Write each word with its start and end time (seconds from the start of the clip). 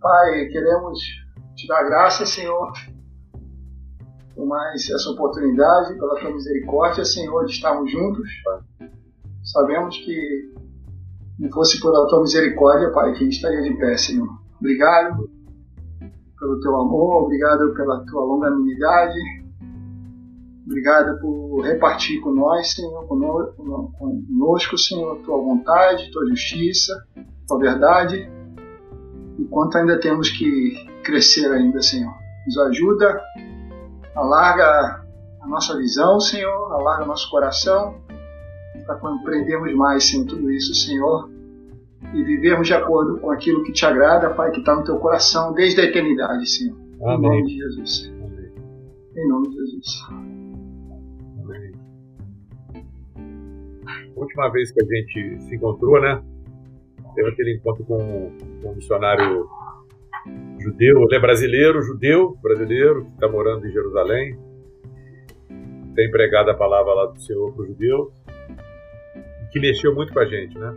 Pai, 0.00 0.46
queremos 0.46 0.98
te 1.54 1.68
dar 1.68 1.84
graças, 1.84 2.30
Senhor, 2.30 2.72
por 4.34 4.46
mais 4.46 4.88
essa 4.88 5.10
oportunidade, 5.10 5.98
pela 5.98 6.18
tua 6.18 6.32
misericórdia, 6.32 7.04
Senhor, 7.04 7.44
de 7.44 7.52
estarmos 7.52 7.92
juntos. 7.92 8.26
Sabemos 9.44 9.98
que 9.98 10.54
não 11.38 11.50
fosse 11.50 11.78
pela 11.82 12.08
tua 12.08 12.22
misericórdia, 12.22 12.90
Pai, 12.92 13.12
que 13.12 13.18
a 13.18 13.22
gente 13.24 13.34
estaria 13.34 13.60
de 13.60 13.76
pé, 13.76 13.94
Senhor. 13.98 14.26
Obrigado 14.58 15.28
pelo 16.38 16.60
teu 16.60 16.76
amor, 16.76 17.24
obrigado 17.24 17.74
pela 17.74 18.02
tua 18.06 18.24
longanimidade, 18.24 19.18
obrigado 20.64 21.20
por 21.20 21.60
repartir 21.60 22.22
com 22.22 22.32
nós, 22.32 22.72
Senhor, 22.72 23.06
conosco, 23.06 24.78
Senhor, 24.78 25.18
tua 25.18 25.36
vontade, 25.36 26.10
tua 26.10 26.26
justiça, 26.26 26.94
tua 27.46 27.58
verdade, 27.58 28.39
enquanto 29.40 29.78
ainda 29.78 29.98
temos 29.98 30.28
que 30.30 30.86
crescer 31.02 31.50
ainda, 31.50 31.80
Senhor. 31.80 32.12
Nos 32.46 32.58
ajuda, 32.58 33.20
alarga 34.14 35.04
a 35.40 35.46
nossa 35.46 35.76
visão, 35.76 36.20
Senhor, 36.20 36.72
alarga 36.72 37.06
nosso 37.06 37.30
coração, 37.30 37.98
para 38.86 38.96
compreendermos 38.96 39.74
mais, 39.74 40.10
Senhor, 40.10 40.26
tudo 40.26 40.50
isso, 40.50 40.74
Senhor, 40.74 41.30
e 42.12 42.22
vivermos 42.22 42.66
de 42.66 42.74
acordo 42.74 43.18
com 43.18 43.30
aquilo 43.30 43.62
que 43.62 43.72
te 43.72 43.86
agrada, 43.86 44.30
Pai, 44.30 44.50
que 44.50 44.60
está 44.60 44.74
no 44.74 44.84
teu 44.84 44.98
coração 44.98 45.52
desde 45.52 45.80
a 45.80 45.84
eternidade, 45.84 46.46
Senhor. 46.46 46.76
Amém. 47.02 47.16
Em 47.16 47.20
nome 47.20 47.46
de 47.46 47.56
Jesus. 47.56 48.12
Amém. 48.22 48.52
Em 49.16 49.28
nome 49.28 49.48
de 49.48 49.56
Jesus. 49.56 49.86
Amém. 50.08 51.72
Última 54.16 54.50
vez 54.50 54.70
que 54.70 54.82
a 54.82 54.84
gente 54.84 55.40
se 55.42 55.56
encontrou, 55.56 56.00
né? 56.00 56.22
Teve 57.14 57.28
aquele 57.30 57.56
encontro 57.56 57.84
com, 57.84 58.32
um 58.64 58.74
missionário 58.74 59.48
judeu, 60.58 61.02
ele 61.02 61.16
é 61.16 61.20
brasileiro, 61.20 61.82
judeu, 61.82 62.36
brasileiro, 62.42 63.06
que 63.06 63.12
está 63.12 63.28
morando 63.28 63.66
em 63.66 63.72
Jerusalém, 63.72 64.38
tem 65.94 66.10
pregado 66.10 66.50
a 66.50 66.54
palavra 66.54 66.94
lá 66.94 67.06
do 67.06 67.20
Senhor 67.20 67.52
para 67.52 67.62
os 67.62 67.68
judeus, 67.68 68.12
que 69.50 69.60
mexeu 69.60 69.94
muito 69.94 70.12
com 70.12 70.20
a 70.20 70.26
gente, 70.26 70.56
né? 70.58 70.76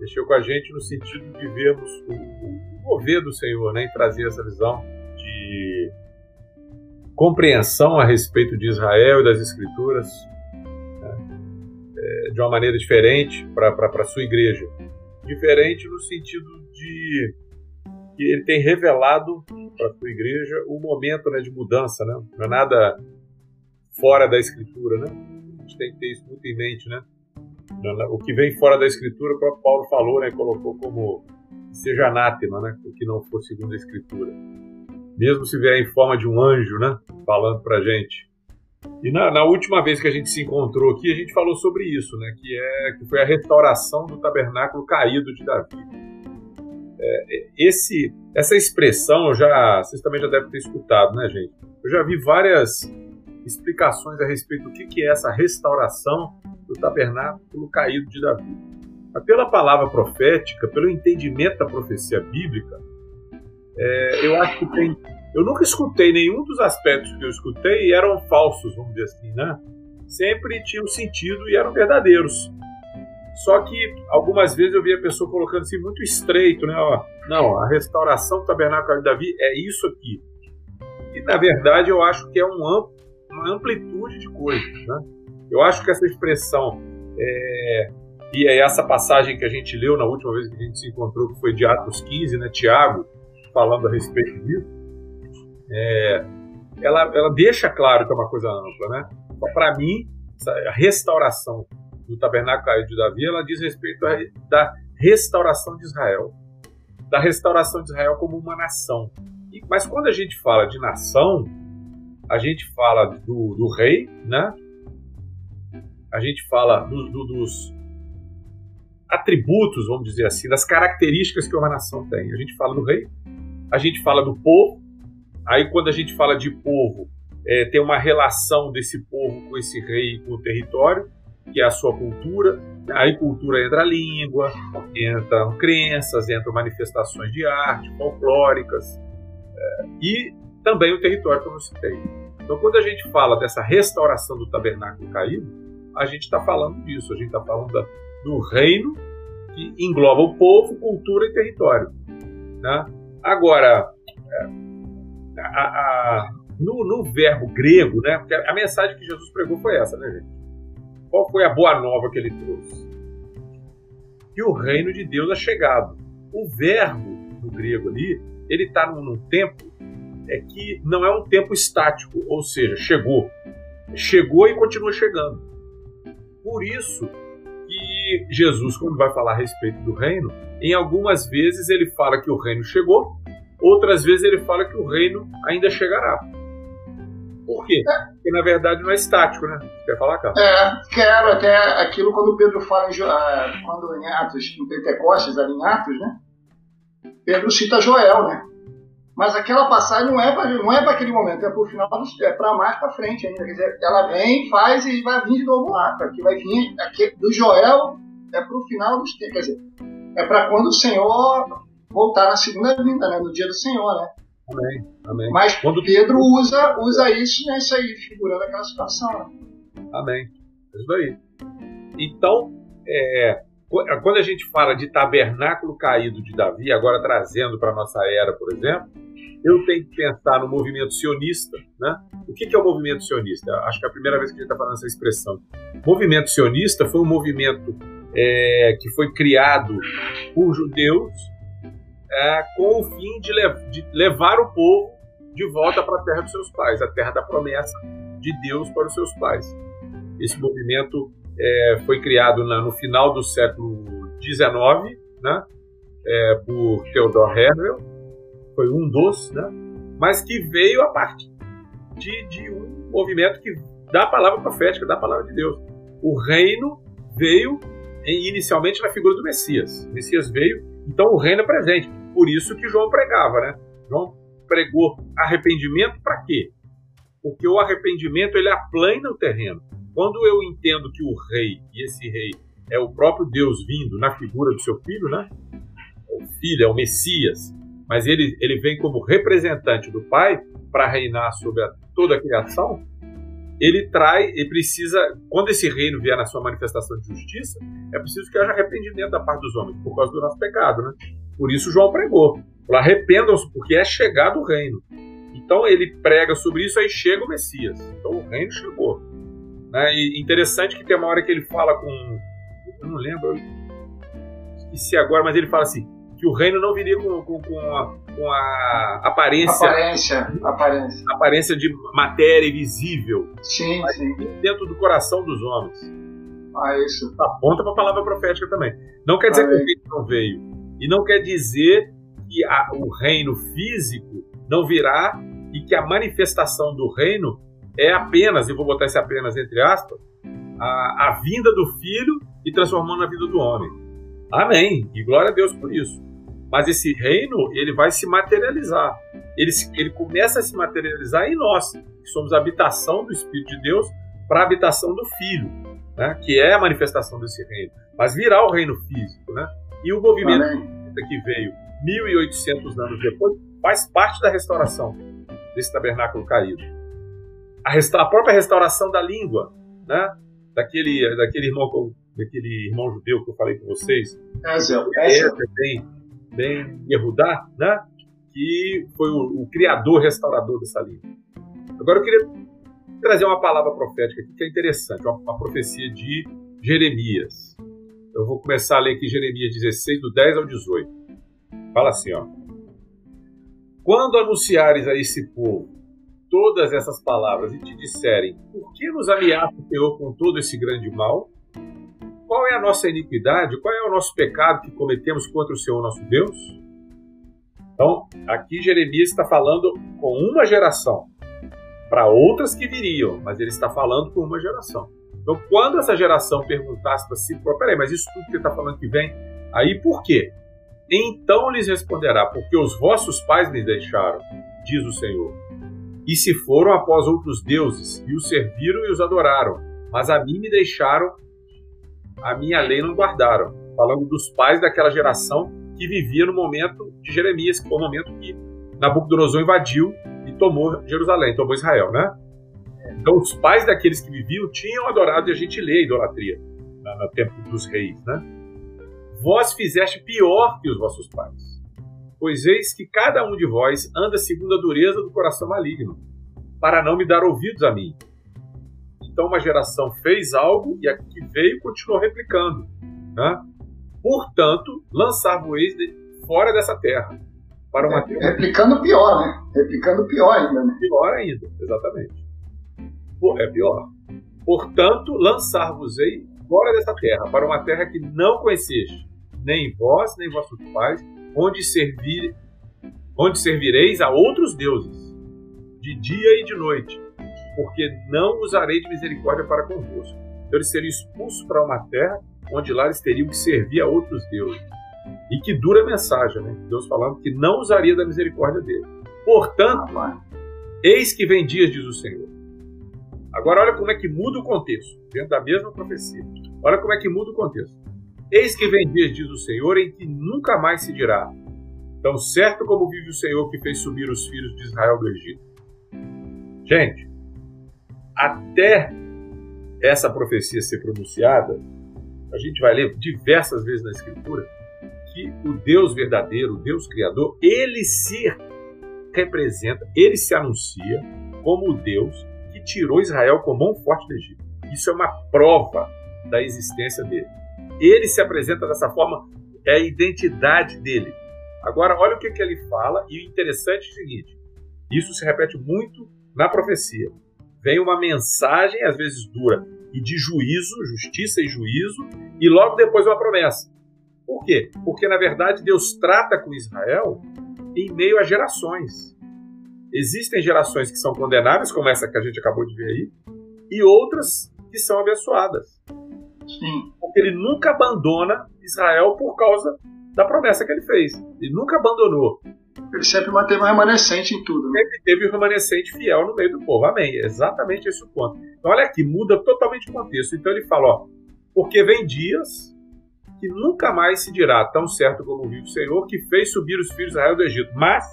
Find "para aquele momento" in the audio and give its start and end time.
200.82-201.44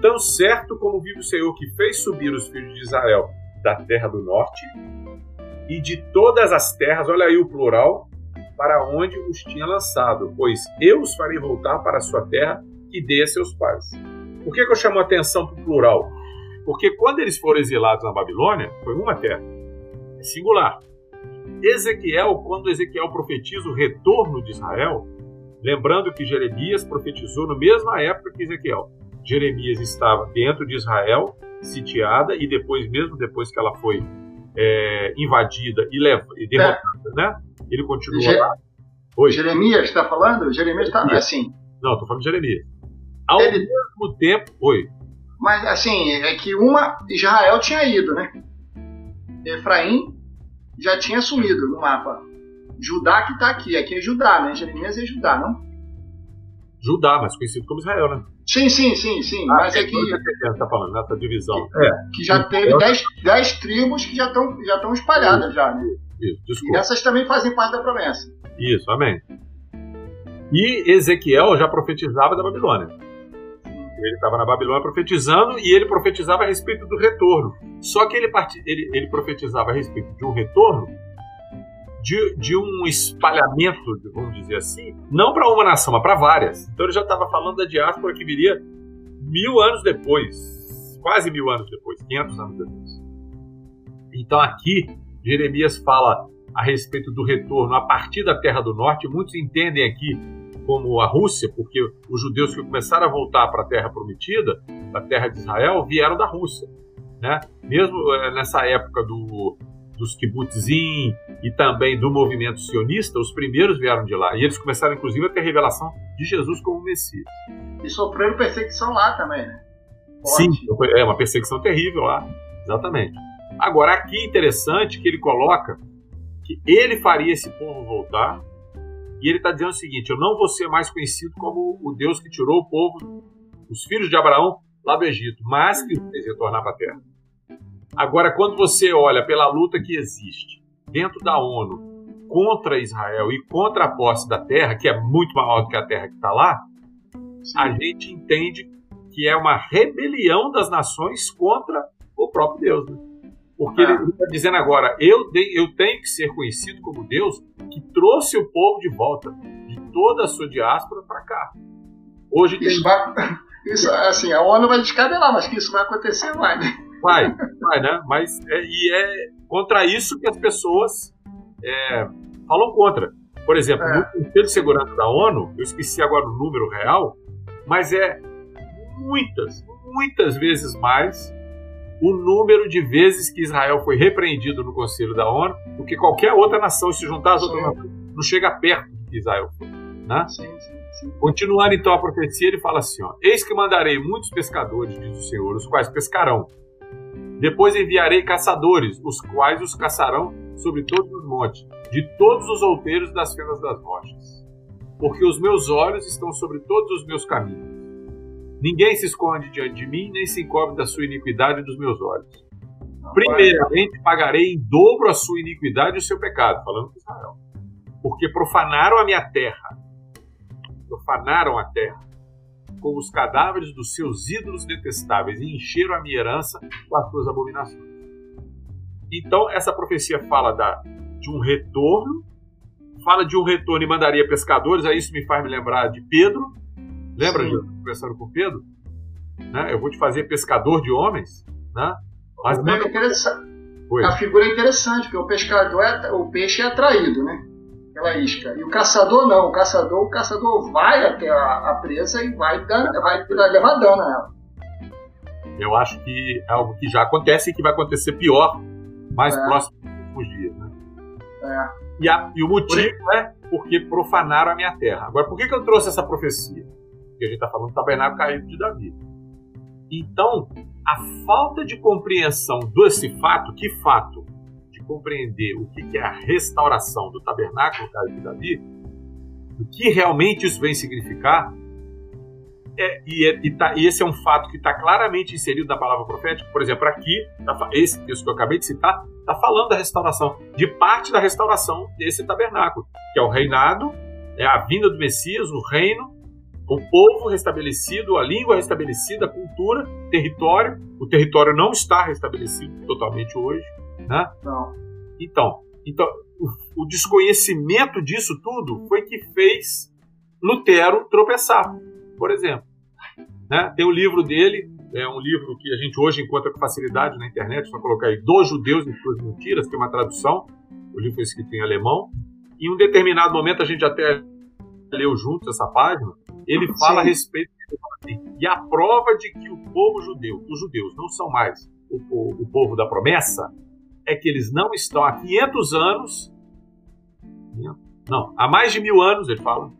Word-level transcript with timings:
tão 0.00 0.18
certo 0.18 0.78
como 0.78 1.00
vive 1.00 1.20
o 1.20 1.24
Senhor, 1.24 1.54
que 1.54 1.66
fez 1.76 2.02
subir 2.02 2.32
os 2.32 2.48
filhos 2.48 2.74
de 2.74 2.80
Israel 2.80 3.30
da 3.62 3.76
terra 3.76 4.08
do 4.08 4.22
norte 4.22 4.64
e 5.68 5.80
de 5.80 6.02
todas 6.12 6.52
as 6.52 6.76
terras, 6.76 7.08
olha 7.08 7.26
aí 7.26 7.36
o 7.36 7.46
plural, 7.46 8.08
para 8.56 8.84
onde 8.88 9.18
os 9.18 9.38
tinha 9.38 9.64
lançado, 9.64 10.34
pois 10.36 10.60
eu 10.80 11.00
os 11.00 11.14
farei 11.14 11.38
voltar 11.38 11.78
para 11.78 11.98
a 11.98 12.00
sua 12.00 12.26
terra 12.26 12.62
que 12.90 13.00
dê 13.00 13.22
a 13.22 13.26
seus 13.26 13.54
pais. 13.54 13.90
Por 14.44 14.54
que, 14.54 14.64
que 14.64 14.72
eu 14.72 14.76
chamo 14.76 14.98
a 14.98 15.02
atenção 15.02 15.46
para 15.46 15.60
o 15.60 15.64
plural? 15.64 16.10
Porque 16.64 16.94
quando 16.96 17.20
eles 17.20 17.38
foram 17.38 17.60
exilados 17.60 18.04
na 18.04 18.12
Babilônia, 18.12 18.70
foi 18.82 18.94
uma 18.94 19.14
terra, 19.14 19.42
é 20.18 20.22
singular. 20.22 20.80
Ezequiel, 21.62 22.36
quando 22.46 22.70
Ezequiel 22.70 23.10
profetiza 23.10 23.68
o 23.68 23.74
retorno 23.74 24.42
de 24.42 24.52
Israel, 24.52 25.06
lembrando 25.62 26.12
que 26.12 26.24
Jeremias 26.24 26.84
profetizou 26.84 27.46
na 27.46 27.56
mesma 27.56 28.00
época 28.00 28.32
que 28.32 28.42
Ezequiel. 28.42 28.90
Jeremias 29.24 29.80
estava 29.80 30.26
dentro 30.32 30.66
de 30.66 30.76
Israel, 30.76 31.36
sitiada, 31.60 32.34
e 32.34 32.48
depois, 32.48 32.90
mesmo 32.90 33.16
depois 33.16 33.50
que 33.50 33.58
ela 33.58 33.74
foi 33.76 34.02
é, 34.56 35.14
invadida 35.16 35.86
e, 35.90 36.00
leva, 36.00 36.26
e 36.36 36.48
derrotada, 36.48 36.82
é. 37.06 37.14
né? 37.14 37.36
Ele 37.70 37.84
continua 37.84 38.20
Je 38.20 38.36
lá. 38.36 38.54
Oi. 39.16 39.30
Jeremias 39.30 39.84
está 39.84 40.08
falando? 40.08 40.52
Jeremias 40.52 40.88
está 40.88 41.02
assim. 41.12 41.52
Não, 41.82 41.92
estou 41.92 42.06
falando 42.06 42.22
de 42.22 42.30
Jeremias. 42.30 42.64
Ao 43.28 43.40
Ele... 43.40 43.58
mesmo 43.58 44.16
tempo. 44.18 44.52
Oi. 44.60 44.88
Mas 45.38 45.64
assim, 45.66 46.10
é 46.10 46.34
que 46.34 46.54
uma 46.54 46.98
Israel 47.08 47.58
tinha 47.60 47.84
ido, 47.84 48.14
né? 48.14 48.30
Efraim 49.44 50.14
já 50.78 50.98
tinha 50.98 51.20
sumido 51.20 51.68
no 51.68 51.80
mapa. 51.80 52.22
Judá 52.78 53.22
que 53.22 53.32
está 53.32 53.50
aqui. 53.50 53.76
Aqui 53.76 53.96
é 53.96 54.00
Judá, 54.00 54.42
né? 54.42 54.54
Jeremias 54.54 54.98
é 54.98 55.04
Judá, 55.04 55.38
não? 55.38 55.70
Judá, 56.82 57.18
mas 57.20 57.36
conhecido 57.36 57.66
como 57.66 57.80
Israel, 57.80 58.08
né? 58.08 58.24
Sim, 58.52 58.68
sim, 58.68 58.96
sim, 58.96 59.22
sim. 59.22 59.44
Ah, 59.48 59.54
mas 59.60 59.76
é 59.76 59.84
que. 59.84 59.92
Você 59.92 60.48
está 60.50 60.66
falando, 60.68 60.92
nessa 60.92 61.16
divisão. 61.16 61.68
Que, 61.68 61.86
é. 61.86 61.90
que 62.12 62.24
já 62.24 62.42
teve 62.42 62.76
dez, 62.78 63.04
dez 63.22 63.52
tribos 63.60 64.04
que 64.04 64.16
já 64.16 64.26
estão 64.26 64.58
já 64.64 64.92
espalhadas, 64.92 65.54
já, 65.54 65.72
né? 65.72 65.84
Isso, 66.20 66.42
desculpa. 66.44 66.76
E 66.76 66.80
essas 66.80 67.00
também 67.00 67.26
fazem 67.26 67.54
parte 67.54 67.72
da 67.72 67.82
promessa. 67.82 68.28
Isso, 68.58 68.90
amém. 68.90 69.20
E 70.52 70.90
Ezequiel 70.90 71.56
já 71.56 71.68
profetizava 71.68 72.34
da 72.34 72.42
Babilônia. 72.42 72.88
Ele 73.64 74.14
estava 74.14 74.36
na 74.36 74.44
Babilônia 74.44 74.82
profetizando 74.82 75.56
e 75.60 75.72
ele 75.72 75.86
profetizava 75.86 76.42
a 76.42 76.46
respeito 76.46 76.86
do 76.88 76.96
retorno. 76.96 77.54
Só 77.80 78.08
que 78.08 78.16
ele, 78.16 78.32
ele, 78.66 78.90
ele 78.92 79.06
profetizava 79.08 79.70
a 79.70 79.74
respeito 79.74 80.12
de 80.16 80.24
um 80.24 80.32
retorno 80.32 80.88
de, 82.02 82.36
de 82.36 82.56
um 82.56 82.86
espalhamento, 82.86 83.80
vamos 84.12 84.34
dizer 84.34 84.56
assim, 84.56 84.94
não 85.10 85.32
para 85.32 85.48
uma 85.48 85.64
nação, 85.64 85.92
mas 85.92 86.02
para 86.02 86.14
várias. 86.14 86.68
Então 86.68 86.86
ele 86.86 86.92
já 86.92 87.02
estava 87.02 87.28
falando 87.28 87.56
da 87.56 87.64
diáspora 87.64 88.14
que 88.14 88.24
viria 88.24 88.60
mil 89.20 89.60
anos 89.60 89.82
depois, 89.82 90.98
quase 91.02 91.30
mil 91.30 91.50
anos 91.50 91.70
depois, 91.70 92.00
500 92.02 92.40
anos 92.40 92.58
depois. 92.58 93.02
Então 94.12 94.40
aqui 94.40 94.86
Jeremias 95.24 95.76
fala 95.78 96.26
a 96.54 96.62
respeito 96.64 97.12
do 97.12 97.24
retorno 97.24 97.74
a 97.74 97.82
partir 97.82 98.24
da 98.24 98.38
Terra 98.38 98.60
do 98.60 98.74
Norte. 98.74 99.08
Muitos 99.08 99.34
entendem 99.34 99.84
aqui 99.84 100.18
como 100.66 101.00
a 101.00 101.06
Rússia, 101.06 101.50
porque 101.54 101.80
os 102.08 102.20
judeus 102.20 102.54
que 102.54 102.62
começaram 102.62 103.06
a 103.06 103.10
voltar 103.10 103.48
para 103.48 103.62
a 103.62 103.66
Terra 103.66 103.90
Prometida, 103.90 104.62
a 104.94 105.00
Terra 105.00 105.28
de 105.28 105.38
Israel, 105.38 105.84
vieram 105.84 106.16
da 106.16 106.26
Rússia. 106.26 106.68
Né? 107.20 107.40
Mesmo 107.62 107.96
eh, 108.14 108.30
nessa 108.32 108.64
época 108.66 109.02
do, 109.04 109.56
dos 109.98 110.14
kibbutzim 110.16 111.14
e 111.42 111.50
também 111.50 111.98
do 111.98 112.10
movimento 112.10 112.60
sionista, 112.60 113.18
os 113.18 113.32
primeiros 113.32 113.78
vieram 113.78 114.04
de 114.04 114.14
lá. 114.14 114.36
E 114.36 114.42
eles 114.42 114.58
começaram, 114.58 114.94
inclusive, 114.94 115.26
a 115.26 115.30
ter 115.30 115.40
a 115.40 115.42
revelação 115.42 115.90
de 116.16 116.24
Jesus 116.24 116.60
como 116.60 116.82
Messias. 116.82 117.24
E 117.82 117.88
sofreram 117.88 118.36
perseguição 118.36 118.92
lá 118.92 119.16
também, 119.16 119.46
né? 119.46 119.64
Sim, 120.24 120.50
é 120.96 121.02
uma 121.02 121.16
perseguição 121.16 121.60
terrível 121.60 122.02
lá. 122.02 122.28
Exatamente. 122.62 123.14
Agora, 123.58 123.94
aqui 123.94 124.16
é 124.16 124.26
interessante 124.26 125.00
que 125.00 125.08
ele 125.08 125.18
coloca 125.18 125.78
que 126.44 126.60
ele 126.66 127.00
faria 127.00 127.32
esse 127.32 127.50
povo 127.58 127.84
voltar. 127.84 128.42
E 129.22 129.28
ele 129.28 129.38
está 129.38 129.50
dizendo 129.52 129.70
o 129.70 129.74
seguinte: 129.74 130.10
Eu 130.10 130.18
não 130.18 130.36
vou 130.36 130.48
ser 130.48 130.68
mais 130.68 130.90
conhecido 130.90 131.32
como 131.38 131.78
o 131.82 131.94
Deus 131.94 132.20
que 132.20 132.28
tirou 132.28 132.60
o 132.60 132.68
povo, 132.68 133.24
os 133.70 133.84
filhos 133.84 134.10
de 134.10 134.16
Abraão, 134.16 134.58
lá 134.84 134.96
do 134.96 135.04
Egito, 135.04 135.42
mas 135.44 135.82
que 135.82 135.98
fez 136.10 136.26
retornar 136.26 136.62
para 136.62 136.72
a 136.72 136.76
terra. 136.76 137.00
Agora, 137.96 138.32
quando 138.32 138.56
você 138.56 138.92
olha 138.92 139.24
pela 139.26 139.48
luta 139.48 139.80
que 139.80 139.96
existe 139.96 140.59
dentro 140.90 141.18
da 141.20 141.38
ONU 141.38 141.90
contra 142.28 142.78
Israel 142.78 143.32
e 143.32 143.42
contra 143.46 143.84
a 143.84 143.88
posse 143.88 144.28
da 144.28 144.38
terra, 144.38 144.76
que 144.76 144.88
é 144.88 145.00
muito 145.00 145.32
maior 145.34 145.62
do 145.62 145.68
que 145.68 145.76
a 145.76 145.84
terra 145.84 146.08
que 146.08 146.14
está 146.14 146.32
lá, 146.32 146.60
Sim. 147.42 147.58
a 147.58 147.70
gente 147.72 148.12
entende 148.12 148.70
que 149.12 149.28
é 149.28 149.36
uma 149.36 149.56
rebelião 149.56 150.50
das 150.50 150.70
nações 150.70 151.30
contra 151.30 151.84
o 152.16 152.28
próprio 152.28 152.60
Deus. 152.60 152.88
Né? 152.88 153.10
Porque 153.58 153.82
ah. 153.82 153.90
ele 153.90 154.10
está 154.10 154.26
dizendo 154.30 154.56
agora: 154.56 154.96
eu, 155.00 155.30
de, 155.30 155.58
eu 155.58 155.74
tenho 155.74 156.00
que 156.00 156.08
ser 156.08 156.28
conhecido 156.34 156.80
como 156.80 157.06
Deus 157.06 157.42
que 157.70 157.80
trouxe 157.92 158.38
o 158.38 158.50
povo 158.50 158.78
de 158.78 158.88
volta, 158.88 159.30
de 159.66 159.78
toda 159.92 160.24
a 160.24 160.26
sua 160.28 160.48
diáspora 160.48 161.02
para 161.02 161.20
cá. 161.22 161.52
Hoje 162.30 162.58
isso 162.62 162.82
tem... 162.82 162.92
vai, 162.92 163.38
isso, 163.66 163.90
assim, 163.90 164.32
a 164.32 164.40
ONU 164.40 164.68
vai 164.68 164.78
descabelar, 164.78 165.32
mas 165.32 165.48
que 165.48 165.58
isso 165.58 165.72
vai 165.72 165.82
acontecer, 165.82 166.32
vai, 166.36 166.58
né? 166.58 166.72
Vai, 167.02 167.34
vai, 167.60 167.80
né? 167.80 168.00
Mas 168.06 168.38
é, 168.48 168.62
e 168.62 168.92
é 168.94 169.39
contra 169.50 169.84
isso 169.84 170.18
que 170.20 170.28
as 170.28 170.38
pessoas 170.38 171.12
é, 171.62 172.08
falam 172.46 172.72
contra. 172.72 173.10
Por 173.44 173.56
exemplo, 173.56 173.84
é. 173.84 173.98
no 173.98 174.24
Conselho 174.24 174.44
de 174.44 174.52
Segurança 174.52 174.94
da 174.94 175.08
ONU, 175.08 175.52
eu 175.58 175.64
esqueci 175.64 176.00
agora 176.00 176.24
o 176.24 176.32
número 176.32 176.68
real, 176.68 177.16
mas 177.66 177.92
é 177.92 178.20
muitas, 178.96 179.66
muitas 179.84 180.36
vezes 180.36 180.74
mais 180.76 181.34
o 182.00 182.12
número 182.12 182.68
de 182.68 182.80
vezes 182.80 183.28
que 183.30 183.42
Israel 183.42 183.82
foi 183.84 183.96
repreendido 183.96 184.62
no 184.62 184.72
Conselho 184.72 185.14
da 185.14 185.28
ONU 185.28 185.54
do 185.76 185.84
que 185.84 185.96
qualquer 185.96 186.32
outra 186.32 186.60
nação. 186.60 186.92
Se 186.92 187.04
juntar 187.04 187.34
as 187.34 187.42
outras 187.42 187.60
nações, 187.60 187.90
não 188.14 188.22
chega 188.22 188.52
perto 188.52 188.88
do 188.88 189.10
que 189.10 189.18
Israel 189.18 189.50
foi. 189.58 189.66
Né? 189.66 190.26
Sim, 190.28 190.46
sim, 190.60 190.78
sim. 191.00 191.10
Continuando 191.18 191.74
então 191.74 191.92
a 191.92 191.98
profecia, 191.98 192.48
ele 192.48 192.60
fala 192.60 192.78
assim: 192.78 193.02
ó, 193.02 193.14
Eis 193.20 193.44
que 193.44 193.52
mandarei 193.52 193.98
muitos 193.98 194.30
pescadores, 194.30 194.98
diz 194.98 195.18
o 195.18 195.22
Senhor, 195.22 195.56
os 195.56 195.66
quais 195.66 195.88
pescarão 195.88 196.46
depois 197.40 197.74
enviarei 197.74 198.22
caçadores, 198.22 199.00
os 199.02 199.18
quais 199.22 199.62
os 199.62 199.74
caçarão 199.74 200.34
sobre 200.56 200.84
todos 200.84 201.10
os 201.10 201.24
montes, 201.24 201.66
de 201.90 202.06
todos 202.18 202.46
os 202.50 202.60
outeiros 202.60 203.10
das 203.14 203.34
fendas 203.34 203.58
das 203.62 203.82
rochas. 203.82 204.46
Porque 204.98 205.24
os 205.24 205.40
meus 205.40 205.70
olhos 205.70 206.06
estão 206.06 206.30
sobre 206.32 206.60
todos 206.60 207.00
os 207.00 207.06
meus 207.06 207.24
caminhos. 207.24 207.80
Ninguém 208.60 208.94
se 208.94 209.06
esconde 209.06 209.50
diante 209.50 209.74
de 209.74 209.86
mim, 209.86 210.10
nem 210.12 210.26
se 210.26 210.42
encobre 210.42 210.76
da 210.76 210.84
sua 210.84 211.06
iniquidade 211.06 211.62
dos 211.62 211.78
meus 211.78 211.98
olhos. 212.02 212.44
Primeiramente 213.14 214.02
pagarei 214.02 214.52
em 214.52 214.58
dobro 214.58 215.08
a 215.08 215.14
sua 215.14 215.40
iniquidade 215.40 215.96
e 215.96 215.98
o 215.98 216.02
seu 216.02 216.20
pecado, 216.20 216.62
falando 216.62 216.92
de 216.92 216.98
Israel. 216.98 217.38
Porque 218.02 218.28
profanaram 218.28 218.98
a 218.98 219.04
minha 219.06 219.22
terra. 219.30 219.78
Profanaram 220.86 221.58
a 221.58 221.64
terra 221.64 222.09
com 222.80 222.96
os 222.96 223.10
cadáveres 223.10 223.74
dos 223.74 223.94
seus 223.94 224.28
ídolos 224.28 224.64
detestáveis 224.64 225.40
e 225.40 225.56
encheram 225.56 225.94
a 225.94 226.00
minha 226.00 226.18
herança 226.18 226.58
com 226.88 226.96
as 226.96 227.10
suas 227.10 227.28
abominações. 227.28 227.90
Então, 229.12 229.50
essa 229.50 229.72
profecia 229.72 230.18
fala 230.28 230.52
da, 230.52 230.82
de 231.20 231.30
um 231.30 231.40
retorno 231.40 232.24
fala 233.04 233.24
de 233.24 233.36
um 233.36 233.42
retorno 233.42 233.84
e 233.84 233.88
mandaria 233.88 234.26
pescadores, 234.28 234.84
aí 234.84 234.98
isso 234.98 235.12
me 235.12 235.24
faz 235.26 235.42
me 235.42 235.50
lembrar 235.50 235.88
de 235.88 236.00
Pedro. 236.02 236.52
Lembra 237.16 237.44
de 237.44 237.56
conversando 237.78 238.16
com 238.16 238.30
Pedro? 238.30 238.62
Né? 239.38 239.72
Eu 239.72 239.80
vou 239.80 239.90
te 239.90 239.98
fazer 239.98 240.24
pescador 240.24 240.80
de 240.82 240.90
homens, 240.90 241.44
né? 241.74 241.94
Mas 242.42 242.58
o 242.58 242.62
manda... 242.62 242.72
é 242.72 242.78
A 244.06 244.12
figura 244.12 244.44
é 244.44 244.52
interessante, 244.52 245.04
porque 245.04 245.16
o 245.16 245.26
pescador 245.26 245.82
é, 245.82 246.12
o 246.12 246.30
peixe 246.30 246.62
é 246.62 246.66
atraído, 246.66 247.24
né? 247.24 247.44
Pela 248.00 248.16
isca. 248.18 248.54
E 248.56 248.64
o 248.64 248.70
caçador 248.70 249.28
não. 249.28 249.48
O 249.48 249.52
caçador, 249.52 250.04
o 250.04 250.10
caçador 250.10 250.72
vai 250.72 251.06
até 251.06 251.28
a, 251.28 251.70
a 251.70 251.74
presa 251.76 252.24
e 252.24 252.34
vai, 252.34 252.64
dar, 252.66 252.90
vai 252.92 253.26
levar 253.28 253.74
dano 253.74 254.02
a 254.02 254.10
ela. 254.10 254.30
Eu 255.58 255.74
acho 255.76 256.02
que 256.02 256.42
é 256.48 256.52
algo 256.52 256.74
que 256.78 256.88
já 256.88 257.02
acontece 257.02 257.50
e 257.50 257.54
que 257.54 257.62
vai 257.62 257.72
acontecer 257.72 258.12
pior 258.12 258.58
mais 259.14 259.36
é. 259.36 259.44
próximo 259.46 259.76
dos 260.14 260.28
dias, 260.28 260.56
né? 260.56 260.70
É. 261.42 261.68
E, 262.00 262.08
a, 262.08 262.32
e 262.34 262.42
o 262.42 262.48
motivo 262.48 262.96
por... 262.98 263.14
é 263.14 263.34
porque 263.50 263.80
profanaram 263.80 264.52
a 264.52 264.54
minha 264.54 264.76
terra. 264.78 265.06
Agora, 265.06 265.28
por 265.28 265.36
que, 265.36 265.46
que 265.46 265.54
eu 265.54 265.62
trouxe 265.62 265.88
essa 265.88 266.02
profecia? 266.02 266.64
Porque 267.10 267.24
a 267.24 267.28
gente 267.28 267.34
está 267.34 267.48
falando 267.48 267.68
do 267.68 267.74
tabernáculo 267.74 268.16
caído 268.16 268.46
de 268.46 268.56
Davi. 268.56 268.94
Então, 269.90 270.48
a 270.86 270.96
falta 271.26 271.64
de 271.64 271.76
compreensão 271.76 272.60
desse 272.60 273.10
fato, 273.20 273.52
que 273.54 273.68
fato? 273.80 274.24
De 274.90 274.96
compreender 274.96 275.54
o 275.56 275.66
que, 275.66 275.96
é 275.96 276.02
a 276.02 276.10
restauração 276.10 277.10
do 277.12 277.20
tabernáculo 277.20 277.88
de 278.08 278.20
Davi, 278.20 278.60
o 279.58 279.64
que 279.70 279.88
realmente 279.90 280.46
isso 280.46 280.60
vem 280.60 280.74
significar, 280.74 281.52
é, 282.76 283.02
e, 283.06 283.26
é, 283.26 283.40
e, 283.42 283.50
tá, 283.50 283.74
esse 283.76 284.02
é 284.02 284.06
um 284.06 284.12
fato 284.12 284.50
que 284.50 284.56
está 284.56 284.74
claramente 284.74 285.34
inserido 285.34 285.68
na 285.68 285.76
palavra 285.76 286.06
profética. 286.06 286.48
Por 286.50 286.62
exemplo, 286.62 286.88
aqui, 286.88 287.26
tá, 287.44 287.68
esse 287.72 288.00
texto 288.04 288.24
que 288.24 288.30
eu 288.30 288.34
acabei 288.34 288.58
de 288.58 288.66
citar, 288.66 289.04
está 289.20 289.34
falando 289.34 289.68
da 289.68 289.76
restauração, 289.76 290.38
de 290.56 290.66
parte 290.66 291.12
da 291.12 291.20
restauração 291.20 291.88
desse 291.98 292.26
tabernáculo, 292.26 292.86
que 293.12 293.20
é 293.20 293.22
o 293.22 293.28
reinado, 293.28 293.92
é 294.36 294.46
a 294.46 294.58
vinda 294.64 294.88
do 294.88 294.98
Messias, 294.98 295.50
o 295.50 295.60
reino, 295.68 296.14
o 296.68 296.80
povo 296.88 297.28
restabelecido, 297.28 298.16
a 298.16 298.24
língua 298.24 298.56
restabelecida, 298.56 299.26
a 299.26 299.28
cultura, 299.28 299.86
território. 300.10 300.80
O 301.00 301.06
território 301.06 301.54
não 301.54 301.72
está 301.72 302.06
restabelecido 302.06 302.86
totalmente 302.86 303.36
hoje, 303.36 303.64
né? 304.10 304.28
Não. 304.42 304.74
Então, 305.20 305.60
então 305.86 306.06
o, 306.40 306.82
o 306.82 306.86
desconhecimento 306.86 308.02
disso 308.02 308.40
tudo 308.42 308.88
foi 308.88 309.02
que 309.02 309.20
fez 309.32 309.88
Lutero 310.42 311.06
tropeçar, 311.08 311.72
por 312.18 312.32
exemplo. 312.32 312.64
Né? 313.48 313.72
Tem 313.76 313.86
o 313.86 313.90
livro 313.90 314.24
dele, 314.24 314.68
é 314.94 315.06
um 315.08 315.20
livro 315.20 315.56
que 315.58 315.72
a 315.72 315.76
gente 315.76 315.98
hoje 316.00 316.22
encontra 316.22 316.52
com 316.52 316.58
facilidade 316.58 317.16
na 317.18 317.28
internet, 317.28 317.68
só 317.68 317.78
colocar 317.78 318.08
aí 318.08 318.20
Dos 318.20 318.48
Judeus 318.48 318.84
e 318.86 318.92
Suas 318.94 319.22
Mentiras, 319.22 319.68
que 319.68 319.74
é 319.74 319.78
uma 319.78 319.90
tradução. 319.90 320.46
O 320.92 320.98
livro 320.98 321.14
foi 321.14 321.22
escrito 321.22 321.54
em 321.54 321.62
alemão. 321.62 322.10
Em 322.60 322.72
um 322.72 322.76
determinado 322.76 323.32
momento, 323.32 323.62
a 323.62 323.64
gente 323.64 323.84
até 323.84 324.22
leu 324.92 325.16
juntos 325.16 325.48
essa 325.48 325.68
página, 325.68 326.12
ele 326.48 326.66
fala 326.78 326.94
Sim. 326.94 326.98
a 326.98 327.02
respeito 327.02 327.50
assim, 328.02 328.18
e 328.40 328.46
a 328.46 328.56
prova 328.56 329.16
de 329.16 329.30
que 329.32 329.50
o 329.50 329.56
povo 329.72 330.00
judeu, 330.02 330.44
os 330.48 330.58
judeus 330.58 330.96
não 330.96 331.08
são 331.08 331.28
mais 331.28 331.70
o, 331.88 331.96
o, 332.10 332.42
o 332.42 332.46
povo 332.50 332.74
da 332.74 332.86
promessa, 332.86 333.52
é 334.06 334.14
que 334.14 334.28
eles 334.28 334.52
não 334.52 334.72
estão 334.72 335.04
há 335.04 335.12
500 335.12 335.74
anos, 335.74 336.32
não, 338.08 338.34
há 338.36 338.48
mais 338.48 338.72
de 338.72 338.80
mil 338.80 339.00
anos, 339.00 339.28
ele 339.28 339.40
fala, 339.40 339.72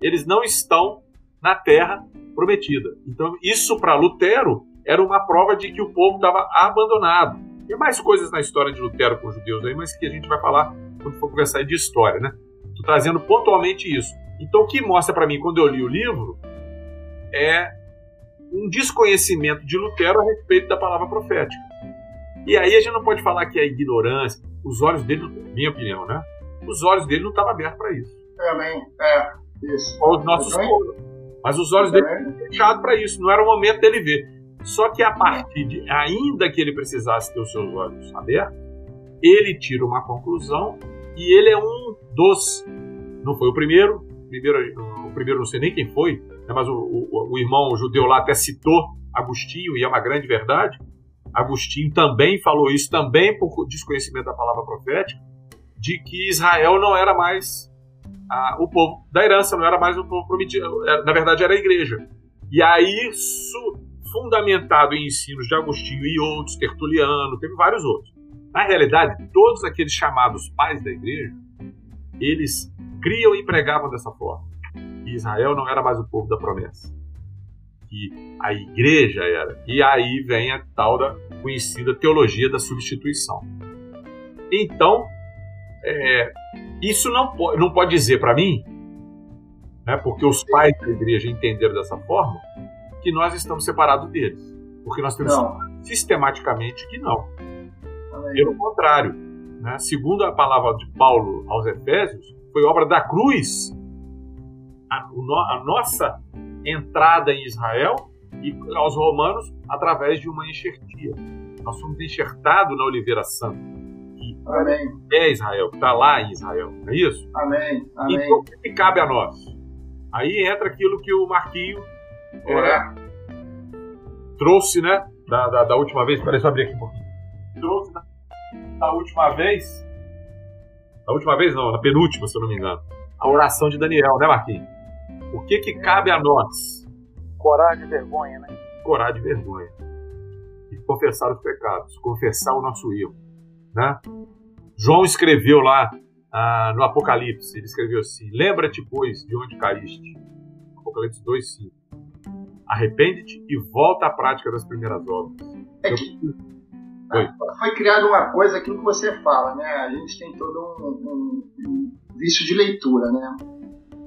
eles 0.00 0.26
não 0.26 0.42
estão 0.42 1.02
na 1.42 1.54
terra 1.54 2.04
prometida. 2.34 2.90
Então, 3.06 3.34
isso 3.42 3.78
para 3.78 3.94
Lutero 3.94 4.64
era 4.86 5.02
uma 5.02 5.20
prova 5.20 5.54
de 5.56 5.72
que 5.72 5.82
o 5.82 5.92
povo 5.92 6.16
estava 6.16 6.48
abandonado. 6.52 7.38
Tem 7.66 7.76
mais 7.76 8.00
coisas 8.00 8.30
na 8.30 8.40
história 8.40 8.72
de 8.72 8.80
Lutero 8.80 9.20
com 9.20 9.28
os 9.28 9.34
judeus 9.34 9.64
aí, 9.64 9.74
mas 9.74 9.94
que 9.96 10.06
a 10.06 10.10
gente 10.10 10.26
vai 10.26 10.40
falar 10.40 10.74
quando 11.02 11.18
for 11.18 11.28
conversar 11.28 11.62
de 11.62 11.74
história, 11.74 12.18
né? 12.18 12.32
Estou 12.68 12.84
trazendo 12.84 13.20
pontualmente 13.20 13.94
isso. 13.94 14.10
Então, 14.40 14.62
o 14.62 14.66
que 14.66 14.80
mostra 14.80 15.14
para 15.14 15.26
mim 15.26 15.38
quando 15.40 15.58
eu 15.58 15.66
li 15.66 15.82
o 15.82 15.88
livro 15.88 16.38
é 17.32 17.70
um 18.52 18.68
desconhecimento 18.68 19.64
de 19.66 19.76
Lutero 19.76 20.20
a 20.20 20.24
respeito 20.24 20.68
da 20.68 20.76
palavra 20.76 21.06
profética. 21.06 21.67
E 22.46 22.56
aí 22.56 22.74
a 22.76 22.80
gente 22.80 22.92
não 22.92 23.02
pode 23.02 23.22
falar 23.22 23.46
que 23.46 23.58
é 23.58 23.66
ignorância. 23.66 24.42
Os 24.64 24.82
olhos 24.82 25.02
dele, 25.04 25.26
minha 25.54 25.70
opinião, 25.70 26.06
né? 26.06 26.22
Os 26.66 26.82
olhos 26.82 27.06
dele 27.06 27.22
não 27.22 27.30
estavam 27.30 27.50
abertos 27.50 27.78
para 27.78 27.92
isso. 27.92 28.16
Também, 28.36 28.82
é. 29.00 29.32
Isso. 29.74 29.98
Os 30.02 30.24
nossos 30.24 30.54
mas 31.42 31.58
os 31.58 31.72
olhos 31.72 31.92
dele 31.92 32.04
estavam 32.06 32.32
fechados 32.36 32.82
para 32.82 32.96
isso, 32.96 33.20
não 33.22 33.30
era 33.30 33.42
o 33.42 33.46
momento 33.46 33.80
dele 33.80 34.00
ver. 34.00 34.28
Só 34.64 34.90
que 34.90 35.02
a 35.02 35.12
partir 35.12 35.64
de, 35.64 35.88
ainda 35.88 36.50
que 36.50 36.60
ele 36.60 36.74
precisasse 36.74 37.32
ter 37.32 37.40
os 37.40 37.50
seus 37.50 37.72
olhos 37.74 38.14
abertos, 38.14 38.56
ele 39.22 39.58
tira 39.58 39.84
uma 39.84 40.02
conclusão 40.04 40.78
e 41.16 41.38
ele 41.38 41.50
é 41.50 41.56
um 41.56 41.96
dos. 42.14 42.64
Não 43.24 43.36
foi 43.36 43.48
o 43.48 43.54
primeiro, 43.54 44.00
primeiro 44.28 44.58
o 45.06 45.12
primeiro 45.12 45.38
não 45.38 45.46
sei 45.46 45.60
nem 45.60 45.74
quem 45.74 45.88
foi, 45.92 46.16
né, 46.46 46.54
mas 46.54 46.68
o, 46.68 46.74
o, 46.74 47.32
o 47.32 47.38
irmão 47.38 47.74
judeu 47.76 48.04
lá 48.04 48.18
até 48.18 48.34
citou 48.34 48.98
Agostinho, 49.14 49.76
e 49.76 49.82
é 49.82 49.88
uma 49.88 50.00
grande 50.00 50.26
verdade. 50.26 50.78
Agostinho 51.34 51.92
também 51.92 52.40
falou 52.40 52.70
isso, 52.70 52.90
também 52.90 53.38
por 53.38 53.66
desconhecimento 53.66 54.26
da 54.26 54.34
palavra 54.34 54.64
profética, 54.64 55.20
de 55.76 55.98
que 56.02 56.28
Israel 56.28 56.80
não 56.80 56.96
era 56.96 57.14
mais 57.14 57.68
o 58.58 58.68
povo 58.68 59.06
da 59.10 59.24
herança, 59.24 59.56
não 59.56 59.64
era 59.64 59.78
mais 59.78 59.96
o 59.96 60.04
povo 60.04 60.26
prometido, 60.26 60.84
na 61.04 61.12
verdade 61.12 61.42
era 61.42 61.54
a 61.54 61.56
igreja. 61.56 61.96
E 62.50 62.62
aí, 62.62 63.10
su, 63.12 63.78
fundamentado 64.12 64.94
em 64.94 65.06
ensinos 65.06 65.46
de 65.46 65.54
Agostinho 65.54 66.04
e 66.04 66.18
outros, 66.20 66.56
Tertuliano, 66.56 67.38
teve 67.38 67.54
vários 67.54 67.84
outros. 67.84 68.12
Na 68.52 68.66
realidade, 68.66 69.28
todos 69.32 69.62
aqueles 69.64 69.92
chamados 69.92 70.48
pais 70.50 70.82
da 70.82 70.90
igreja, 70.90 71.34
eles 72.20 72.72
criam 73.02 73.34
e 73.34 73.44
pregavam 73.44 73.90
dessa 73.90 74.10
forma. 74.12 74.46
Que 75.04 75.14
Israel 75.14 75.54
não 75.54 75.68
era 75.68 75.82
mais 75.82 75.98
o 75.98 76.08
povo 76.08 76.28
da 76.28 76.36
promessa. 76.36 76.92
Que 77.88 78.36
a 78.40 78.52
igreja 78.52 79.22
era. 79.22 79.62
E 79.66 79.82
aí 79.82 80.22
vem 80.26 80.52
a 80.52 80.62
tal 80.76 80.98
da 80.98 81.16
conhecida 81.42 81.94
teologia 81.94 82.50
da 82.50 82.58
substituição. 82.58 83.40
Então, 84.52 85.06
é, 85.84 86.32
isso 86.82 87.10
não 87.10 87.34
pode, 87.36 87.58
não 87.58 87.72
pode 87.72 87.90
dizer 87.90 88.18
para 88.18 88.34
mim, 88.34 88.64
né, 89.86 89.96
porque 89.96 90.26
os 90.26 90.44
pais 90.44 90.76
da 90.78 90.88
igreja 90.88 91.30
entenderam 91.30 91.74
dessa 91.74 91.96
forma, 91.96 92.38
que 93.02 93.10
nós 93.12 93.34
estamos 93.34 93.64
separados 93.64 94.10
deles. 94.10 94.38
Porque 94.84 95.02
nós 95.02 95.16
temos 95.16 95.34
não. 95.34 95.82
sistematicamente 95.82 96.86
que 96.88 96.98
não. 96.98 97.26
Pelo 98.32 98.54
contrário, 98.56 99.14
né, 99.60 99.78
segundo 99.78 100.24
a 100.24 100.32
palavra 100.32 100.76
de 100.76 100.86
Paulo 100.92 101.44
aos 101.48 101.66
Efésios, 101.66 102.34
foi 102.52 102.64
obra 102.64 102.86
da 102.86 103.00
cruz 103.00 103.74
a, 104.90 104.96
a 104.96 105.62
nossa 105.64 106.20
entrada 106.64 107.32
em 107.32 107.44
Israel 107.44 107.96
e 108.42 108.54
aos 108.76 108.94
romanos 108.94 109.52
através 109.68 110.20
de 110.20 110.28
uma 110.28 110.46
enxertia. 110.48 111.14
Nós 111.62 111.78
somos 111.78 111.98
enxertados 112.00 112.76
na 112.76 112.84
Oliveira 112.84 113.22
Santa 113.24 113.78
Amém. 114.46 114.88
é 115.12 115.30
Israel, 115.30 115.70
que 115.70 115.76
está 115.76 115.92
lá 115.92 116.22
em 116.22 116.30
Israel, 116.30 116.70
não 116.70 116.92
é 116.92 116.96
isso? 116.96 117.28
Amém. 117.36 117.86
Amém. 117.96 118.16
Então, 118.16 118.38
o 118.38 118.42
que 118.44 118.72
cabe 118.72 119.00
a 119.00 119.06
nós? 119.06 119.36
Aí 120.12 120.48
entra 120.48 120.68
aquilo 120.68 121.00
que 121.00 121.12
o 121.12 121.26
Marquinho 121.26 121.82
é, 122.46 122.94
trouxe, 124.38 124.80
né? 124.80 125.06
Da, 125.28 125.48
da, 125.48 125.64
da, 125.64 125.76
última 125.76 126.06
vez, 126.06 126.22
peraí, 126.22 126.40
só 126.40 126.48
abrir 126.48 126.64
aqui 126.64 126.74
um 126.74 126.78
pouquinho. 126.78 127.04
Trouxe 127.60 127.92
da, 127.92 128.02
da 128.78 128.92
última 128.92 129.30
vez, 129.34 129.86
da 131.06 131.12
última 131.12 131.36
vez 131.36 131.54
não, 131.54 131.70
na 131.70 131.78
penúltima, 131.78 132.26
se 132.26 132.36
eu 132.36 132.40
não 132.40 132.48
me 132.48 132.56
engano, 132.56 132.80
a 133.18 133.28
oração 133.28 133.68
de 133.68 133.78
Daniel, 133.78 134.16
né, 134.18 134.26
Marquinhos? 134.26 134.77
O 135.32 135.44
que 135.44 135.58
que 135.58 135.74
cabe 135.74 136.10
a 136.10 136.18
nós? 136.18 136.86
Coragem 137.38 137.84
e 137.84 137.88
vergonha, 137.88 138.38
né? 138.38 138.48
Coragem 138.82 139.20
e 139.20 139.24
vergonha. 139.24 139.68
E 140.72 140.76
confessar 140.86 141.30
os 141.32 141.40
pecados, 141.40 141.98
confessar 141.98 142.54
o 142.54 142.62
nosso 142.62 142.92
erro, 142.92 143.14
né? 143.74 143.98
João 144.76 145.04
escreveu 145.04 145.60
lá 145.60 145.90
ah, 146.32 146.72
no 146.76 146.82
Apocalipse, 146.82 147.56
ele 147.56 147.66
escreveu 147.66 148.00
assim: 148.00 148.30
Lembra-te, 148.32 148.82
pois, 148.88 149.24
de 149.26 149.36
onde 149.36 149.56
caíste. 149.58 150.16
Apocalipse 150.76 151.22
2,5. 151.24 151.70
Arrepende-te 152.66 153.44
e 153.48 153.58
volta 153.70 154.06
à 154.06 154.10
prática 154.10 154.50
das 154.50 154.64
primeiras 154.64 155.06
obras. 155.06 155.46
É 155.82 155.94
que 155.94 156.18
foi. 157.10 157.28
foi 157.58 157.74
criada 157.74 158.06
uma 158.06 158.30
coisa, 158.30 158.58
aquilo 158.58 158.78
que 158.78 158.84
você 158.84 159.20
fala, 159.22 159.54
né? 159.54 159.64
A 159.64 159.90
gente 159.90 160.18
tem 160.18 160.32
todo 160.36 160.76
um, 160.80 161.10
um, 161.10 161.50
um 161.66 162.16
vício 162.16 162.44
de 162.46 162.54
leitura, 162.54 163.10
né? 163.10 163.57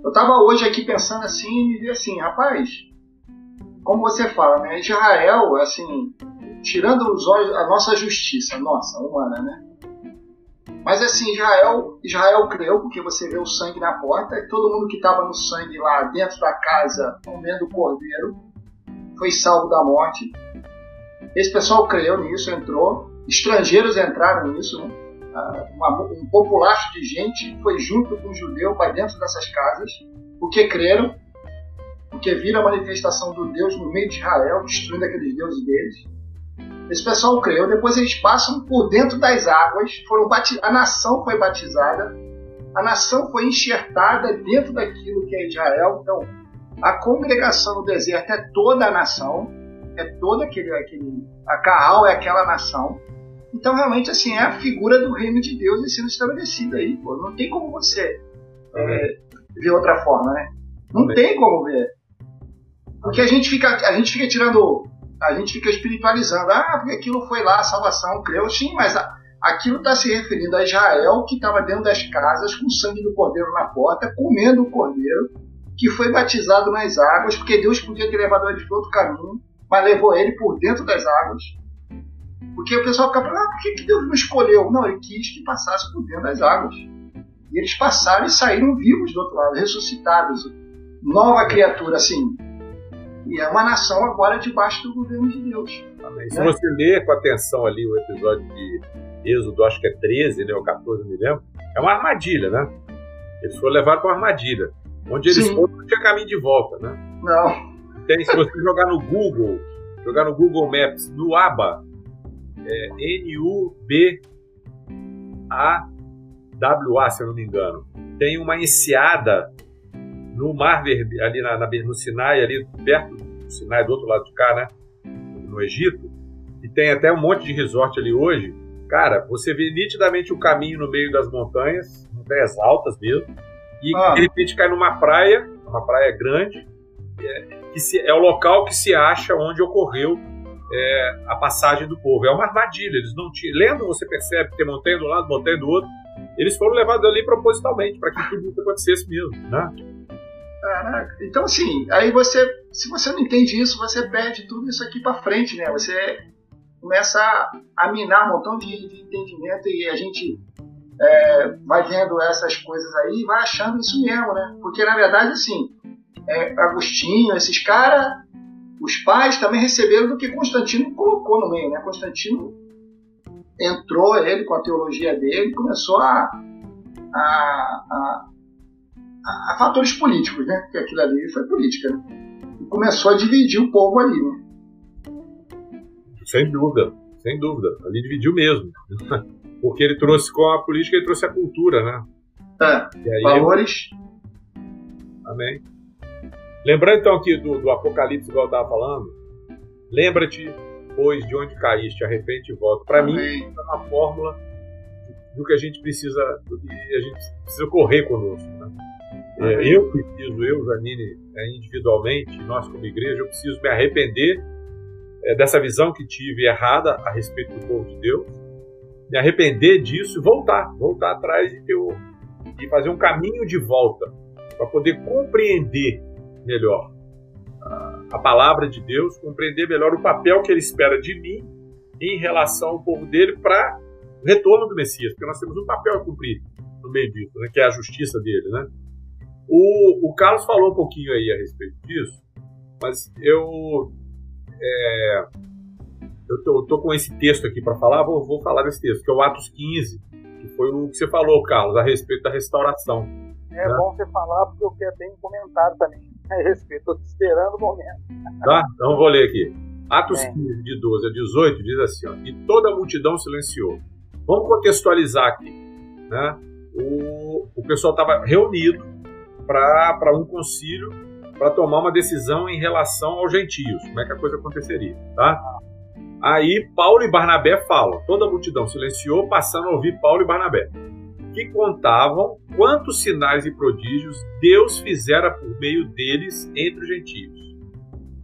Eu 0.04 0.10
estava 0.10 0.40
hoje 0.40 0.68
aqui 0.68 0.84
pensando 0.84 1.24
assim 1.26 1.48
e 1.48 1.68
me 1.68 1.80
vi 1.80 1.90
assim, 1.90 2.20
rapaz, 2.20 2.70
como 3.84 4.02
você 4.02 4.28
fala, 4.30 4.58
né? 4.64 4.80
Israel, 4.80 5.56
assim, 5.58 6.14
tirando 6.64 7.14
os 7.14 7.28
olhos, 7.28 7.56
a 7.56 7.68
nossa 7.68 7.96
justiça, 7.96 8.58
nossa, 8.58 9.00
humana, 9.00 9.42
né? 9.42 9.64
Mas 10.84 11.04
assim, 11.04 11.32
Israel, 11.34 12.00
Israel 12.04 12.48
creu, 12.48 12.80
porque 12.80 13.02
você 13.02 13.30
vê 13.30 13.38
o 13.38 13.46
sangue 13.46 13.80
na 13.80 13.94
porta, 13.94 14.36
e 14.36 14.48
todo 14.48 14.74
mundo 14.74 14.88
que 14.88 14.96
estava 14.96 15.24
no 15.24 15.34
sangue 15.36 15.78
lá 15.78 16.04
dentro 16.06 16.40
da 16.40 16.52
casa, 16.54 17.20
comendo 17.24 17.66
o 17.66 17.70
cordeiro, 17.70 18.36
foi 19.20 19.32
salvo 19.32 19.70
da 19.70 19.84
morte. 19.84 20.32
Esse 21.36 21.54
pessoal 21.54 21.88
creu 21.88 22.18
nisso, 22.18 22.50
entrou. 22.50 23.12
Estrangeiros 23.28 23.96
entraram 23.98 24.52
nisso, 24.52 24.80
né? 24.80 25.01
Uma, 25.76 26.02
um 26.04 26.26
populacho 26.28 26.92
de 26.94 27.04
gente 27.04 27.58
foi 27.62 27.80
junto 27.80 28.18
com 28.18 28.30
o 28.30 28.34
judeu 28.34 28.76
para 28.76 28.92
dentro 28.92 29.18
dessas 29.20 29.48
casas, 29.48 29.92
porque 30.40 30.68
creram, 30.68 31.16
porque 32.10 32.36
viram 32.36 32.62
a 32.62 32.72
manifestação 32.72 33.34
do 33.34 33.52
Deus 33.52 33.78
no 33.78 33.92
meio 33.92 34.10
de 34.10 34.18
Israel, 34.18 34.64
destruindo 34.64 35.06
aqueles 35.06 35.36
deuses 35.36 35.66
deles. 35.66 35.96
Esse 36.90 37.04
pessoal 37.04 37.40
creu, 37.40 37.70
depois 37.70 37.96
eles 37.96 38.16
passam 38.16 38.66
por 38.66 38.90
dentro 38.90 39.18
das 39.18 39.48
águas, 39.48 39.96
foram 40.08 40.28
a 40.62 40.72
nação 40.72 41.24
foi 41.24 41.38
batizada, 41.38 42.14
a 42.76 42.84
nação 42.84 43.32
foi 43.32 43.46
enxertada 43.46 44.34
dentro 44.34 44.74
daquilo 44.74 45.26
que 45.28 45.36
é 45.36 45.48
Israel. 45.48 46.00
Então, 46.02 46.20
a 46.82 46.94
congregação 46.94 47.76
no 47.76 47.86
deserto 47.86 48.32
é 48.32 48.50
toda 48.54 48.88
a 48.88 48.92
nação, 48.92 49.50
é 49.98 50.06
toda 50.20 50.46
aquele, 50.46 50.74
aquele 50.74 51.24
a 51.48 51.58
Carral 51.58 52.08
é 52.08 52.14
aquela 52.14 52.46
nação. 52.46 53.00
Então, 53.54 53.76
realmente, 53.76 54.10
assim, 54.10 54.34
é 54.34 54.40
a 54.40 54.60
figura 54.60 55.00
do 55.00 55.14
reino 55.14 55.42
de 55.42 55.58
Deus 55.58 55.94
sendo 55.94 56.08
estabelecida 56.08 56.78
aí, 56.78 56.96
pô. 56.98 57.18
Não 57.18 57.36
tem 57.36 57.50
como 57.50 57.72
você 57.72 58.20
é, 58.76 59.18
ver 59.56 59.72
outra 59.72 60.04
forma, 60.04 60.34
né? 60.34 60.50
Não 60.94 61.04
Amém. 61.04 61.16
tem 61.16 61.36
como 61.36 61.66
ver. 61.66 61.88
Porque 63.02 63.22
a 63.22 63.28
gente 63.28 63.50
fica, 63.50 63.68
a 63.68 63.94
gente 63.94 64.12
fica 64.14 64.28
tirando, 64.28 64.86
a 65.22 65.34
gente 65.34 65.54
fica 65.54 65.70
espiritualizando. 65.70 66.50
Ah, 66.52 66.80
porque 66.80 66.96
aquilo 66.96 67.28
foi 67.28 67.44
lá, 67.44 67.60
a 67.60 67.64
salvação, 67.64 68.24
creu. 68.24 68.50
Sim, 68.50 68.74
mas 68.74 68.96
a, 68.96 69.14
aquilo 69.42 69.78
está 69.78 69.96
se 69.96 70.14
referindo 70.14 70.56
a 70.56 70.64
Israel 70.64 71.26
que 71.26 71.36
estava 71.36 71.62
dentro 71.62 71.84
das 71.84 72.02
casas 72.04 72.56
com 72.56 72.68
o 72.68 72.72
sangue 72.72 73.04
do 73.04 73.14
cordeiro 73.14 73.52
na 73.54 73.66
porta, 73.66 74.14
comendo 74.16 74.64
o 74.64 74.72
cordeiro, 74.72 75.30
que 75.78 75.90
foi 75.90 76.12
batizado 76.12 76.72
nas 76.72 76.98
águas, 76.98 77.36
porque 77.36 77.62
Deus 77.62 77.82
podia 77.82 78.10
ter 78.10 78.18
levado 78.18 78.50
ele 78.50 78.66
por 78.66 78.78
outro 78.78 78.92
caminho, 78.92 79.42
mas 79.70 79.84
levou 79.84 80.16
ele 80.16 80.34
por 80.34 80.58
dentro 80.60 80.86
das 80.86 81.06
águas 81.06 81.44
porque 82.56 82.76
o 82.76 82.84
pessoal 82.84 83.08
fica 83.10 83.22
falando, 83.22 83.38
ah, 83.38 83.50
por 83.52 83.62
que, 83.62 83.72
que 83.76 83.88
Deus 83.88 84.04
não 84.06 84.14
escolheu? 84.14 84.72
Não, 84.72 84.86
ele 84.88 85.00
quis 85.00 85.34
que 85.34 85.44
passasse 85.44 85.92
por 85.94 86.04
dentro 86.06 86.24
das 86.24 86.42
águas. 86.42 86.76
E 86.76 87.60
eles 87.60 87.74
passaram 87.78 88.26
e 88.26 88.30
saíram 88.30 88.76
vivos 88.76 89.14
do 89.14 89.20
outro 89.20 89.36
lado, 89.36 89.56
ressuscitados. 89.56 90.52
Nova 91.02 91.48
criatura, 91.48 91.98
assim. 91.98 92.36
E 93.28 93.40
é 93.40 93.48
uma 93.50 93.64
nação 93.64 94.04
agora 94.06 94.38
debaixo 94.38 94.84
do 94.84 94.94
governo 94.94 95.30
de 95.30 95.42
Deus. 95.42 95.86
Né? 95.98 96.28
Se 96.30 96.44
você 96.44 96.68
ler 96.78 97.06
com 97.06 97.12
atenção 97.14 97.66
ali 97.66 97.86
o 97.88 97.98
episódio 97.98 98.46
de 98.48 98.82
Êxodo, 99.26 99.64
acho 99.64 99.80
que 99.80 99.88
é 99.88 99.96
13, 99.96 100.46
né, 100.46 100.54
ou 100.54 100.64
14, 100.64 101.08
me 101.08 101.18
lembro, 101.18 101.44
é 101.76 101.80
uma 101.80 101.94
armadilha, 101.94 102.50
né? 102.50 102.68
Eles 103.42 103.56
foram 103.58 103.74
levados 103.74 104.02
para 104.02 104.12
uma 104.12 104.16
armadilha. 104.16 104.72
Onde 105.10 105.30
eles 105.30 105.46
Sim. 105.46 105.56
foram, 105.56 105.76
não 105.76 105.86
tinha 105.86 106.02
caminho 106.02 106.28
de 106.28 106.40
volta, 106.40 106.78
né? 106.80 107.20
Não. 107.24 107.72
Tem, 108.06 108.24
se 108.24 108.36
você 108.36 108.60
jogar 108.60 108.88
no 108.88 109.00
Google, 109.00 109.60
jogar 110.04 110.26
no 110.26 110.36
Google 110.36 110.70
Maps, 110.70 111.10
no 111.10 111.36
ABA, 111.36 111.84
é, 112.66 112.90
N-U-B-A-W-A, 112.98 114.30
se 117.10 117.24
eu 117.24 117.28
não 117.28 117.34
me 117.34 117.44
engano. 117.44 117.86
Tem 118.18 118.38
uma 118.38 118.58
enseada 118.58 119.52
no 120.36 120.54
Mar 120.54 120.84
Vermelho, 120.84 121.24
ali 121.24 121.42
na, 121.42 121.58
na, 121.58 121.68
no 121.68 121.94
Sinai, 121.94 122.44
ali 122.44 122.66
perto 122.84 123.16
do 123.16 123.52
Sinai, 123.52 123.86
do 123.86 123.92
outro 123.92 124.08
lado 124.08 124.24
de 124.26 124.34
cá, 124.34 124.56
né? 124.56 124.68
No 125.48 125.62
Egito. 125.62 126.12
E 126.64 126.70
tem 126.70 126.92
até 126.92 127.12
um 127.12 127.20
monte 127.20 127.46
de 127.46 127.54
resort 127.54 128.00
ali 128.00 128.14
hoje. 128.14 128.54
Cara, 128.88 129.26
você 129.28 129.54
vê 129.54 129.72
nitidamente 129.72 130.34
o 130.34 130.38
caminho 130.38 130.80
no 130.80 130.90
meio 130.90 131.12
das 131.12 131.30
montanhas, 131.32 132.08
montanhas 132.14 132.58
altas 132.60 133.00
mesmo. 133.00 133.36
E 133.82 133.96
ah. 133.96 134.14
de 134.14 134.22
repente 134.22 134.56
cai 134.56 134.70
numa 134.70 134.98
praia, 135.00 135.50
uma 135.66 135.86
praia 135.86 136.12
grande, 136.12 136.68
é, 137.20 137.42
que 137.74 137.80
se, 137.80 138.00
é 138.00 138.14
o 138.14 138.20
local 138.20 138.66
que 138.66 138.76
se 138.76 138.94
acha 138.94 139.36
onde 139.36 139.62
ocorreu 139.62 140.20
é, 140.74 141.24
a 141.28 141.36
passagem 141.36 141.88
do 141.88 142.00
povo. 142.00 142.26
É 142.26 142.32
uma 142.32 142.46
armadilha. 142.46 142.98
Eles 142.98 143.16
não 143.16 143.32
tinham. 143.32 143.58
Lendo, 143.58 143.88
você 143.88 144.06
percebe 144.08 144.52
que 144.52 144.58
tem 144.58 144.66
montanha 144.66 144.98
do 144.98 145.06
lado, 145.06 145.28
montanha 145.28 145.58
do 145.58 145.68
outro. 145.68 145.90
Eles 146.38 146.58
foram 146.58 146.74
levados 146.74 147.06
ali 147.06 147.24
propositalmente, 147.26 148.00
para 148.00 148.12
que 148.12 148.30
tudo 148.30 148.62
acontecesse 148.62 149.08
mesmo. 149.08 149.32
Né? 149.50 149.74
Caraca. 150.62 151.18
Então, 151.22 151.44
assim, 151.44 151.88
aí 151.92 152.12
você, 152.12 152.48
se 152.72 152.90
você 152.90 153.12
não 153.12 153.20
entende 153.20 153.60
isso, 153.60 153.78
você 153.78 154.08
perde 154.08 154.48
tudo 154.48 154.70
isso 154.70 154.84
aqui 154.84 155.00
para 155.00 155.22
frente, 155.22 155.58
né? 155.58 155.72
Você 155.72 156.20
começa 156.80 157.20
a, 157.76 157.92
minar 157.92 158.28
um 158.28 158.38
montão 158.38 158.58
de, 158.58 158.68
de 158.68 159.02
entendimento 159.02 159.68
e 159.68 159.88
a 159.90 159.96
gente 159.96 160.40
é, 161.02 161.48
vai 161.66 161.84
vendo 161.88 162.22
essas 162.22 162.58
coisas 162.58 162.94
aí 162.98 163.22
e 163.22 163.26
vai 163.26 163.42
achando 163.42 163.80
isso 163.80 164.02
mesmo, 164.02 164.34
né? 164.34 164.58
Porque, 164.62 164.86
na 164.86 164.96
verdade, 164.96 165.32
assim, 165.32 165.70
é, 166.28 166.54
Agostinho, 166.60 167.36
esses 167.36 167.64
caras 167.64 168.06
os 168.82 168.98
pais 169.04 169.40
também 169.40 169.62
receberam 169.62 170.10
do 170.10 170.18
que 170.18 170.30
Constantino 170.30 170.96
colocou 170.96 171.40
no 171.40 171.50
meio. 171.52 171.70
Né? 171.70 171.80
Constantino 171.82 172.52
entrou, 173.60 174.18
ele 174.18 174.44
com 174.44 174.56
a 174.56 174.64
teologia 174.64 175.18
dele, 175.18 175.54
começou 175.54 176.00
a, 176.00 176.32
a, 177.14 177.20
a, 177.92 178.28
a, 179.24 179.54
a 179.54 179.56
fatores 179.60 179.94
políticos, 179.94 180.48
né? 180.48 180.62
porque 180.62 180.80
aquilo 180.80 181.02
ali 181.02 181.32
foi 181.32 181.48
política. 181.48 181.96
Né? 181.96 182.04
E 182.60 182.66
começou 182.66 183.12
a 183.12 183.18
dividir 183.18 183.62
o 183.62 183.72
povo 183.72 184.00
ali. 184.00 184.20
Né? 184.20 184.44
Sem 186.26 186.52
dúvida, 186.52 186.92
sem 187.20 187.40
dúvida. 187.40 187.68
Ali 187.86 188.02
dividiu 188.02 188.34
mesmo. 188.34 188.72
Porque 189.62 189.84
ele 189.84 189.96
trouxe 189.96 190.34
com 190.34 190.50
a 190.50 190.64
política, 190.64 190.98
ele 190.98 191.06
trouxe 191.06 191.24
a 191.24 191.32
cultura, 191.32 191.84
né? 191.84 192.04
É, 192.60 193.22
valores. 193.22 193.92
Amém. 195.24 195.62
Lembrando 196.66 197.00
então 197.00 197.16
aqui 197.16 197.38
do, 197.38 197.60
do 197.60 197.72
Apocalipse, 197.72 198.30
igual 198.30 198.46
eu 198.46 198.50
estava 198.50 198.70
falando, 198.70 199.14
lembra-te, 199.92 200.54
pois, 200.96 201.26
de 201.28 201.36
onde 201.36 201.56
caíste, 201.56 202.04
arrepende 202.04 202.52
e 202.52 202.56
volta. 202.56 202.86
Para 202.86 203.02
mim, 203.02 203.18
é 203.18 203.62
uma 203.62 203.80
fórmula 203.90 204.40
do 205.36 205.44
que 205.44 205.54
a 205.54 205.58
gente 205.58 205.82
precisa, 205.82 206.22
do 206.48 206.60
que 206.60 206.72
a 206.72 207.02
gente 207.02 207.20
precisa 207.44 207.68
correr 207.68 208.04
conosco. 208.04 208.48
Né? 208.48 208.72
É, 209.40 209.76
eu 209.76 209.90
preciso, 209.90 210.44
eu, 210.44 210.66
Janine, 210.66 211.18
é, 211.36 211.56
individualmente, 211.56 212.38
nós 212.44 212.68
como 212.68 212.86
igreja, 212.86 213.22
eu 213.22 213.28
preciso 213.28 213.60
me 213.62 213.70
arrepender 213.70 214.44
é, 215.24 215.36
dessa 215.36 215.60
visão 215.60 215.92
que 215.92 216.06
tive 216.06 216.48
errada 216.48 216.92
a 216.92 217.12
respeito 217.12 217.58
do 217.58 217.66
povo 217.66 217.86
de 217.86 218.00
Deus, 218.00 218.28
me 219.10 219.18
arrepender 219.18 219.82
disso 219.82 220.20
e 220.20 220.22
voltar, 220.22 220.72
voltar 220.78 221.14
atrás 221.14 221.52
e, 221.52 221.62
ter 221.64 221.76
o, 221.76 221.90
e 222.60 222.68
fazer 222.70 222.90
um 222.90 222.98
caminho 222.98 223.46
de 223.46 223.58
volta 223.58 224.14
para 224.58 224.68
poder 224.68 225.04
compreender 225.04 226.11
melhor 226.46 226.92
a 228.12 228.20
palavra 228.20 228.68
de 228.68 228.82
Deus, 228.82 229.18
compreender 229.20 229.68
melhor 229.68 229.94
o 229.94 230.02
papel 230.02 230.42
que 230.42 230.52
ele 230.52 230.60
espera 230.60 231.00
de 231.00 231.20
mim 231.20 231.48
em 232.02 232.18
relação 232.18 232.70
ao 232.70 232.84
povo 232.84 233.06
dele 233.06 233.38
para 233.38 233.80
o 234.22 234.26
retorno 234.26 234.68
do 234.68 234.76
Messias, 234.76 235.14
porque 235.14 235.26
nós 235.26 235.40
temos 235.40 235.56
um 235.58 235.66
papel 235.66 235.96
a 235.96 236.04
cumprir 236.04 236.42
no 236.82 236.92
meio 236.92 237.12
disso, 237.12 237.40
né, 237.40 237.50
que 237.54 237.60
é 237.60 237.66
a 237.66 237.70
justiça 237.70 238.20
dele. 238.20 238.50
Né? 238.50 238.68
O, 239.48 240.10
o 240.10 240.16
Carlos 240.16 240.46
falou 240.46 240.72
um 240.72 240.76
pouquinho 240.76 241.12
aí 241.14 241.32
a 241.32 241.38
respeito 241.38 241.76
disso, 241.86 242.22
mas 242.82 243.12
eu 243.22 243.92
é, 244.60 245.26
eu 246.30 246.44
tô, 246.44 246.66
tô, 246.66 246.82
com 246.82 246.94
esse 246.94 247.16
texto 247.18 247.46
aqui 247.46 247.62
para 247.62 247.76
falar, 247.76 248.04
vou, 248.04 248.26
vou 248.26 248.42
falar 248.42 248.64
desse 248.64 248.82
texto, 248.82 249.04
que 249.04 249.12
é 249.12 249.14
o 249.14 249.22
Atos 249.22 249.50
15, 249.50 250.00
que 250.42 250.48
foi 250.56 250.72
o 250.72 250.88
que 250.90 250.96
você 250.96 251.08
falou, 251.08 251.42
Carlos, 251.44 251.76
a 251.76 251.84
respeito 251.84 252.24
da 252.24 252.32
restauração. 252.32 253.04
É 253.52 253.68
né? 253.68 253.76
bom 253.78 253.94
você 253.94 254.06
falar, 254.08 254.46
porque 254.48 254.64
eu 254.64 254.72
quero 254.72 255.14
um 255.14 255.18
comentário 255.22 255.78
também. 255.78 256.11
Estou 256.72 256.98
te 256.98 257.06
esperando 257.06 257.56
o 257.56 257.60
momento. 257.60 258.02
Tá? 258.44 258.64
Então 258.74 258.98
vou 258.98 259.08
ler 259.08 259.28
aqui. 259.28 259.54
Atos 259.90 260.22
é. 260.22 260.32
15, 260.32 260.64
de 260.64 260.80
12 260.80 261.08
a 261.08 261.12
18, 261.12 261.64
diz 261.64 261.80
assim: 261.80 262.08
ó, 262.08 262.14
E 262.26 262.34
toda 262.46 262.72
a 262.72 262.76
multidão 262.76 263.18
silenciou. 263.18 263.80
Vamos 264.26 264.48
contextualizar 264.48 265.28
aqui. 265.28 265.52
Né? 266.10 266.38
O, 266.74 267.48
o 267.56 267.64
pessoal 267.68 267.94
estava 267.94 268.26
reunido 268.26 268.84
para 269.46 270.18
um 270.18 270.26
concílio 270.26 270.92
para 271.38 271.50
tomar 271.50 271.80
uma 271.80 271.92
decisão 271.92 272.48
em 272.48 272.60
relação 272.60 273.12
aos 273.14 273.32
gentios. 273.32 273.82
Como 273.82 274.00
é 274.00 274.06
que 274.06 274.14
a 274.14 274.16
coisa 274.16 274.38
aconteceria? 274.38 274.96
Tá? 275.16 275.42
Aí 276.22 276.70
Paulo 276.76 277.04
e 277.04 277.12
Barnabé 277.12 277.58
falam. 277.66 278.02
Toda 278.06 278.26
a 278.26 278.30
multidão 278.30 278.68
silenciou, 278.68 279.28
passando 279.28 279.68
a 279.68 279.72
ouvir 279.72 280.00
Paulo 280.00 280.22
e 280.22 280.26
Barnabé 280.26 280.70
que 281.34 281.50
contavam 281.50 282.38
quantos 282.56 283.02
sinais 283.02 283.46
e 283.46 283.52
prodígios 283.52 284.18
Deus 284.42 284.80
fizera 284.80 285.32
por 285.32 285.60
meio 285.60 285.86
deles 285.90 286.52
entre 286.56 286.82
os 286.82 286.88
gentios. 286.88 287.40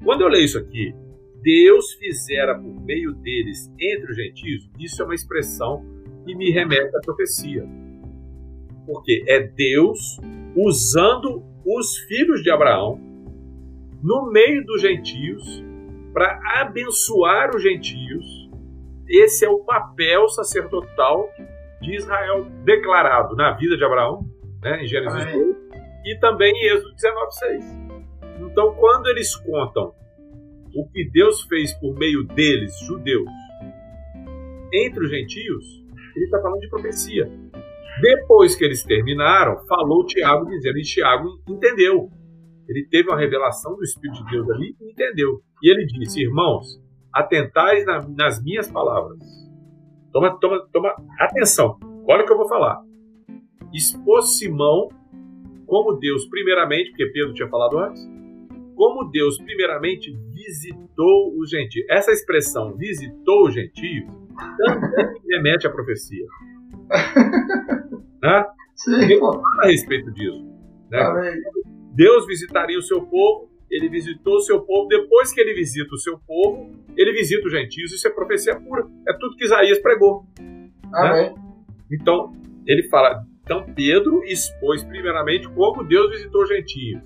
Quando 0.04 0.22
eu 0.22 0.28
leio 0.28 0.46
isso 0.46 0.58
aqui, 0.58 0.94
Deus 1.42 1.94
fizera 1.94 2.56
por 2.56 2.82
meio 2.82 3.14
deles 3.14 3.72
entre 3.80 4.12
os 4.12 4.18
gentios, 4.18 4.70
isso 4.80 5.02
é 5.02 5.06
uma 5.06 5.16
expressão 5.16 5.86
que 6.26 6.36
me 6.36 6.52
remete 6.52 6.96
à 6.96 7.00
profecia. 7.00 7.66
Porque 8.86 9.24
é 9.28 9.42
Deus 9.42 10.20
usando 10.56 11.44
os 11.66 11.98
filhos 12.00 12.42
de 12.42 12.50
Abraão 12.50 13.00
no 14.02 14.32
meio 14.32 14.66
dos 14.66 14.82
gentios 14.82 15.64
para 16.14 16.40
abençoar 16.62 17.56
os 17.56 17.62
gentios. 17.62 18.50
Esse 19.08 19.46
é 19.46 19.50
o 19.50 19.60
papel 19.60 20.28
sacerdotal 20.30 21.30
de 21.82 21.96
Israel 21.96 22.46
declarado 22.64 23.36
na 23.36 23.52
vida 23.52 23.78
de 23.78 23.84
Abraão, 23.84 24.26
né, 24.62 24.84
em 24.84 24.88
Gênesis 24.88 25.22
Amém. 25.22 25.34
2, 25.34 25.58
e 26.06 26.20
também 26.20 26.52
em 26.52 26.68
Êxodo 26.74 26.96
19:6. 26.96 27.88
Então, 28.40 28.74
quando 28.76 29.08
eles 29.08 29.36
contam 29.36 29.94
o 30.76 30.88
que 30.90 31.10
Deus 31.12 31.42
fez 31.44 31.74
por 31.74 31.96
meio 31.98 32.24
deles, 32.24 32.78
judeus, 32.86 33.30
entre 34.74 35.04
os 35.04 35.10
gentios, 35.10 35.84
Ele 36.16 36.26
está 36.26 36.42
falando 36.42 36.60
de 36.60 36.70
profecia. 36.70 37.30
Depois 38.02 38.56
que 38.56 38.64
eles 38.64 38.84
terminaram, 38.84 39.66
falou 39.66 40.06
Tiago 40.06 40.46
dizendo, 40.46 40.78
e 40.78 40.84
Tiago 40.84 41.42
entendeu. 41.48 42.10
Ele 42.68 42.86
teve 42.90 43.10
uma 43.10 43.18
revelação 43.18 43.76
do 43.76 43.84
Espírito 43.84 44.24
de 44.26 44.32
Deus 44.32 44.50
ali 44.52 44.76
e 44.80 44.92
entendeu. 44.92 45.42
E 45.64 45.72
ele 45.72 45.86
disse: 45.86 46.22
Irmãos, 46.22 46.80
atentais 47.14 47.86
na, 47.86 48.08
nas 48.10 48.44
minhas 48.44 48.70
palavras. 48.70 49.20
Toma, 50.12 50.38
toma, 50.40 50.68
toma 50.72 50.96
atenção. 51.20 51.78
Olha 52.08 52.24
o 52.24 52.26
que 52.26 52.34
eu 52.34 52.38
vou 52.38 52.48
falar. 52.48 52.82
Expôs 53.74 54.38
Simão 54.38 54.90
como 55.66 55.94
Deus, 55.94 56.26
primeiramente, 56.26 56.90
porque 56.92 57.08
Pedro 57.08 57.34
tinha 57.34 57.50
falado 57.50 57.78
antes, 57.78 58.02
como 58.76 59.10
Deus, 59.12 59.38
primeiramente, 59.38 60.16
visitou 60.34 61.38
os 61.38 61.50
gentios. 61.50 61.86
Essa 61.90 62.12
expressão, 62.12 62.76
visitou 62.76 63.48
os 63.48 63.54
gentios, 63.54 64.08
também 64.58 65.22
remete 65.30 65.68
à 65.68 65.70
profecia. 65.70 66.26
né? 68.22 68.46
Sim. 68.76 69.20
fala 69.20 69.42
a 69.64 69.68
respeito 69.68 70.12
disso. 70.12 70.46
Né? 70.90 71.02
Deus 71.96 72.28
visitaria 72.28 72.78
o 72.78 72.82
seu 72.84 73.02
povo, 73.02 73.50
ele 73.70 73.90
visitou 73.90 74.36
o 74.36 74.42
seu 74.42 74.62
povo, 74.62 74.88
depois 74.88 75.34
que 75.34 75.42
ele 75.42 75.54
visita 75.54 75.94
o 75.94 75.98
seu 75.98 76.18
povo, 76.20 76.72
ele 76.96 77.12
visita 77.14 77.46
os 77.46 77.52
gentios, 77.52 77.92
isso 77.92 78.08
é 78.08 78.12
profecia 78.12 78.60
pura. 78.60 78.88
É 79.08 79.14
tudo 79.14 79.36
que 79.36 79.46
Isaías 79.46 79.80
pregou. 79.80 80.26
Né? 80.40 81.36
Então, 81.92 82.34
ele 82.66 82.84
fala, 82.90 83.24
então 83.44 83.66
Pedro 83.74 84.24
expôs 84.24 84.84
primeiramente 84.84 85.48
como 85.50 85.84
Deus 85.84 86.12
visitou 86.12 86.44
os 86.44 86.50
gentios, 86.50 87.02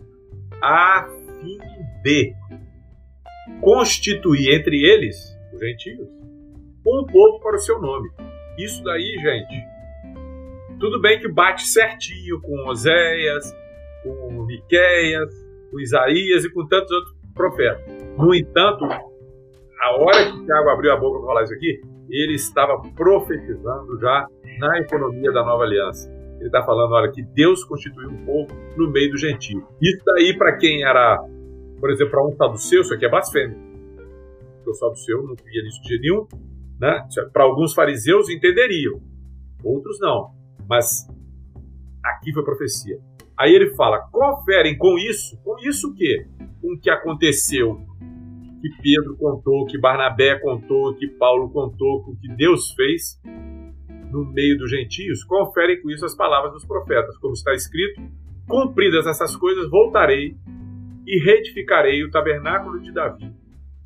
a 0.62 1.08
fim 1.40 1.58
de 2.04 2.34
constituir 3.60 4.56
entre 4.56 4.84
eles, 4.84 5.18
os 5.54 5.60
gentios, 5.60 6.08
um 6.88 7.06
povo 7.06 7.40
para 7.40 7.56
o 7.56 7.60
seu 7.60 7.80
nome. 7.80 8.10
Isso 8.58 8.84
daí, 8.84 9.16
gente, 9.20 9.72
tudo 10.80 11.00
bem 11.00 11.20
que 11.20 11.28
bate 11.28 11.68
certinho 11.68 12.42
com 12.42 12.68
Oséias, 12.68 13.56
com 14.04 14.46
Miqueias, 14.46 15.32
com 15.72 15.80
Isaías 15.80 16.44
e 16.44 16.54
com 16.54 16.68
tantos 16.68 16.92
outros 16.92 17.16
profetas. 17.34 17.82
No 18.18 18.36
entanto, 18.36 18.86
a 18.86 19.96
hora 19.98 20.32
que 20.32 20.46
Tiago 20.46 20.70
abriu 20.70 20.92
a 20.92 20.98
boca 20.98 21.20
para 21.20 21.28
falar 21.28 21.44
isso 21.44 21.54
aqui, 21.54 21.82
ele 22.10 22.34
estava 22.34 22.78
profetizando 22.96 24.00
já 24.00 24.28
na 24.60 24.78
economia 24.80 25.32
da 25.32 25.44
nova 25.44 25.64
aliança. 25.64 26.12
Ele 26.38 26.48
está 26.48 26.64
falando, 26.64 26.92
olha, 26.94 27.12
que 27.12 27.22
Deus 27.22 27.64
constituiu 27.64 28.10
um 28.10 28.26
povo 28.26 28.48
no 28.76 28.92
meio 28.92 29.12
do 29.12 29.18
gentio. 29.18 29.66
Isso 29.82 30.04
daí, 30.06 30.36
para 30.38 30.58
quem 30.58 30.84
era, 30.84 31.24
por 31.80 31.90
exemplo, 31.90 32.12
para 32.12 32.28
um 32.28 32.36
saduceu, 32.36 32.82
isso 32.82 32.94
aqui 32.94 33.06
é 33.06 33.10
blasfêmia. 33.10 33.58
Porque 34.56 34.70
o 34.70 34.74
saduceu 34.74 35.24
não 35.24 35.36
queria 35.36 35.68
isso 35.68 35.82
de 35.84 36.00
nenhum. 36.00 36.28
Né? 36.80 37.08
Para 37.32 37.44
alguns 37.44 37.74
fariseus 37.74 38.28
entenderiam, 38.28 39.00
outros 39.64 40.00
não. 40.00 40.32
Mas 40.68 41.08
aqui 42.04 42.34
foi 42.34 42.44
profecia. 42.44 43.00
Aí 43.42 43.56
ele 43.56 43.74
fala: 43.74 44.08
conferem 44.12 44.78
com 44.78 45.00
isso, 45.00 45.36
com 45.44 45.58
isso 45.68 45.90
o 45.90 45.96
quê? 45.96 46.28
Com 46.62 46.74
o 46.76 46.80
que 46.80 46.92
aconteceu, 46.92 47.76
que 48.62 48.70
Pedro 48.84 49.18
contou, 49.18 49.66
que 49.66 49.80
Barnabé 49.80 50.38
contou, 50.40 50.94
que 50.94 51.08
Paulo 51.08 51.50
contou, 51.50 52.04
com 52.04 52.12
o 52.12 52.20
que 52.20 52.28
Deus 52.36 52.72
fez 52.76 53.20
no 54.12 54.32
meio 54.32 54.60
dos 54.60 54.70
gentios, 54.70 55.24
conferem 55.24 55.82
com 55.82 55.90
isso 55.90 56.06
as 56.06 56.16
palavras 56.16 56.54
dos 56.54 56.64
profetas, 56.64 57.18
como 57.18 57.34
está 57.34 57.52
escrito: 57.54 58.00
Cumpridas 58.48 59.08
essas 59.08 59.36
coisas, 59.36 59.68
voltarei 59.72 60.36
e 61.08 61.18
reedificarei 61.18 62.04
o 62.04 62.12
tabernáculo 62.12 62.80
de 62.80 62.94
Davi, 62.94 63.34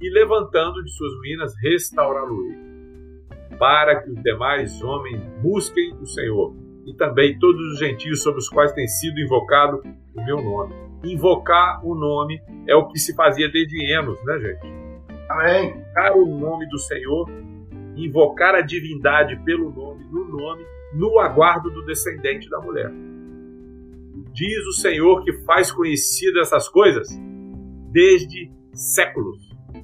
e 0.01 0.09
levantando 0.09 0.83
de 0.83 0.91
suas 0.91 1.13
ruínas, 1.15 1.53
restaurá-lo-ei, 1.63 3.57
para 3.57 4.01
que 4.01 4.11
os 4.11 4.21
demais 4.21 4.81
homens 4.81 5.21
busquem 5.41 5.93
o 6.01 6.05
Senhor, 6.05 6.64
e 6.85 6.93
também 6.93 7.37
todos 7.39 7.73
os 7.73 7.79
gentios 7.79 8.21
sobre 8.21 8.39
os 8.39 8.49
quais 8.49 8.71
tem 8.73 8.87
sido 8.87 9.19
invocado 9.19 9.81
o 10.15 10.23
meu 10.23 10.41
nome. 10.41 10.73
Invocar 11.03 11.85
o 11.85 11.95
nome 11.95 12.41
é 12.67 12.75
o 12.75 12.87
que 12.87 12.99
se 12.99 13.15
fazia 13.15 13.49
desde 13.49 13.93
Enos, 13.93 14.23
né, 14.23 14.39
gente? 14.39 14.67
Amém. 15.29 15.69
Invocar 15.69 16.17
o 16.17 16.25
nome 16.25 16.67
do 16.69 16.77
Senhor 16.77 17.29
invocar 17.95 18.55
a 18.55 18.61
divindade 18.61 19.37
pelo 19.43 19.71
nome, 19.71 20.05
no 20.11 20.25
nome, 20.25 20.65
no 20.93 21.19
aguardo 21.19 21.69
do 21.69 21.85
descendente 21.85 22.49
da 22.49 22.59
mulher. 22.59 22.91
Diz 24.33 24.67
o 24.67 24.73
Senhor 24.73 25.23
que 25.23 25.31
faz 25.43 25.71
conhecidas 25.71 26.47
essas 26.47 26.67
coisas 26.67 27.07
desde 27.91 28.51
séculos. 28.73 29.37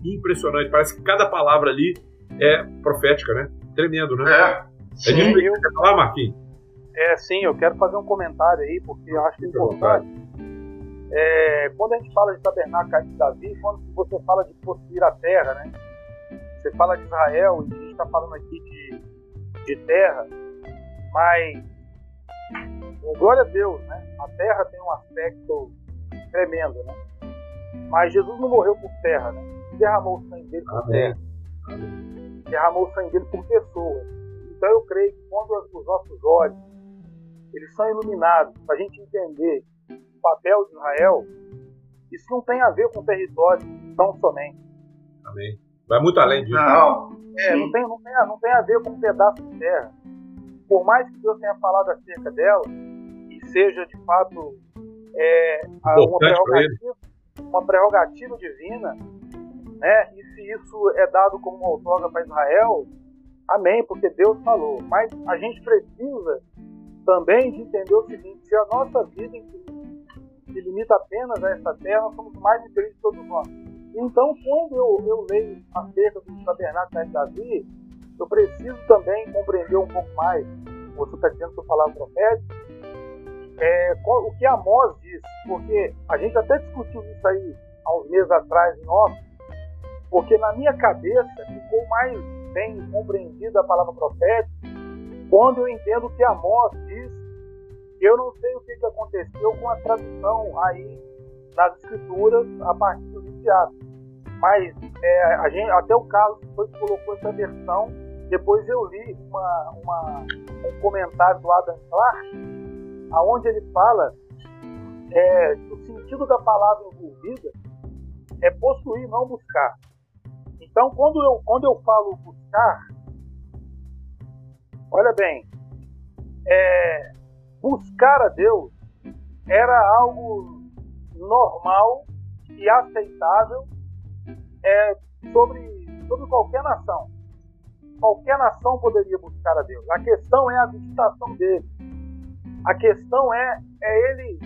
Impressionante, 0.03 0.69
parece 0.69 0.95
que 0.95 1.01
cada 1.03 1.25
palavra 1.27 1.69
ali 1.69 1.93
é 2.39 2.63
profética, 2.81 3.33
né? 3.33 3.49
Tremendo, 3.75 4.15
né? 4.15 4.31
É. 4.31 4.63
Sim, 4.95 5.21
é 5.21 5.33
que 5.33 5.73
falar, 5.73 5.95
Marquinhos? 5.95 6.35
É, 6.95 7.17
sim, 7.17 7.43
eu 7.43 7.55
quero 7.55 7.75
fazer 7.75 7.95
um 7.95 8.03
comentário 8.03 8.63
aí, 8.63 8.81
porque 8.85 9.11
eu 9.11 9.25
acho 9.25 9.45
importante. 9.45 10.07
É, 11.13 11.69
quando 11.77 11.93
a 11.93 11.97
gente 11.97 12.13
fala 12.13 12.35
de 12.35 12.41
tabernáculo 12.41 13.03
de 13.03 13.17
Davi, 13.17 13.59
quando 13.61 13.81
você 13.93 14.19
fala 14.23 14.43
de 14.45 14.53
possuir 14.55 15.03
a 15.03 15.11
terra, 15.11 15.53
né? 15.55 15.71
Você 16.61 16.71
fala 16.71 16.95
de 16.95 17.03
Israel 17.03 17.65
e 17.67 17.73
a 17.73 17.77
gente 17.77 17.91
está 17.91 18.05
falando 18.05 18.35
aqui 18.35 18.59
de, 18.59 19.01
de 19.65 19.75
terra, 19.85 20.27
mas 21.11 21.63
glória 23.17 23.41
a 23.41 23.45
Deus, 23.45 23.81
né? 23.83 24.15
A 24.19 24.27
terra 24.29 24.65
tem 24.65 24.81
um 24.81 24.91
aspecto 24.91 25.71
tremendo, 26.31 26.83
né? 26.83 26.93
Mas 27.89 28.13
Jesus 28.13 28.39
não 28.39 28.47
morreu 28.47 28.75
por 28.75 28.91
terra, 29.01 29.31
né? 29.31 29.41
Derramou 29.77 30.19
o 30.19 30.29
sangue 30.29 30.47
dele 30.47 30.65
por 30.65 30.83
Amém. 30.83 30.91
terra. 30.91 31.17
Amém. 31.67 32.43
Derramou 32.49 32.87
o 32.87 32.93
sangue 32.93 33.11
dele 33.11 33.25
por 33.25 33.45
pessoas. 33.45 34.07
Então 34.55 34.69
eu 34.69 34.81
creio 34.83 35.11
que 35.11 35.21
quando 35.29 35.69
os 35.73 35.85
nossos 35.85 36.23
olhos 36.23 36.70
eles 37.53 37.73
são 37.75 37.89
iluminados 37.89 38.53
para 38.65 38.75
a 38.75 38.77
gente 38.77 39.01
entender 39.01 39.63
o 39.89 40.21
papel 40.21 40.65
de 40.65 40.71
Israel, 40.71 41.25
isso 42.11 42.25
não 42.29 42.41
tem 42.41 42.61
a 42.61 42.69
ver 42.69 42.89
com 42.91 42.99
o 42.99 43.05
território 43.05 43.65
tão 43.95 44.13
somente. 44.19 44.59
Amém. 45.25 45.59
Vai 45.87 45.99
muito 45.99 46.19
além 46.19 46.43
disso. 46.43 46.55
Não. 46.55 47.21
É, 47.37 47.55
não 47.55 47.71
tem, 47.71 47.81
não, 47.83 48.01
tem, 48.01 48.13
não 48.27 48.39
tem 48.39 48.51
a 48.51 48.61
ver 48.61 48.81
com 48.81 48.91
um 48.91 48.99
pedaço 48.99 49.41
de 49.41 49.59
terra. 49.59 49.91
Por 50.67 50.83
mais 50.85 51.09
que 51.09 51.17
Deus 51.17 51.39
tenha 51.39 51.55
falado 51.55 51.89
acerca 51.89 52.31
dela, 52.31 52.63
e 53.29 53.45
seja 53.47 53.85
de 53.85 53.97
fato 54.05 54.55
é, 55.15 55.61
uma, 55.83 56.17
prerrogativa, 56.17 56.95
uma 57.39 57.65
prerrogativa 57.65 58.37
divina, 58.37 58.97
né? 59.79 60.13
E 60.15 60.23
se 60.23 60.51
isso 60.51 60.89
é 60.95 61.07
dado 61.07 61.39
como 61.39 61.57
uma 61.57 61.69
outorga 61.69 62.09
para 62.09 62.21
Israel, 62.21 62.85
amém, 63.47 63.83
porque 63.85 64.09
Deus 64.09 64.41
falou. 64.43 64.81
Mas 64.83 65.11
a 65.27 65.37
gente 65.37 65.61
precisa 65.61 66.41
também 67.05 67.51
de 67.51 67.61
entender 67.61 67.93
o 67.93 68.05
seguinte: 68.05 68.39
se 68.43 68.55
a 68.55 68.65
nossa 68.71 69.03
vida 69.05 69.37
se 70.51 70.61
limita 70.61 70.95
apenas 70.95 71.43
a 71.43 71.51
essa 71.51 71.73
terra, 71.75 72.01
nós 72.01 72.15
somos 72.15 72.33
mais 72.39 72.63
infelizes 72.65 72.95
de 72.95 73.01
todos 73.01 73.25
nós. 73.27 73.47
Então, 73.93 74.35
quando 74.43 74.75
eu, 74.75 75.03
eu 75.05 75.25
leio 75.29 75.61
acerca 75.75 76.21
do 76.21 76.45
tabernáculo 76.45 77.05
de 77.05 77.11
Davi, 77.11 77.65
eu 78.19 78.27
preciso 78.27 78.77
também 78.87 79.31
compreender 79.31 79.77
um 79.77 79.87
pouco 79.87 80.09
mais, 80.15 80.45
você 80.95 81.15
está 81.15 81.29
dizendo 81.29 81.53
que 81.53 81.59
eu 81.59 81.65
falava 81.65 81.91
profético, 81.91 82.53
é, 83.59 83.93
o 84.05 84.31
que 84.37 84.45
Amós 84.45 84.95
diz, 85.01 85.21
porque 85.47 85.93
a 86.09 86.17
gente 86.17 86.37
até 86.37 86.57
discutiu 86.59 87.03
isso 87.03 87.27
aí 87.27 87.55
há 87.85 87.97
uns 87.97 88.09
meses 88.09 88.31
atrás 88.31 88.77
em 88.81 88.87
off, 88.87 89.13
porque 90.09 90.37
na 90.37 90.53
minha 90.53 90.73
cabeça 90.73 91.45
ficou 91.47 91.85
mais 91.87 92.19
bem 92.53 92.91
compreendida 92.91 93.59
a 93.59 93.63
palavra 93.63 93.93
profética 93.93 94.70
quando 95.31 95.59
eu 95.59 95.69
entendo 95.69 96.09
que 96.09 96.23
Amós 96.25 96.71
diz. 96.85 97.09
Eu 98.01 98.17
não 98.17 98.31
sei 98.33 98.53
o 98.55 98.61
que, 98.61 98.75
que 98.75 98.85
aconteceu 98.85 99.55
com 99.57 99.69
a 99.69 99.75
tradução 99.77 100.59
aí 100.63 100.99
nas 101.55 101.75
escrituras 101.77 102.47
a 102.61 102.73
partir 102.73 103.11
do 103.11 103.41
teatro. 103.41 103.75
Mas 104.39 104.75
é, 105.03 105.23
a 105.35 105.49
gente, 105.49 105.69
até 105.69 105.95
o 105.95 106.03
Carlos 106.05 106.39
foi 106.55 106.67
que 106.67 106.79
colocou 106.79 107.15
essa 107.15 107.31
versão. 107.31 107.89
Depois 108.29 108.67
eu 108.67 108.85
li 108.87 109.15
uma, 109.29 109.73
uma, 109.83 110.25
um 110.67 110.81
comentário 110.81 111.39
do 111.41 111.51
Adam 111.51 111.77
Clark, 111.89 112.29
aonde 113.11 113.49
ele 113.49 113.61
fala 113.71 114.15
é, 115.11 115.55
que 115.55 115.73
o 115.73 115.85
sentido 115.85 116.25
da 116.25 116.39
palavra 116.39 116.85
envolvida 116.93 117.51
é 118.41 118.49
possuir, 118.49 119.07
não 119.09 119.27
buscar. 119.27 119.75
Então, 120.59 120.89
quando 120.91 121.23
eu, 121.23 121.41
quando 121.45 121.65
eu 121.65 121.79
falo 121.83 122.15
buscar, 122.15 122.87
olha 124.91 125.13
bem, 125.13 125.47
é, 126.47 127.11
buscar 127.61 128.21
a 128.21 128.29
Deus 128.29 128.71
era 129.47 129.79
algo 129.99 130.61
normal 131.15 132.05
e 132.49 132.69
aceitável 132.69 133.67
é, 134.63 134.95
sobre, 135.31 136.05
sobre 136.07 136.27
qualquer 136.27 136.63
nação. 136.63 137.09
Qualquer 137.99 138.37
nação 138.37 138.79
poderia 138.79 139.17
buscar 139.17 139.57
a 139.57 139.61
Deus. 139.61 139.87
A 139.91 139.99
questão 139.99 140.49
é 140.49 140.57
a 140.57 140.65
visitação 140.65 141.35
dele. 141.35 141.65
A 142.65 142.73
questão 142.75 143.33
é, 143.33 143.59
é 143.81 144.11
ele 144.11 144.39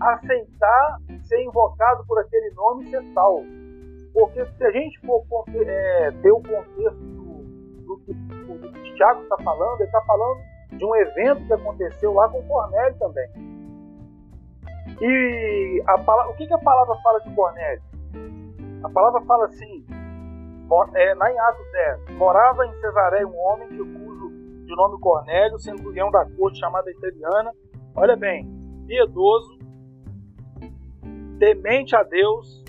aceitar 0.00 0.98
ser 1.22 1.42
invocado 1.42 2.04
por 2.06 2.18
aquele 2.18 2.50
nome 2.54 2.84
e 2.84 2.90
ser 2.90 3.02
salvo. 3.12 3.46
Porque 4.12 4.44
se 4.44 4.64
a 4.64 4.70
gente 4.70 4.98
for 5.00 5.24
é, 5.66 6.10
ter 6.22 6.32
o 6.32 6.40
contexto 6.40 6.98
do, 6.98 7.84
do, 7.84 7.98
que, 8.04 8.14
Tiago 8.94 9.22
está 9.22 9.36
falando, 9.38 9.80
ele 9.80 9.84
está 9.84 10.00
falando 10.02 10.40
de 10.70 10.84
um 10.84 10.94
evento 10.96 11.46
que 11.46 11.52
aconteceu 11.52 12.12
lá 12.12 12.28
com 12.28 12.42
Cornélio 12.46 12.98
também. 12.98 13.28
E 15.00 15.82
a 15.86 15.98
palavra, 15.98 16.32
o 16.32 16.36
que, 16.36 16.46
que 16.46 16.54
a 16.54 16.58
palavra 16.58 16.96
fala 17.02 17.20
de 17.20 17.34
Cornélio? 17.34 17.82
A 18.82 18.88
palavra 18.90 19.20
fala 19.22 19.46
assim, 19.46 19.84
é, 20.94 21.14
lá 21.14 21.32
em 21.32 21.38
Atos 21.38 21.72
10, 22.06 22.18
morava 22.18 22.66
em 22.66 22.72
Cesareia 22.80 23.26
um 23.26 23.38
homem 23.38 23.68
que, 23.68 23.78
cujo 23.78 24.30
de 24.64 24.74
nome 24.76 25.00
Cornélio, 25.00 25.58
centurião 25.58 26.10
da 26.10 26.24
corte 26.36 26.58
chamada 26.58 26.90
italiana, 26.90 27.52
olha 27.94 28.16
bem, 28.16 28.48
piedoso, 28.86 29.58
temente 31.38 31.94
a 31.94 32.02
Deus, 32.02 32.62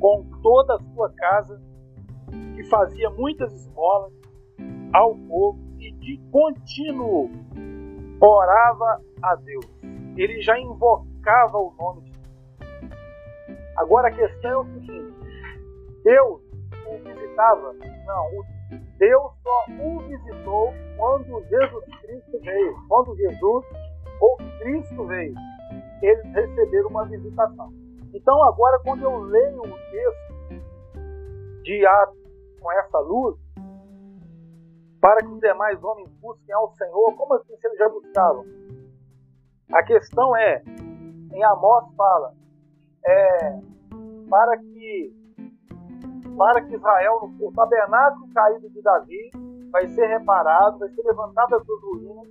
com 0.00 0.24
toda 0.42 0.74
a 0.74 0.78
sua 0.78 1.10
casa, 1.12 1.60
que 2.54 2.64
fazia 2.64 3.10
muitas 3.10 3.52
esmolas 3.52 4.19
ao 4.92 5.14
povo 5.14 5.58
e 5.78 5.92
de 5.92 6.18
contínuo 6.30 7.30
orava 8.20 9.00
a 9.22 9.34
Deus. 9.36 9.66
Ele 10.16 10.40
já 10.42 10.58
invocava 10.58 11.56
o 11.58 11.72
nome 11.78 12.02
de 12.02 12.12
Deus. 12.12 12.92
Agora 13.76 14.08
a 14.08 14.12
questão 14.12 14.50
é 14.50 14.56
o 14.58 14.64
seguinte: 14.64 15.14
Deus 16.04 16.40
o 16.86 16.98
visitava? 16.98 17.74
Não, 18.06 18.44
Deus 18.98 19.32
só 19.42 19.64
o 19.82 20.00
visitou 20.00 20.74
quando 20.96 21.42
Jesus 21.48 21.84
Cristo 22.02 22.40
veio. 22.42 22.76
Quando 22.88 23.16
Jesus 23.16 23.64
ou 24.20 24.36
Cristo 24.58 25.06
veio, 25.06 25.34
eles 26.02 26.24
receberam 26.34 26.88
uma 26.88 27.06
visitação. 27.06 27.72
Então, 28.12 28.42
agora, 28.42 28.78
quando 28.80 29.02
eu 29.02 29.20
leio 29.20 29.62
o 29.62 29.78
texto 29.90 30.30
de 31.62 31.86
Atos 31.86 32.18
com 32.60 32.72
essa 32.72 32.98
luz, 32.98 33.36
para 35.00 35.20
que 35.20 35.28
os 35.28 35.40
demais 35.40 35.82
homens 35.82 36.10
busquem 36.20 36.54
ao 36.54 36.70
Senhor, 36.74 37.14
como 37.16 37.34
assim 37.34 37.56
se 37.56 37.66
eles 37.66 37.78
já 37.78 37.88
buscavam? 37.88 38.44
A 39.72 39.82
questão 39.82 40.36
é, 40.36 40.62
em 41.32 41.44
Amós 41.44 41.84
fala, 41.96 42.34
é, 43.04 43.60
para 44.28 44.58
que 44.58 45.20
para 46.36 46.62
que 46.62 46.74
Israel, 46.74 47.30
o 47.38 47.52
tabernáculo 47.52 48.26
caído 48.32 48.70
de 48.70 48.80
Davi, 48.80 49.30
vai 49.70 49.86
ser 49.88 50.06
reparado, 50.06 50.78
vai 50.78 50.88
ser 50.88 51.02
levantado 51.02 51.50
das 51.50 51.66
suas 51.66 51.82
ruínas, 51.82 52.28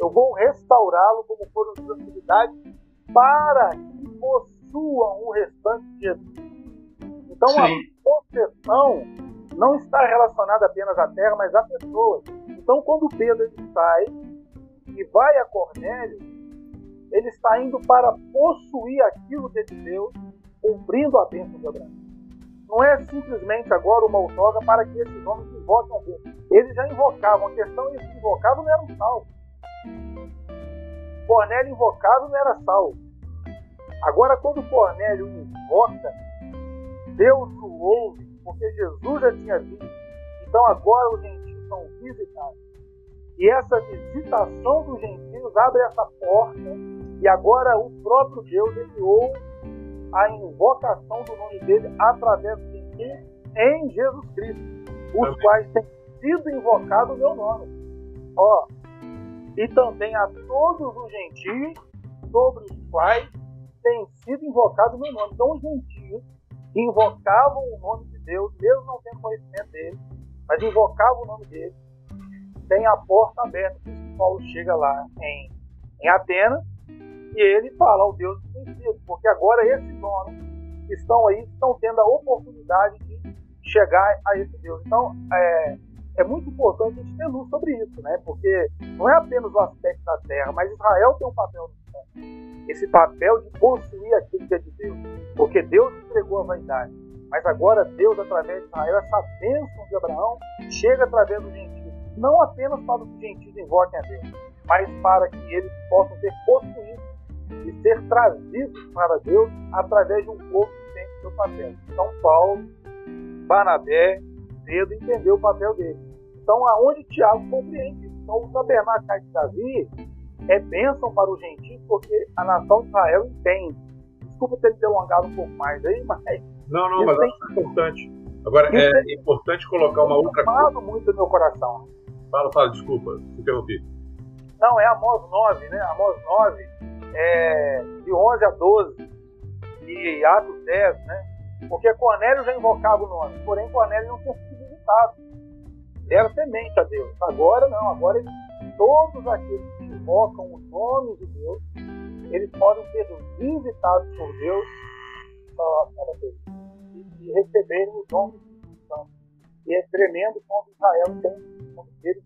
eu 0.00 0.10
vou 0.10 0.32
restaurá-lo 0.32 1.24
como 1.24 1.46
foram 1.52 1.74
suas 1.76 2.00
atividades, 2.00 2.56
para 3.12 3.70
que 3.70 4.08
possuam 4.18 5.22
o 5.24 5.32
restante 5.32 5.86
de 5.94 6.00
Jesus. 6.00 6.36
Então 7.30 7.48
Sim. 7.48 7.60
a 7.60 8.02
possessão 8.02 9.02
não 9.56 9.76
está 9.76 10.04
relacionada 10.06 10.66
apenas 10.66 10.98
à 10.98 11.08
terra, 11.08 11.36
mas 11.36 11.54
a 11.54 11.62
pessoas. 11.62 12.24
Então 12.48 12.82
quando 12.82 13.08
Pedro 13.16 13.50
sai 13.72 14.04
e 14.88 15.04
vai 15.04 15.38
a 15.38 15.44
Cornélio, 15.46 16.18
ele 17.10 17.28
está 17.28 17.60
indo 17.60 17.80
para 17.86 18.12
possuir 18.32 19.02
aquilo 19.02 19.50
que 19.50 19.58
é 19.58 19.62
de 19.64 19.74
Deus, 19.74 20.12
cumprindo 20.60 21.18
a 21.18 21.26
bênção 21.26 21.58
de 21.60 21.66
Abraão. 21.66 21.90
Não 22.68 22.82
é 22.82 23.04
simplesmente 23.04 23.72
agora 23.74 24.06
uma 24.06 24.18
outorga 24.18 24.60
para 24.64 24.86
que 24.86 24.98
esses 24.98 25.26
homens 25.26 25.52
invoquem 25.52 25.94
a 25.94 26.00
Deus. 26.00 26.22
Eles 26.50 26.74
já 26.74 26.88
invocavam, 26.88 27.48
a 27.48 27.54
questão 27.54 27.94
é 27.94 27.98
que 27.98 28.16
invocavam 28.16 28.64
não 28.64 28.72
eram 28.72 28.96
salvos. 28.96 29.28
Cornélio 31.26 31.72
invocado 31.72 32.28
não 32.28 32.36
era 32.36 32.58
salvo. 32.64 32.98
Agora, 34.04 34.36
quando 34.38 34.68
Cornélio 34.68 35.28
invoca, 35.28 36.12
Deus 37.14 37.50
o 37.62 37.80
ouve, 37.80 38.31
porque 38.44 38.70
Jesus 38.72 39.20
já 39.20 39.32
tinha 39.32 39.58
visto. 39.58 39.86
Então, 40.48 40.66
agora 40.66 41.14
os 41.14 41.22
gentios 41.22 41.68
são 41.68 41.86
visitados. 42.00 42.58
E 43.38 43.50
essa 43.50 43.80
visitação 43.80 44.84
dos 44.84 45.00
gentios 45.00 45.56
abre 45.56 45.82
essa 45.82 46.04
porta, 46.20 46.60
e 47.20 47.28
agora 47.28 47.76
o 47.78 47.90
próprio 48.02 48.42
Deus 48.42 48.74
ouve 49.00 49.40
a 50.12 50.30
invocação 50.30 51.22
do 51.24 51.36
nome 51.36 51.58
dele 51.60 51.94
através 51.98 52.58
de 52.70 52.96
quem? 52.96 53.32
Em 53.56 53.90
Jesus 53.90 54.30
Cristo, 54.34 54.62
os 55.14 55.28
Amém. 55.28 55.40
quais 55.40 55.72
têm 55.72 55.84
sido 56.20 56.50
invocado 56.50 57.14
o 57.14 57.16
meu 57.16 57.34
nome. 57.34 57.66
Ó, 58.36 58.66
e 59.56 59.68
também 59.68 60.14
a 60.14 60.26
todos 60.46 60.96
os 60.96 61.10
gentios 61.10 61.74
sobre 62.30 62.64
os 62.64 62.90
quais 62.90 63.28
tem 63.82 64.06
sido 64.24 64.44
invocado 64.44 64.96
o 64.96 65.00
meu 65.00 65.12
nome. 65.12 65.30
Então, 65.32 65.52
os 65.52 65.60
gentios 65.60 66.22
invocavam 66.74 67.62
o 67.74 67.78
nome 67.80 68.11
Deus, 68.24 68.52
mesmo 68.60 68.84
não 68.84 69.00
tendo 69.02 69.20
conhecimento 69.20 69.70
dele, 69.70 69.98
mas 70.48 70.62
invocavam 70.62 71.22
o 71.22 71.26
nome 71.26 71.46
dele, 71.46 71.74
tem 72.68 72.86
a 72.86 72.96
porta 72.96 73.42
aberta. 73.42 73.78
Por 73.84 73.92
isso 73.92 74.16
Paulo 74.16 74.40
chega 74.52 74.74
lá 74.74 75.06
em, 75.20 75.50
em 76.02 76.08
Atenas 76.08 76.64
e 77.34 77.40
ele 77.40 77.70
fala 77.76 78.04
ao 78.04 78.12
Deus 78.14 78.40
desconhecido, 78.42 79.00
porque 79.06 79.28
agora 79.28 79.66
esses 79.66 80.02
homens 80.02 80.86
que 80.86 80.94
estão 80.94 81.26
aí 81.28 81.40
estão 81.44 81.78
tendo 81.80 82.00
a 82.00 82.06
oportunidade 82.06 82.98
de 82.98 83.12
chegar 83.62 84.20
a 84.26 84.38
esse 84.38 84.56
Deus. 84.58 84.82
Então, 84.84 85.14
é, 85.32 85.78
é 86.18 86.24
muito 86.24 86.50
importante 86.50 87.00
a 87.00 87.02
gente 87.02 87.16
ter 87.16 87.26
luz 87.26 87.48
sobre 87.48 87.72
isso, 87.82 88.02
né? 88.02 88.18
Porque 88.24 88.68
não 88.98 89.08
é 89.08 89.16
apenas 89.16 89.52
o 89.52 89.60
aspecto 89.60 90.04
da 90.04 90.18
terra, 90.18 90.52
mas 90.52 90.70
Israel 90.70 91.14
tem 91.14 91.26
um 91.26 91.34
papel 91.34 91.68
no 91.68 91.92
céu. 91.92 92.02
Esse 92.68 92.86
papel 92.88 93.40
de 93.42 93.50
possuir 93.58 94.14
aquilo 94.14 94.46
que 94.46 94.54
é 94.54 94.58
de 94.58 94.70
Deus. 94.72 94.96
Porque 95.36 95.62
Deus 95.62 95.92
entregou 96.04 96.40
a 96.40 96.44
vaidade. 96.44 96.92
Mas 97.32 97.46
agora 97.46 97.86
Deus, 97.86 98.18
através 98.18 98.60
de 98.60 98.68
Israel, 98.68 98.98
essa 98.98 99.22
bênção 99.40 99.86
de 99.88 99.96
Abraão, 99.96 100.38
chega 100.70 101.04
através 101.04 101.42
dos 101.42 101.50
gentios. 101.50 101.94
Não 102.18 102.42
apenas 102.42 102.78
para 102.84 102.98
que 102.98 103.10
os 103.10 103.20
gentios 103.20 103.56
invoquem 103.56 103.98
a 103.98 104.02
Deus, 104.02 104.34
mas 104.66 104.90
para 105.00 105.28
que 105.30 105.54
eles 105.54 105.72
possam 105.88 106.14
ser 106.18 106.30
possuídos 106.44 107.02
e 107.66 107.82
ser 107.82 108.06
trazidos 108.08 108.84
para 108.92 109.16
Deus 109.20 109.50
através 109.72 110.22
de 110.24 110.30
um 110.30 110.36
povo 110.50 110.66
que 110.66 110.94
tem 110.94 111.06
o 111.06 111.20
seu 111.22 111.30
papel. 111.32 111.74
São 111.96 112.10
Paulo, 112.20 112.68
Barnabé, 113.46 114.20
Pedro 114.66 114.94
entendeu 114.94 115.36
o 115.36 115.40
papel 115.40 115.74
dele. 115.74 115.98
Então, 116.36 116.68
aonde 116.68 117.02
Tiago 117.04 117.48
compreende? 117.48 118.08
Então, 118.08 118.44
o 118.44 118.48
tabernáculo 118.52 119.20
de 119.20 119.32
Davi 119.32 119.88
é 120.48 120.58
bênção 120.58 121.14
para 121.14 121.30
os 121.30 121.40
gentios, 121.40 121.80
porque 121.88 122.28
a 122.36 122.44
nação 122.44 122.82
de 122.82 122.88
Israel 122.88 123.26
entende. 123.26 123.78
Desculpa 124.20 124.58
ter 124.58 124.74
me 124.74 124.80
delongado 124.80 125.28
um 125.28 125.34
pouco 125.34 125.52
mais 125.52 125.82
aí, 125.86 126.04
mas. 126.04 126.20
Não, 126.68 126.90
não, 126.90 127.04
mas 127.04 127.18
é 127.18 127.52
importante. 127.52 128.12
Agora, 128.46 128.70
é, 128.72 129.14
importante 129.14 129.68
colocar 129.68 130.04
uma 130.04 130.16
outra 130.16 130.44
coisa. 130.44 130.80
muito 130.80 131.06
no 131.10 131.14
meu 131.14 131.26
coração. 131.26 131.88
Fala, 132.30 132.50
fala, 132.52 132.70
desculpa, 132.70 133.20
interrompi. 133.38 133.78
Não, 134.60 134.80
é 134.80 134.86
Amós 134.86 135.22
9, 135.30 135.68
né? 135.68 135.80
Amós 135.90 136.16
9 136.24 136.68
é, 137.14 137.84
de 138.04 138.12
11 138.12 138.44
a 138.44 138.50
12 138.50 139.10
e 139.86 140.24
Atos 140.24 140.64
10, 140.64 141.06
né? 141.06 141.24
Porque 141.68 141.92
Cornélio 141.94 142.44
já 142.44 142.56
invocava 142.56 143.04
o 143.04 143.08
nome, 143.08 143.38
porém 143.44 143.68
Cornélio 143.70 144.08
não 144.08 144.18
tinha 144.18 144.34
sido 144.34 144.58
visitado. 144.58 145.12
Era 146.10 146.28
temente 146.30 146.78
a 146.78 146.84
Deus. 146.84 147.10
Agora 147.22 147.68
não, 147.68 147.90
agora 147.90 148.18
ele, 148.18 148.28
todos 148.76 149.26
aqueles 149.26 149.76
que 149.76 149.84
invocam 149.84 150.44
o 150.44 150.58
nome 150.58 151.16
de 151.16 151.26
Deus, 151.26 151.62
eles 152.30 152.50
podem 152.50 152.84
ser 152.92 153.06
visitados 153.38 154.16
por 154.16 154.32
Deus 154.38 154.64
e, 156.94 157.24
e 157.24 157.32
receberem 157.32 157.88
o 157.88 158.04
nome 158.10 158.38
de 158.38 158.60
Deus. 158.88 159.08
E 159.66 159.74
é 159.74 159.82
tremendo 159.90 160.42
como 160.48 160.70
Israel 160.70 161.20
tem 161.22 161.52
como 161.74 161.88
ele 162.04 162.22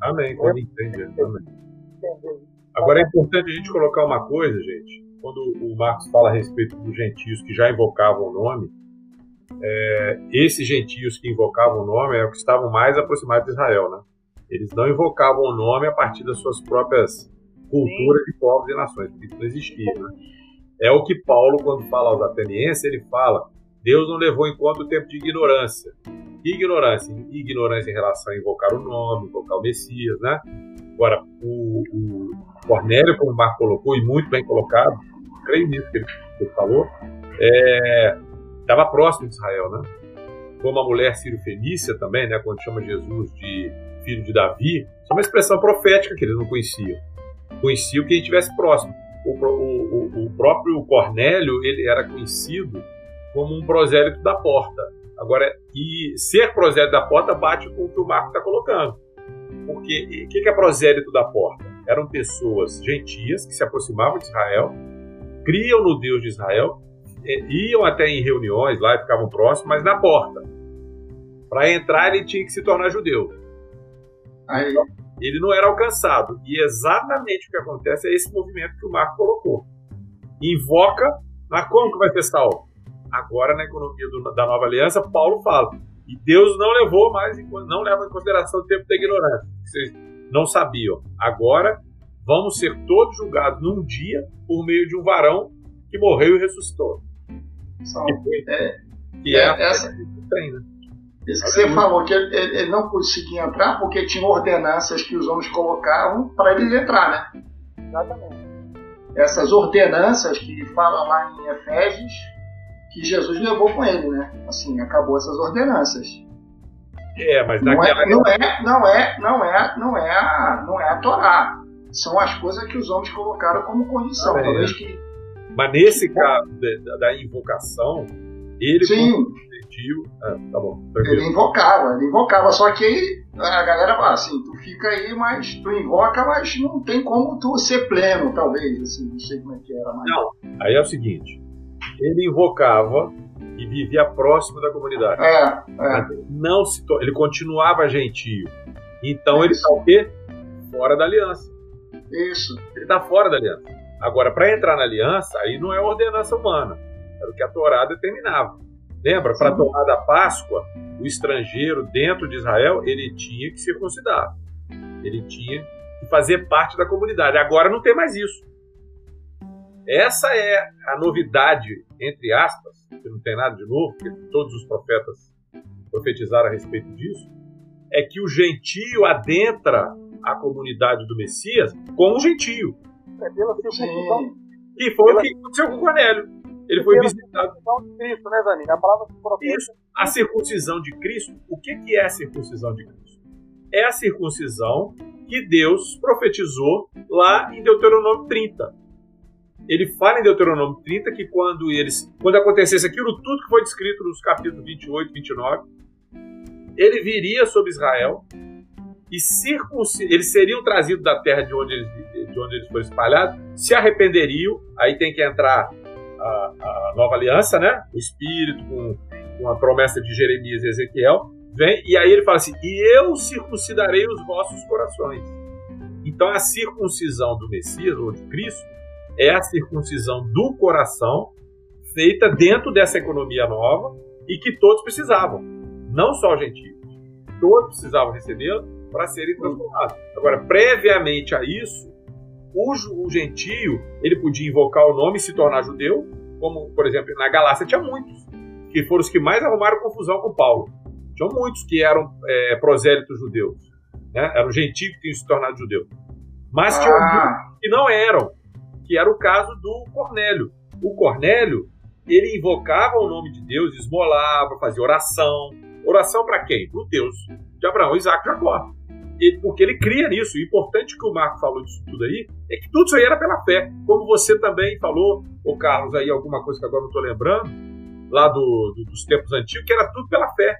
Amém, 0.00 0.36
quando 0.36 0.58
entende. 0.58 1.02
Amém. 1.02 1.44
Agora 2.74 3.00
é 3.00 3.02
importante 3.02 3.50
a 3.50 3.54
gente 3.54 3.70
colocar 3.70 4.04
uma 4.04 4.26
coisa, 4.26 4.58
gente. 4.60 5.04
Quando 5.20 5.38
o 5.60 5.76
Marcos 5.76 6.08
fala 6.10 6.30
a 6.30 6.32
respeito 6.32 6.76
dos 6.76 6.96
gentios 6.96 7.42
que 7.42 7.52
já 7.52 7.70
invocavam 7.70 8.28
o 8.28 8.32
nome, 8.32 8.70
é, 9.60 10.20
esses 10.32 10.66
gentios 10.66 11.18
que 11.18 11.28
invocavam 11.28 11.82
o 11.82 11.86
nome 11.86 12.16
é 12.16 12.24
o 12.24 12.30
que 12.30 12.36
estavam 12.36 12.70
mais 12.70 12.96
aproximados 12.96 13.46
de 13.46 13.52
Israel, 13.52 13.90
né? 13.90 14.00
Eles 14.48 14.70
não 14.72 14.88
invocavam 14.88 15.42
o 15.42 15.56
nome 15.56 15.88
a 15.88 15.92
partir 15.92 16.24
das 16.24 16.38
suas 16.38 16.60
próprias 16.60 17.30
culturas 17.68 18.24
de 18.24 18.32
povos 18.38 18.70
e 18.70 18.74
nações, 18.76 19.10
porque 19.10 19.26
isso 19.26 19.36
não 19.36 19.44
existia, 19.44 19.94
né? 19.94 20.10
É 20.80 20.90
o 20.90 21.02
que 21.02 21.14
Paulo, 21.22 21.58
quando 21.62 21.88
fala 21.88 22.10
aos 22.10 22.22
atenienses, 22.22 22.84
ele 22.84 23.00
fala: 23.10 23.48
Deus 23.82 24.08
não 24.08 24.16
levou 24.16 24.46
em 24.46 24.56
conta 24.56 24.82
o 24.82 24.88
tempo 24.88 25.08
de 25.08 25.16
ignorância. 25.16 25.92
Ignorância? 26.44 27.14
Ignorância 27.30 27.90
em 27.90 27.94
relação 27.94 28.32
a 28.32 28.36
invocar 28.36 28.72
o 28.74 28.78
nome, 28.78 29.28
invocar 29.28 29.58
o 29.58 29.62
Messias, 29.62 30.18
né? 30.20 30.40
Agora, 30.94 31.22
o, 31.42 31.82
o 31.92 32.30
Cornélio, 32.66 33.16
como 33.16 33.32
o 33.32 33.36
Marco 33.36 33.58
colocou, 33.58 33.96
e 33.96 34.04
muito 34.04 34.28
bem 34.30 34.44
colocado, 34.44 34.98
creio 35.46 35.68
nisso 35.68 35.90
que 35.90 35.98
ele, 35.98 36.50
falou, 36.54 36.86
estava 38.60 38.82
é, 38.82 38.90
próximo 38.90 39.28
de 39.28 39.34
Israel, 39.34 39.70
né? 39.70 39.82
Como 40.60 40.78
a 40.78 40.84
mulher 40.84 41.14
sírio-fenícia 41.14 41.96
também, 41.98 42.28
né? 42.28 42.40
Quando 42.40 42.62
chama 42.62 42.82
Jesus 42.82 43.32
de 43.34 43.72
filho 44.04 44.24
de 44.24 44.32
Davi, 44.32 44.80
isso 44.80 45.12
é 45.12 45.14
uma 45.14 45.20
expressão 45.20 45.58
profética 45.60 46.14
que 46.14 46.24
eles 46.24 46.36
não 46.36 46.46
conheciam. 46.46 46.98
Conheciam 47.60 48.04
quem 48.06 48.18
estivesse 48.18 48.54
próximo. 48.56 48.92
O, 49.28 49.46
o, 49.46 50.24
o, 50.24 50.30
próprio 50.36 50.82
Cornélio, 50.86 51.62
ele 51.62 51.86
era 51.86 52.08
conhecido 52.08 52.82
como 53.34 53.54
um 53.54 53.66
prosélito 53.66 54.22
da 54.22 54.34
porta. 54.34 54.82
Agora, 55.18 55.52
e 55.74 56.16
ser 56.16 56.54
prosélito 56.54 56.92
da 56.92 57.02
porta 57.02 57.34
bate 57.34 57.68
com 57.70 57.84
o 57.84 57.88
que 57.88 58.00
o 58.00 58.06
Marco 58.06 58.28
está 58.28 58.40
colocando. 58.40 58.96
Porque 59.66 60.24
o 60.24 60.28
que, 60.28 60.40
que 60.40 60.48
é 60.48 60.52
prosélito 60.52 61.12
da 61.12 61.24
porta? 61.24 61.64
Eram 61.86 62.06
pessoas 62.06 62.82
gentias 62.82 63.44
que 63.44 63.52
se 63.52 63.62
aproximavam 63.62 64.18
de 64.18 64.24
Israel, 64.24 64.72
criam 65.44 65.82
no 65.82 65.98
Deus 65.98 66.22
de 66.22 66.28
Israel, 66.28 66.80
iam 67.48 67.84
até 67.84 68.06
em 68.06 68.22
reuniões 68.22 68.80
lá 68.80 68.94
e 68.94 68.98
ficavam 69.00 69.28
próximos, 69.28 69.68
mas 69.68 69.84
na 69.84 69.98
porta. 69.98 70.42
Para 71.50 71.70
entrar, 71.70 72.14
ele 72.14 72.24
tinha 72.24 72.44
que 72.44 72.52
se 72.52 72.62
tornar 72.62 72.90
judeu. 72.90 73.32
Aí. 74.46 74.74
Ele 75.20 75.40
não 75.40 75.52
era 75.52 75.66
alcançado. 75.66 76.40
E 76.44 76.62
exatamente 76.62 77.48
o 77.48 77.50
que 77.50 77.56
acontece 77.58 78.08
é 78.08 78.14
esse 78.14 78.32
movimento 78.32 78.76
que 78.78 78.86
o 78.86 78.90
Marco 78.90 79.16
colocou. 79.16 79.66
Invoca, 80.40 81.18
mas 81.50 81.68
como 81.68 81.92
que 81.92 81.98
vai 81.98 82.10
ser 82.10 82.22
salvo? 82.22 82.68
Agora, 83.10 83.56
na 83.56 83.64
economia 83.64 84.06
do, 84.10 84.34
da 84.34 84.46
nova 84.46 84.66
aliança, 84.66 85.02
Paulo 85.02 85.42
fala. 85.42 85.70
E 86.06 86.16
Deus 86.24 86.56
não 86.58 86.70
levou 86.84 87.12
mais, 87.12 87.36
não 87.66 87.82
leva 87.82 88.06
em 88.06 88.08
consideração 88.08 88.60
o 88.60 88.66
tempo 88.66 88.84
da 88.88 88.94
ignorância. 88.94 89.48
Vocês 89.64 89.92
não 90.30 90.46
sabiam. 90.46 91.02
Agora, 91.18 91.80
vamos 92.26 92.58
ser 92.58 92.74
todos 92.86 93.16
julgados 93.16 93.62
num 93.62 93.84
dia 93.84 94.26
por 94.46 94.64
meio 94.64 94.86
de 94.86 94.96
um 94.96 95.02
varão 95.02 95.50
que 95.90 95.98
morreu 95.98 96.36
e 96.36 96.38
ressuscitou. 96.38 97.02
Só, 97.84 98.04
que, 98.04 98.44
é, 98.48 98.76
que 99.22 99.36
é, 99.36 99.40
é 99.40 99.68
essa, 99.68 99.90
que 99.90 100.04
tem, 100.30 100.52
né? 100.52 100.60
Isso 101.28 101.44
que 101.44 101.50
você 101.50 101.68
falou, 101.74 102.04
que 102.04 102.14
ele, 102.14 102.34
ele, 102.34 102.70
não 102.70 102.88
conseguia 102.88 103.42
entrar 103.42 103.78
porque 103.78 104.06
tinha 104.06 104.26
ordenanças 104.26 105.02
que 105.02 105.14
os 105.14 105.28
homens 105.28 105.46
colocavam 105.48 106.28
para 106.30 106.54
ele 106.54 106.74
entrar, 106.74 107.10
né? 107.34 107.42
Exatamente. 107.86 108.48
Essas 109.14 109.52
ordenanças 109.52 110.38
que 110.38 110.64
falam 110.74 111.06
lá 111.06 111.30
em 111.32 111.48
Efésios, 111.48 112.12
que 112.94 113.04
Jesus 113.04 113.38
levou 113.40 113.70
com 113.74 113.84
ele, 113.84 114.08
né? 114.08 114.32
Assim, 114.48 114.80
acabou 114.80 115.18
essas 115.18 115.36
ordenanças. 115.38 116.06
É, 117.18 117.46
mas 117.46 117.60
não 117.60 117.84
é, 117.84 118.06
não 118.06 118.26
é, 118.26 118.62
não 118.62 118.86
é, 118.86 119.18
não 119.18 119.44
é, 119.44 119.74
não 119.76 119.98
é, 119.98 120.10
a, 120.10 120.64
não 120.66 120.80
é 120.80 120.88
a 120.88 120.96
Torá. 120.96 121.62
São 121.92 122.18
as 122.18 122.34
coisas 122.36 122.64
que 122.64 122.78
os 122.78 122.88
homens 122.88 123.10
colocaram 123.10 123.62
como 123.62 123.86
condição. 123.86 124.34
Ah, 124.34 124.40
é. 124.40 124.42
Talvez 124.44 124.72
que. 124.72 124.98
Mas 125.54 125.72
nesse 125.72 126.08
caso 126.08 126.48
da, 126.52 126.96
da 126.98 127.20
invocação, 127.20 128.06
ele 128.60 128.84
Sim 128.84 129.26
Ah, 130.22 130.36
tá 130.52 130.60
bom. 130.60 130.82
Tranquilo. 130.92 131.14
Ele 131.14 131.30
invocava, 131.30 131.96
ele 131.96 132.06
invocava, 132.06 132.50
só 132.50 132.72
que 132.72 132.84
aí 132.84 133.24
a 133.36 133.62
galera 133.62 133.96
fala 133.96 134.12
assim, 134.12 134.42
tu 134.42 134.56
fica 134.58 134.88
aí, 134.88 135.14
mas 135.14 135.54
tu 135.54 135.70
invoca, 135.70 136.24
mas 136.24 136.60
não 136.60 136.82
tem 136.82 137.02
como 137.04 137.38
tu 137.38 137.56
ser 137.58 137.88
pleno, 137.88 138.34
talvez, 138.34 138.80
assim, 138.80 139.08
não 139.08 139.18
sei 139.18 139.40
como 139.40 139.54
é 139.54 139.58
que 139.58 139.72
era. 139.72 139.92
Mas... 139.92 140.10
Não, 140.10 140.30
aí 140.62 140.74
é 140.74 140.80
o 140.80 140.84
seguinte, 140.84 141.40
ele 142.00 142.28
invocava 142.28 143.12
e 143.56 143.66
vivia 143.66 144.04
próximo 144.04 144.60
da 144.60 144.70
comunidade. 144.72 145.22
É, 145.22 145.44
é. 145.44 146.06
Não 146.28 146.64
se 146.64 146.84
to... 146.86 147.00
Ele 147.00 147.12
continuava 147.12 147.88
gentio. 147.88 148.48
Então 149.02 149.44
ele 149.44 149.52
está 149.52 149.68
o 149.72 149.82
quê? 149.84 150.10
Fora 150.70 150.96
da 150.96 151.04
aliança. 151.04 151.50
Isso. 152.30 152.58
Ele 152.74 152.84
está 152.84 153.00
fora 153.00 153.28
da 153.28 153.36
aliança. 153.36 153.62
Agora, 154.00 154.32
para 154.32 154.52
entrar 154.52 154.76
na 154.76 154.84
aliança, 154.84 155.38
aí 155.40 155.58
não 155.58 155.72
é 155.72 155.80
ordenança 155.80 156.36
humana. 156.36 156.78
Era 157.20 157.30
o 157.30 157.34
que 157.34 157.42
a 157.42 157.48
Torá 157.48 157.84
determinava. 157.84 158.58
Lembra? 159.04 159.32
Para 159.36 159.54
tomar 159.54 159.84
da 159.84 159.96
Páscoa, 159.96 160.64
o 161.00 161.06
estrangeiro 161.06 161.86
dentro 161.92 162.28
de 162.28 162.36
Israel, 162.36 162.82
ele 162.84 163.14
tinha 163.14 163.50
que 163.50 163.58
circuncidar. 163.58 164.36
Ele 165.02 165.22
tinha 165.22 165.64
que 166.00 166.06
fazer 166.06 166.48
parte 166.48 166.76
da 166.76 166.86
comunidade. 166.86 167.38
Agora 167.38 167.70
não 167.70 167.80
tem 167.80 167.94
mais 167.94 168.14
isso. 168.14 168.46
Essa 169.86 170.28
é 170.34 170.68
a 170.88 170.98
novidade, 170.98 171.84
entre 172.00 172.32
aspas, 172.32 172.76
que 172.90 173.08
não 173.08 173.20
tem 173.20 173.34
nada 173.36 173.56
de 173.56 173.66
novo, 173.66 173.96
porque 173.96 174.10
todos 174.30 174.52
os 174.52 174.64
profetas 174.66 175.16
profetizaram 175.90 176.48
a 176.48 176.50
respeito 176.50 176.88
disso, 176.94 177.26
é 177.90 178.02
que 178.02 178.20
o 178.20 178.28
gentio 178.28 179.06
adentra 179.06 179.94
a 180.22 180.34
comunidade 180.36 181.06
do 181.06 181.16
Messias 181.16 181.72
como 181.96 182.16
um 182.16 182.20
gentio. 182.20 182.76
É 183.22 183.30
pela 183.30 183.54
circuncisão. 183.54 184.36
E 184.76 184.94
foi 184.94 185.14
o 185.14 185.18
que 185.18 185.28
aconteceu 185.34 185.70
com 185.70 185.78
Cornélio. 185.78 186.37
Ele 186.68 186.84
foi 186.84 187.00
visitado. 187.00 187.48
A 187.48 187.54
circuncisão 187.54 187.82
de 187.82 187.96
Cristo, 187.96 188.30
né, 188.30 188.42
Zanin? 188.44 188.70
A 188.70 188.76
palavra 188.76 189.06
Isso. 189.42 189.72
A 189.96 190.06
circuncisão 190.06 190.80
de 190.80 190.90
Cristo. 190.98 191.34
O 191.48 191.58
que, 191.58 191.76
que 191.76 191.96
é 191.96 192.04
a 192.04 192.08
circuncisão 192.08 192.74
de 192.74 192.84
Cristo? 192.84 193.22
É 193.72 193.84
a 193.84 193.92
circuncisão 193.92 194.94
que 195.26 195.46
Deus 195.46 195.96
profetizou 195.96 196.88
lá 197.08 197.54
em 197.54 197.62
Deuteronômio 197.62 198.26
30. 198.26 198.74
Ele 199.68 199.86
fala 199.98 200.20
em 200.20 200.22
Deuteronômio 200.22 200.80
30 200.82 201.12
que 201.12 201.26
quando 201.26 201.70
eles, 201.70 202.10
quando 202.22 202.36
acontecesse 202.36 202.86
aquilo 202.86 203.20
tudo 203.20 203.42
que 203.42 203.48
foi 203.48 203.62
descrito 203.62 204.02
nos 204.04 204.20
capítulos 204.20 204.64
28 204.64 205.10
e 205.10 205.12
29, 205.12 205.68
ele 206.76 207.02
viria 207.02 207.44
sobre 207.44 207.70
Israel 207.70 208.24
e 209.10 209.16
eles 210.12 210.32
seriam 210.32 210.62
trazidos 210.62 211.02
da 211.02 211.20
terra 211.20 211.42
de 211.42 211.54
onde 211.54 211.74
eles, 211.74 211.88
de 212.32 212.40
onde 212.40 212.56
eles 212.56 212.68
foram 212.68 212.80
espalhados, 212.80 213.38
se 213.56 213.74
arrependeriam, 213.74 214.60
aí 214.78 214.96
tem 214.96 215.12
que 215.12 215.22
entrar 215.22 215.70
a, 216.18 216.52
a 216.60 216.92
nova 216.96 217.14
aliança, 217.14 217.58
né? 217.58 217.82
O 217.92 217.98
Espírito 217.98 218.64
com, 218.64 218.96
com 219.38 219.48
a 219.48 219.56
promessa 219.56 220.00
de 220.00 220.12
Jeremias 220.14 220.62
e 220.62 220.68
Ezequiel, 220.68 221.30
vem 221.54 221.82
e 221.86 221.96
aí 221.96 222.10
ele 222.12 222.22
fala 222.22 222.36
assim: 222.36 222.54
e 222.62 222.98
eu 222.98 223.14
circuncidarei 223.16 224.06
os 224.06 224.26
vossos 224.26 224.62
corações. 224.64 225.22
Então 226.04 226.28
a 226.28 226.38
circuncisão 226.38 227.36
do 227.36 227.48
Messias 227.48 227.96
ou 227.98 228.12
de 228.12 228.22
Cristo 228.28 228.66
é 229.18 229.30
a 229.30 229.42
circuncisão 229.42 230.26
do 230.32 230.56
coração 230.58 231.30
feita 231.92 232.28
dentro 232.28 232.72
dessa 232.72 232.98
economia 232.98 233.46
nova 233.46 233.96
e 234.28 234.38
que 234.38 234.52
todos 234.58 234.82
precisavam, 234.82 235.42
não 235.90 236.12
só 236.14 236.34
os 236.34 236.40
gentios, 236.40 236.78
todos 237.40 237.68
precisavam 237.68 238.12
recebê-la 238.12 238.62
para 238.90 239.06
serem 239.06 239.36
transformados. 239.36 239.96
Agora, 240.16 240.44
previamente 240.46 241.34
a 241.34 241.42
isso, 241.42 241.92
o, 242.54 243.04
o 243.04 243.10
gentio 243.10 243.80
ele 244.02 244.20
podia 244.20 244.48
invocar 244.48 244.86
o 244.86 244.94
nome 244.94 245.18
e 245.18 245.20
se 245.20 245.34
tornar 245.34 245.62
judeu, 245.62 246.06
como, 246.40 246.70
por 246.74 246.86
exemplo, 246.86 247.12
na 247.14 247.28
Galácia 247.28 247.66
tinha 247.66 247.80
muitos, 247.80 248.26
que 248.70 248.84
foram 248.84 249.00
os 249.00 249.08
que 249.08 249.18
mais 249.18 249.42
arrumaram 249.42 249.80
confusão 249.80 250.20
com 250.20 250.34
Paulo. 250.34 250.68
Tinham 251.14 251.30
muitos 251.32 251.64
que 251.64 251.82
eram 251.82 252.12
é, 252.26 252.56
prosélitos 252.56 253.18
judeus, 253.18 253.58
né? 254.14 254.32
eram 254.34 254.50
gentios 254.50 254.94
que 254.94 255.00
tinham 255.00 255.14
se 255.14 255.26
tornado 255.26 255.58
judeu. 255.58 255.86
Mas 256.52 256.78
tinha 256.78 256.94
ah. 256.94 257.54
que 257.60 257.68
não 257.68 257.88
eram, 257.90 258.30
que 258.86 258.96
era 258.96 259.10
o 259.10 259.18
caso 259.18 259.54
do 259.56 259.84
Cornélio. 259.92 260.50
O 260.82 260.94
Cornélio, 260.94 261.68
ele 262.06 262.38
invocava 262.38 262.98
o 262.98 263.08
nome 263.08 263.32
de 263.32 263.42
Deus, 263.42 263.74
esmolava, 263.74 264.58
fazia 264.58 264.82
oração. 264.82 265.50
Oração 265.84 266.24
para 266.24 266.44
quem? 266.44 266.70
Para 266.70 266.80
o 266.80 266.84
Deus 266.84 267.14
de 267.58 267.66
Abraão, 267.66 267.96
Isaac 267.96 268.26
e 268.26 268.32
Jacó 268.32 268.77
ele, 269.18 269.40
porque 269.40 269.62
ele 269.62 269.78
cria 269.78 270.08
nisso. 270.08 270.36
O 270.36 270.40
importante 270.40 270.96
que 270.96 271.06
o 271.06 271.12
Marco 271.12 271.38
falou 271.38 271.62
disso 271.62 271.82
tudo 271.84 272.04
aí 272.04 272.26
é 272.50 272.56
que 272.56 272.70
tudo 272.70 272.86
isso 272.86 272.96
aí 272.96 273.04
era 273.04 273.16
pela 273.16 273.42
fé. 273.44 273.70
Como 273.86 274.06
você 274.06 274.38
também 274.38 274.78
falou, 274.78 275.24
o 275.44 275.56
Carlos, 275.56 275.94
aí 275.94 276.08
alguma 276.10 276.42
coisa 276.44 276.60
que 276.60 276.66
agora 276.66 276.82
não 276.82 276.88
estou 276.88 277.02
lembrando, 277.02 277.50
lá 278.10 278.28
do, 278.28 278.74
do, 278.76 278.84
dos 278.84 279.04
tempos 279.04 279.32
antigos, 279.32 279.64
que 279.66 279.72
era 279.72 279.90
tudo 279.92 280.08
pela 280.08 280.28
fé. 280.34 280.58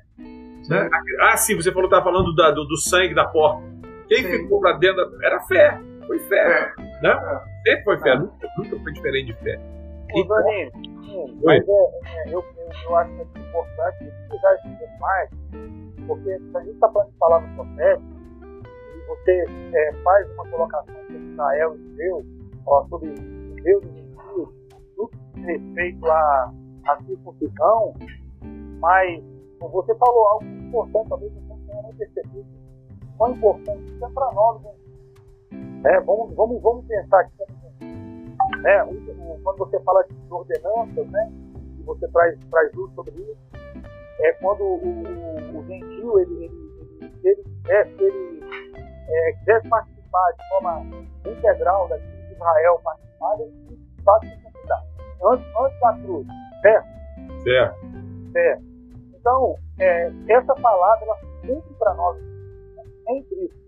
Né? 0.69 0.91
Ah, 1.21 1.37
sim, 1.37 1.57
você 1.57 1.73
falou 1.73 1.87
estava 1.87 2.05
falando 2.05 2.35
da, 2.35 2.51
do, 2.51 2.65
do, 2.65 2.77
sangue 2.77 3.15
da 3.15 3.25
porta. 3.25 3.63
Quem 4.09 4.23
sim. 4.23 4.31
ficou 4.31 4.61
para 4.61 4.77
dentro 4.77 4.97
da, 4.97 5.27
era 5.27 5.41
fé. 5.41 5.81
Foi 6.07 6.19
fé. 6.21 6.75
É. 6.79 6.83
Né? 7.03 7.11
É. 7.11 7.71
Sempre 7.71 7.85
foi 7.85 7.99
fé, 8.01 8.11
é. 8.11 8.19
nunca, 8.19 8.49
nunca 8.59 8.79
foi 8.83 8.93
diferente 8.93 9.27
de 9.27 9.35
fé. 9.43 9.61
Ô, 10.13 10.25
mas 10.25 10.47
é, 10.47 11.73
é, 11.73 12.35
eu, 12.35 12.45
eu, 12.85 12.97
acho 12.97 13.15
que 13.15 13.21
é 13.21 13.41
importante 13.41 14.13
usar 14.31 14.55
isso 14.55 15.01
mais, 15.01 15.31
porque 16.07 16.31
a 16.31 16.61
gente 16.61 16.75
está 16.75 16.89
falando 16.91 17.11
de 17.11 17.19
palavras 17.19 17.51
proféticas, 17.55 18.18
você 19.09 19.45
é, 19.75 19.93
faz 20.05 20.31
uma 20.33 20.49
colocação 20.51 20.95
sobre 20.95 21.33
Israel 21.33 21.75
e 21.77 21.97
Deus, 21.97 22.25
ó, 22.67 22.87
sobre 22.89 23.09
Deus 23.63 23.85
e 23.85 23.89
gentios, 23.89 24.49
tudo 24.95 25.11
respeito 25.37 26.07
à, 26.07 26.55
à 26.87 26.97
circuncisão, 27.05 27.95
mas 28.81 29.23
você 29.61 29.95
falou 29.97 30.27
algo 30.29 30.45
importante, 30.45 31.09
talvez 31.09 31.33
você 31.33 31.49
não 31.49 31.59
tenha 31.67 31.83
nem 31.83 31.95
percebido. 31.95 32.47
Quão 33.17 33.33
importante 33.33 33.93
isso 33.93 34.05
é 34.05 34.11
para 34.11 34.33
nós, 34.33 34.63
né? 34.63 34.71
É, 35.85 36.01
vamos, 36.01 36.35
vamos, 36.35 36.63
vamos 36.63 36.87
pensar 36.87 37.21
aqui. 37.21 37.33
É, 38.67 38.85
o, 38.85 39.41
quando 39.43 39.59
você 39.59 39.81
fala 39.81 40.05
de 40.05 40.15
ordenanças, 40.33 41.11
né, 41.11 41.33
e 41.79 41.83
você 41.83 42.07
traz, 42.09 42.39
traz 42.51 42.73
luz 42.75 42.93
sobre 42.95 43.15
isso, 43.15 43.39
é 44.21 44.33
quando 44.35 44.63
o, 44.63 44.77
o, 44.77 45.59
o 45.59 45.67
gentil, 45.67 46.19
ele, 46.21 46.45
ele, 46.45 46.73
ele, 47.01 47.13
ele, 47.25 47.45
é, 47.69 47.89
ele 47.99 48.38
é, 49.09 49.33
quisesse 49.33 49.69
participar 49.69 50.33
de 50.33 50.49
forma 50.49 50.87
integral 51.27 51.89
daquilo 51.89 52.27
que 52.27 52.33
Israel 52.35 52.81
participava, 52.85 53.43
ele 53.43 53.79
sabe 54.05 54.31
que 54.31 54.49
antes, 55.25 55.47
antes 55.61 55.81
da 55.81 55.93
cruz, 55.95 56.27
certo? 56.63 56.89
Certo. 57.43 57.79
Certo. 58.33 58.63
Então, 59.15 59.57
é, 59.79 60.13
essa 60.29 60.55
palavra, 60.55 61.05
ela 61.05 61.17
cumpre 61.47 61.75
para 61.79 61.95
nós 61.95 62.17
em 63.09 63.23
Cristo. 63.25 63.59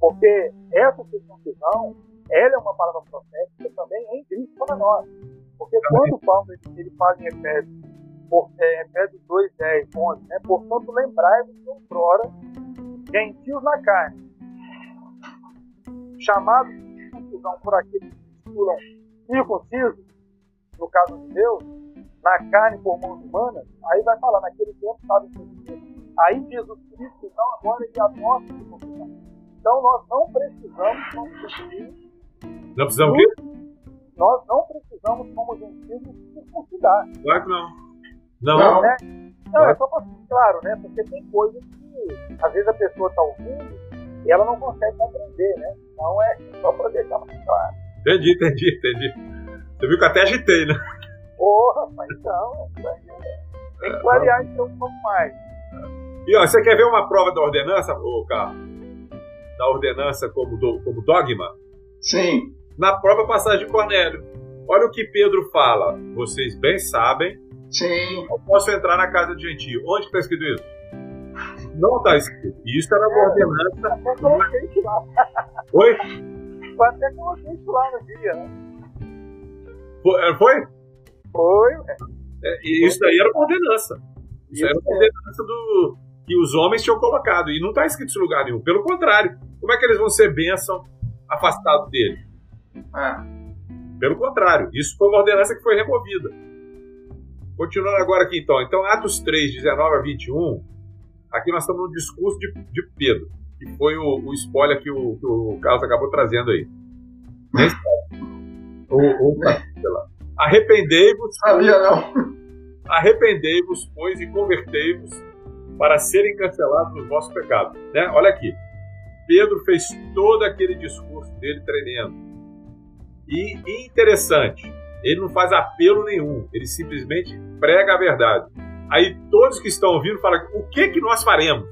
Porque 0.00 0.52
essa 0.72 1.04
circuncisão, 1.04 1.96
ela 2.30 2.54
é 2.54 2.58
uma 2.58 2.74
palavra 2.74 3.02
profética 3.10 3.70
também 3.74 4.06
em 4.12 4.24
Cristo 4.24 4.54
para 4.66 4.76
nós. 4.76 5.06
Porque 5.58 5.78
quando 5.88 6.18
Paulo 6.20 6.46
ele, 6.52 6.80
ele 6.80 6.90
fala 6.96 7.16
em 7.20 7.26
Efésios, 7.26 7.88
por, 8.30 8.50
é, 8.58 8.82
Efésios 8.82 9.20
2, 9.26 9.52
10, 9.58 9.88
11, 9.96 10.28
né? 10.28 10.38
portanto 10.44 10.92
lembrai-vos 10.92 11.56
que 11.56 11.68
outrora 11.68 12.30
gentios 13.10 13.62
na 13.62 13.82
carne, 13.82 14.27
chamados 16.20 16.72
de 16.72 16.94
circuncisão 16.96 17.58
por 17.62 17.74
aqueles 17.74 18.12
que 18.12 18.42
circulam 18.44 18.76
circuncisos, 19.26 20.06
no 20.78 20.88
caso 20.88 21.18
de 21.18 21.34
Deus, 21.34 21.62
na 22.22 22.50
carne 22.50 22.78
por 22.78 22.98
mãos 23.00 23.22
humanas, 23.24 23.66
aí 23.92 24.02
vai 24.02 24.18
falar, 24.18 24.40
naquele 24.40 24.72
tempo 24.74 24.98
estava 25.02 25.26
circunciso. 25.28 25.98
Aí 26.20 26.46
Jesus 26.50 26.78
Cristo, 26.96 27.26
então, 27.26 27.44
agora 27.58 27.84
ele 27.84 27.92
é 27.96 28.02
a 28.02 28.08
nossa 28.08 28.46
circuncisão. 28.46 29.10
Então 29.60 29.82
nós 29.82 30.08
não 30.08 30.32
precisamos, 30.32 31.14
como 31.14 31.48
gentios. 31.48 32.08
Não 32.76 32.86
precisamos 32.86 33.14
o 33.14 33.16
quê? 33.16 33.42
Nós 34.16 34.46
não 34.46 34.62
precisamos, 34.62 35.34
como 35.34 35.56
gentios, 35.58 36.32
circuncidar. 36.32 37.08
Claro 37.22 37.42
que 37.42 37.48
não. 37.48 37.88
Não. 38.40 38.58
Não, 38.58 38.82
né? 38.82 38.96
não 39.52 39.64
é 39.68 39.74
só 39.74 39.86
para 39.88 40.04
claro, 40.28 40.60
né? 40.62 40.76
Porque 40.80 41.04
tem 41.04 41.24
coisas 41.30 41.62
que 41.64 42.36
às 42.42 42.52
vezes 42.52 42.68
a 42.68 42.74
pessoa 42.74 43.08
está 43.10 43.22
ouvindo 43.22 43.87
e 44.24 44.32
ela 44.32 44.44
não 44.44 44.58
consegue 44.58 44.96
compreender, 44.96 45.56
né? 45.56 45.74
Então 45.92 46.22
é 46.22 46.38
só 46.60 46.72
para 46.72 46.88
deixar 46.90 47.18
mais 47.18 47.44
claro. 47.44 47.74
Entendi, 48.00 48.32
entendi, 48.32 48.76
entendi. 48.76 49.12
Você 49.78 49.86
viu 49.86 49.98
que 49.98 50.04
eu 50.04 50.08
até 50.08 50.22
agitei, 50.22 50.66
né? 50.66 50.74
Porra, 51.36 51.88
mas 51.94 52.08
então, 52.10 52.68
tem 52.74 53.92
que 53.92 54.00
clarear 54.00 54.42
então 54.42 54.66
um 54.66 54.78
pouco 54.78 54.94
mais. 55.02 55.32
E 56.26 56.36
ó, 56.36 56.46
você 56.46 56.60
quer 56.62 56.76
ver 56.76 56.84
uma 56.84 57.08
prova 57.08 57.32
da 57.32 57.40
ordenança, 57.40 57.94
ô 57.94 58.24
Carlos? 58.26 58.68
Da 59.56 59.68
ordenança 59.68 60.28
como, 60.28 60.56
do, 60.58 60.82
como 60.84 61.02
dogma? 61.02 61.56
Sim. 62.00 62.54
Na 62.78 62.96
própria 62.96 63.26
passagem 63.26 63.66
de 63.66 63.72
Cornélio. 63.72 64.24
Olha 64.68 64.86
o 64.86 64.90
que 64.90 65.04
Pedro 65.04 65.48
fala. 65.50 65.98
Vocês 66.14 66.58
bem 66.58 66.78
sabem. 66.78 67.36
Sim. 67.70 68.26
Eu 68.30 68.38
posso 68.46 68.70
entrar 68.70 68.96
na 68.96 69.10
casa 69.10 69.34
de 69.34 69.48
gentio. 69.48 69.82
Onde 69.86 70.06
está 70.06 70.18
escrito 70.18 70.44
isso? 70.44 70.64
Não 71.78 71.98
está 71.98 72.16
escrito. 72.16 72.60
Isso 72.66 72.94
era 72.94 73.08
uma 73.08 73.18
é, 73.18 73.28
ordenança. 73.28 73.88
Até 73.94 74.16
coloquei 74.20 74.64
isso 74.64 74.82
lá. 74.82 75.04
Oi? 75.72 75.96
Eu 76.62 76.84
até 76.84 77.12
coloquei 77.12 77.52
isso 77.52 77.70
lá 77.70 77.90
no 77.92 78.06
dia, 78.06 78.32
né? 78.34 78.50
Foi? 80.02 80.34
Foi? 80.36 80.66
Foi, 81.32 81.72
é, 82.42 82.58
e 82.62 82.86
isso 82.86 82.98
daí 83.00 83.18
era 83.18 83.30
uma 83.30 83.42
ordenança. 83.42 83.94
Isso, 84.50 84.64
isso 84.64 84.66
era 84.66 84.78
uma 84.78 84.92
ordenança 84.92 85.44
do, 85.44 85.98
que 86.26 86.36
os 86.36 86.54
homens 86.54 86.82
tinham 86.82 86.98
colocado. 86.98 87.50
E 87.50 87.60
não 87.60 87.70
está 87.70 87.86
escrito 87.86 88.12
em 88.16 88.22
lugar 88.22 88.44
nenhum. 88.44 88.60
Pelo 88.60 88.82
contrário, 88.82 89.38
como 89.60 89.72
é 89.72 89.76
que 89.76 89.84
eles 89.86 89.98
vão 89.98 90.08
ser 90.08 90.34
bênção 90.34 90.84
afastados 91.28 91.90
dele? 91.90 92.18
Ah. 92.92 93.24
Pelo 93.98 94.16
contrário, 94.16 94.70
isso 94.72 94.96
foi 94.96 95.08
uma 95.08 95.18
ordenança 95.18 95.54
que 95.54 95.62
foi 95.62 95.74
removida. 95.74 96.30
Continuando 97.56 97.96
agora 97.96 98.24
aqui 98.24 98.38
então. 98.38 98.62
Então, 98.62 98.84
Atos 98.86 99.20
3, 99.20 99.54
19 99.54 99.96
a 99.96 100.00
21, 100.00 100.64
aqui 101.38 101.50
nós 101.50 101.62
estamos 101.62 101.88
no 101.88 101.92
discurso 101.92 102.38
de, 102.38 102.52
de 102.72 102.82
Pedro, 102.96 103.28
que 103.58 103.66
foi 103.76 103.96
o, 103.96 104.20
o 104.24 104.34
spoiler 104.34 104.80
que 104.82 104.90
o, 104.90 105.16
que 105.18 105.26
o 105.26 105.58
Carlos 105.60 105.82
acabou 105.82 106.10
trazendo 106.10 106.50
aí. 106.50 106.68
ou, 108.90 109.00
ou, 109.00 109.38
sei 109.42 109.90
lá. 109.90 110.06
Arrependei-vos. 110.38 111.36
Sabia 111.38 111.78
não. 111.78 112.36
Arrependei-vos, 112.88 113.90
pois, 113.94 114.20
e 114.20 114.26
convertei-vos 114.28 115.10
para 115.76 115.98
serem 115.98 116.36
cancelados 116.36 116.94
os 117.00 117.08
vossos 117.08 117.32
pecados. 117.32 117.78
Né? 117.92 118.08
Olha 118.08 118.30
aqui. 118.30 118.52
Pedro 119.26 119.62
fez 119.64 119.84
todo 120.14 120.44
aquele 120.44 120.74
discurso 120.76 121.30
dele 121.38 121.60
tremendo. 121.60 122.14
E 123.28 123.84
interessante, 123.84 124.72
ele 125.02 125.20
não 125.20 125.28
faz 125.28 125.52
apelo 125.52 126.04
nenhum, 126.04 126.48
ele 126.52 126.66
simplesmente 126.66 127.38
prega 127.60 127.94
a 127.94 127.98
verdade. 127.98 128.50
Aí 128.90 129.16
todos 129.30 129.60
que 129.60 129.68
estão 129.68 129.90
ouvindo 129.90 130.18
falam: 130.20 130.40
o 130.54 130.68
que 130.68 130.88
que 130.88 131.00
nós 131.00 131.22
faremos? 131.22 131.68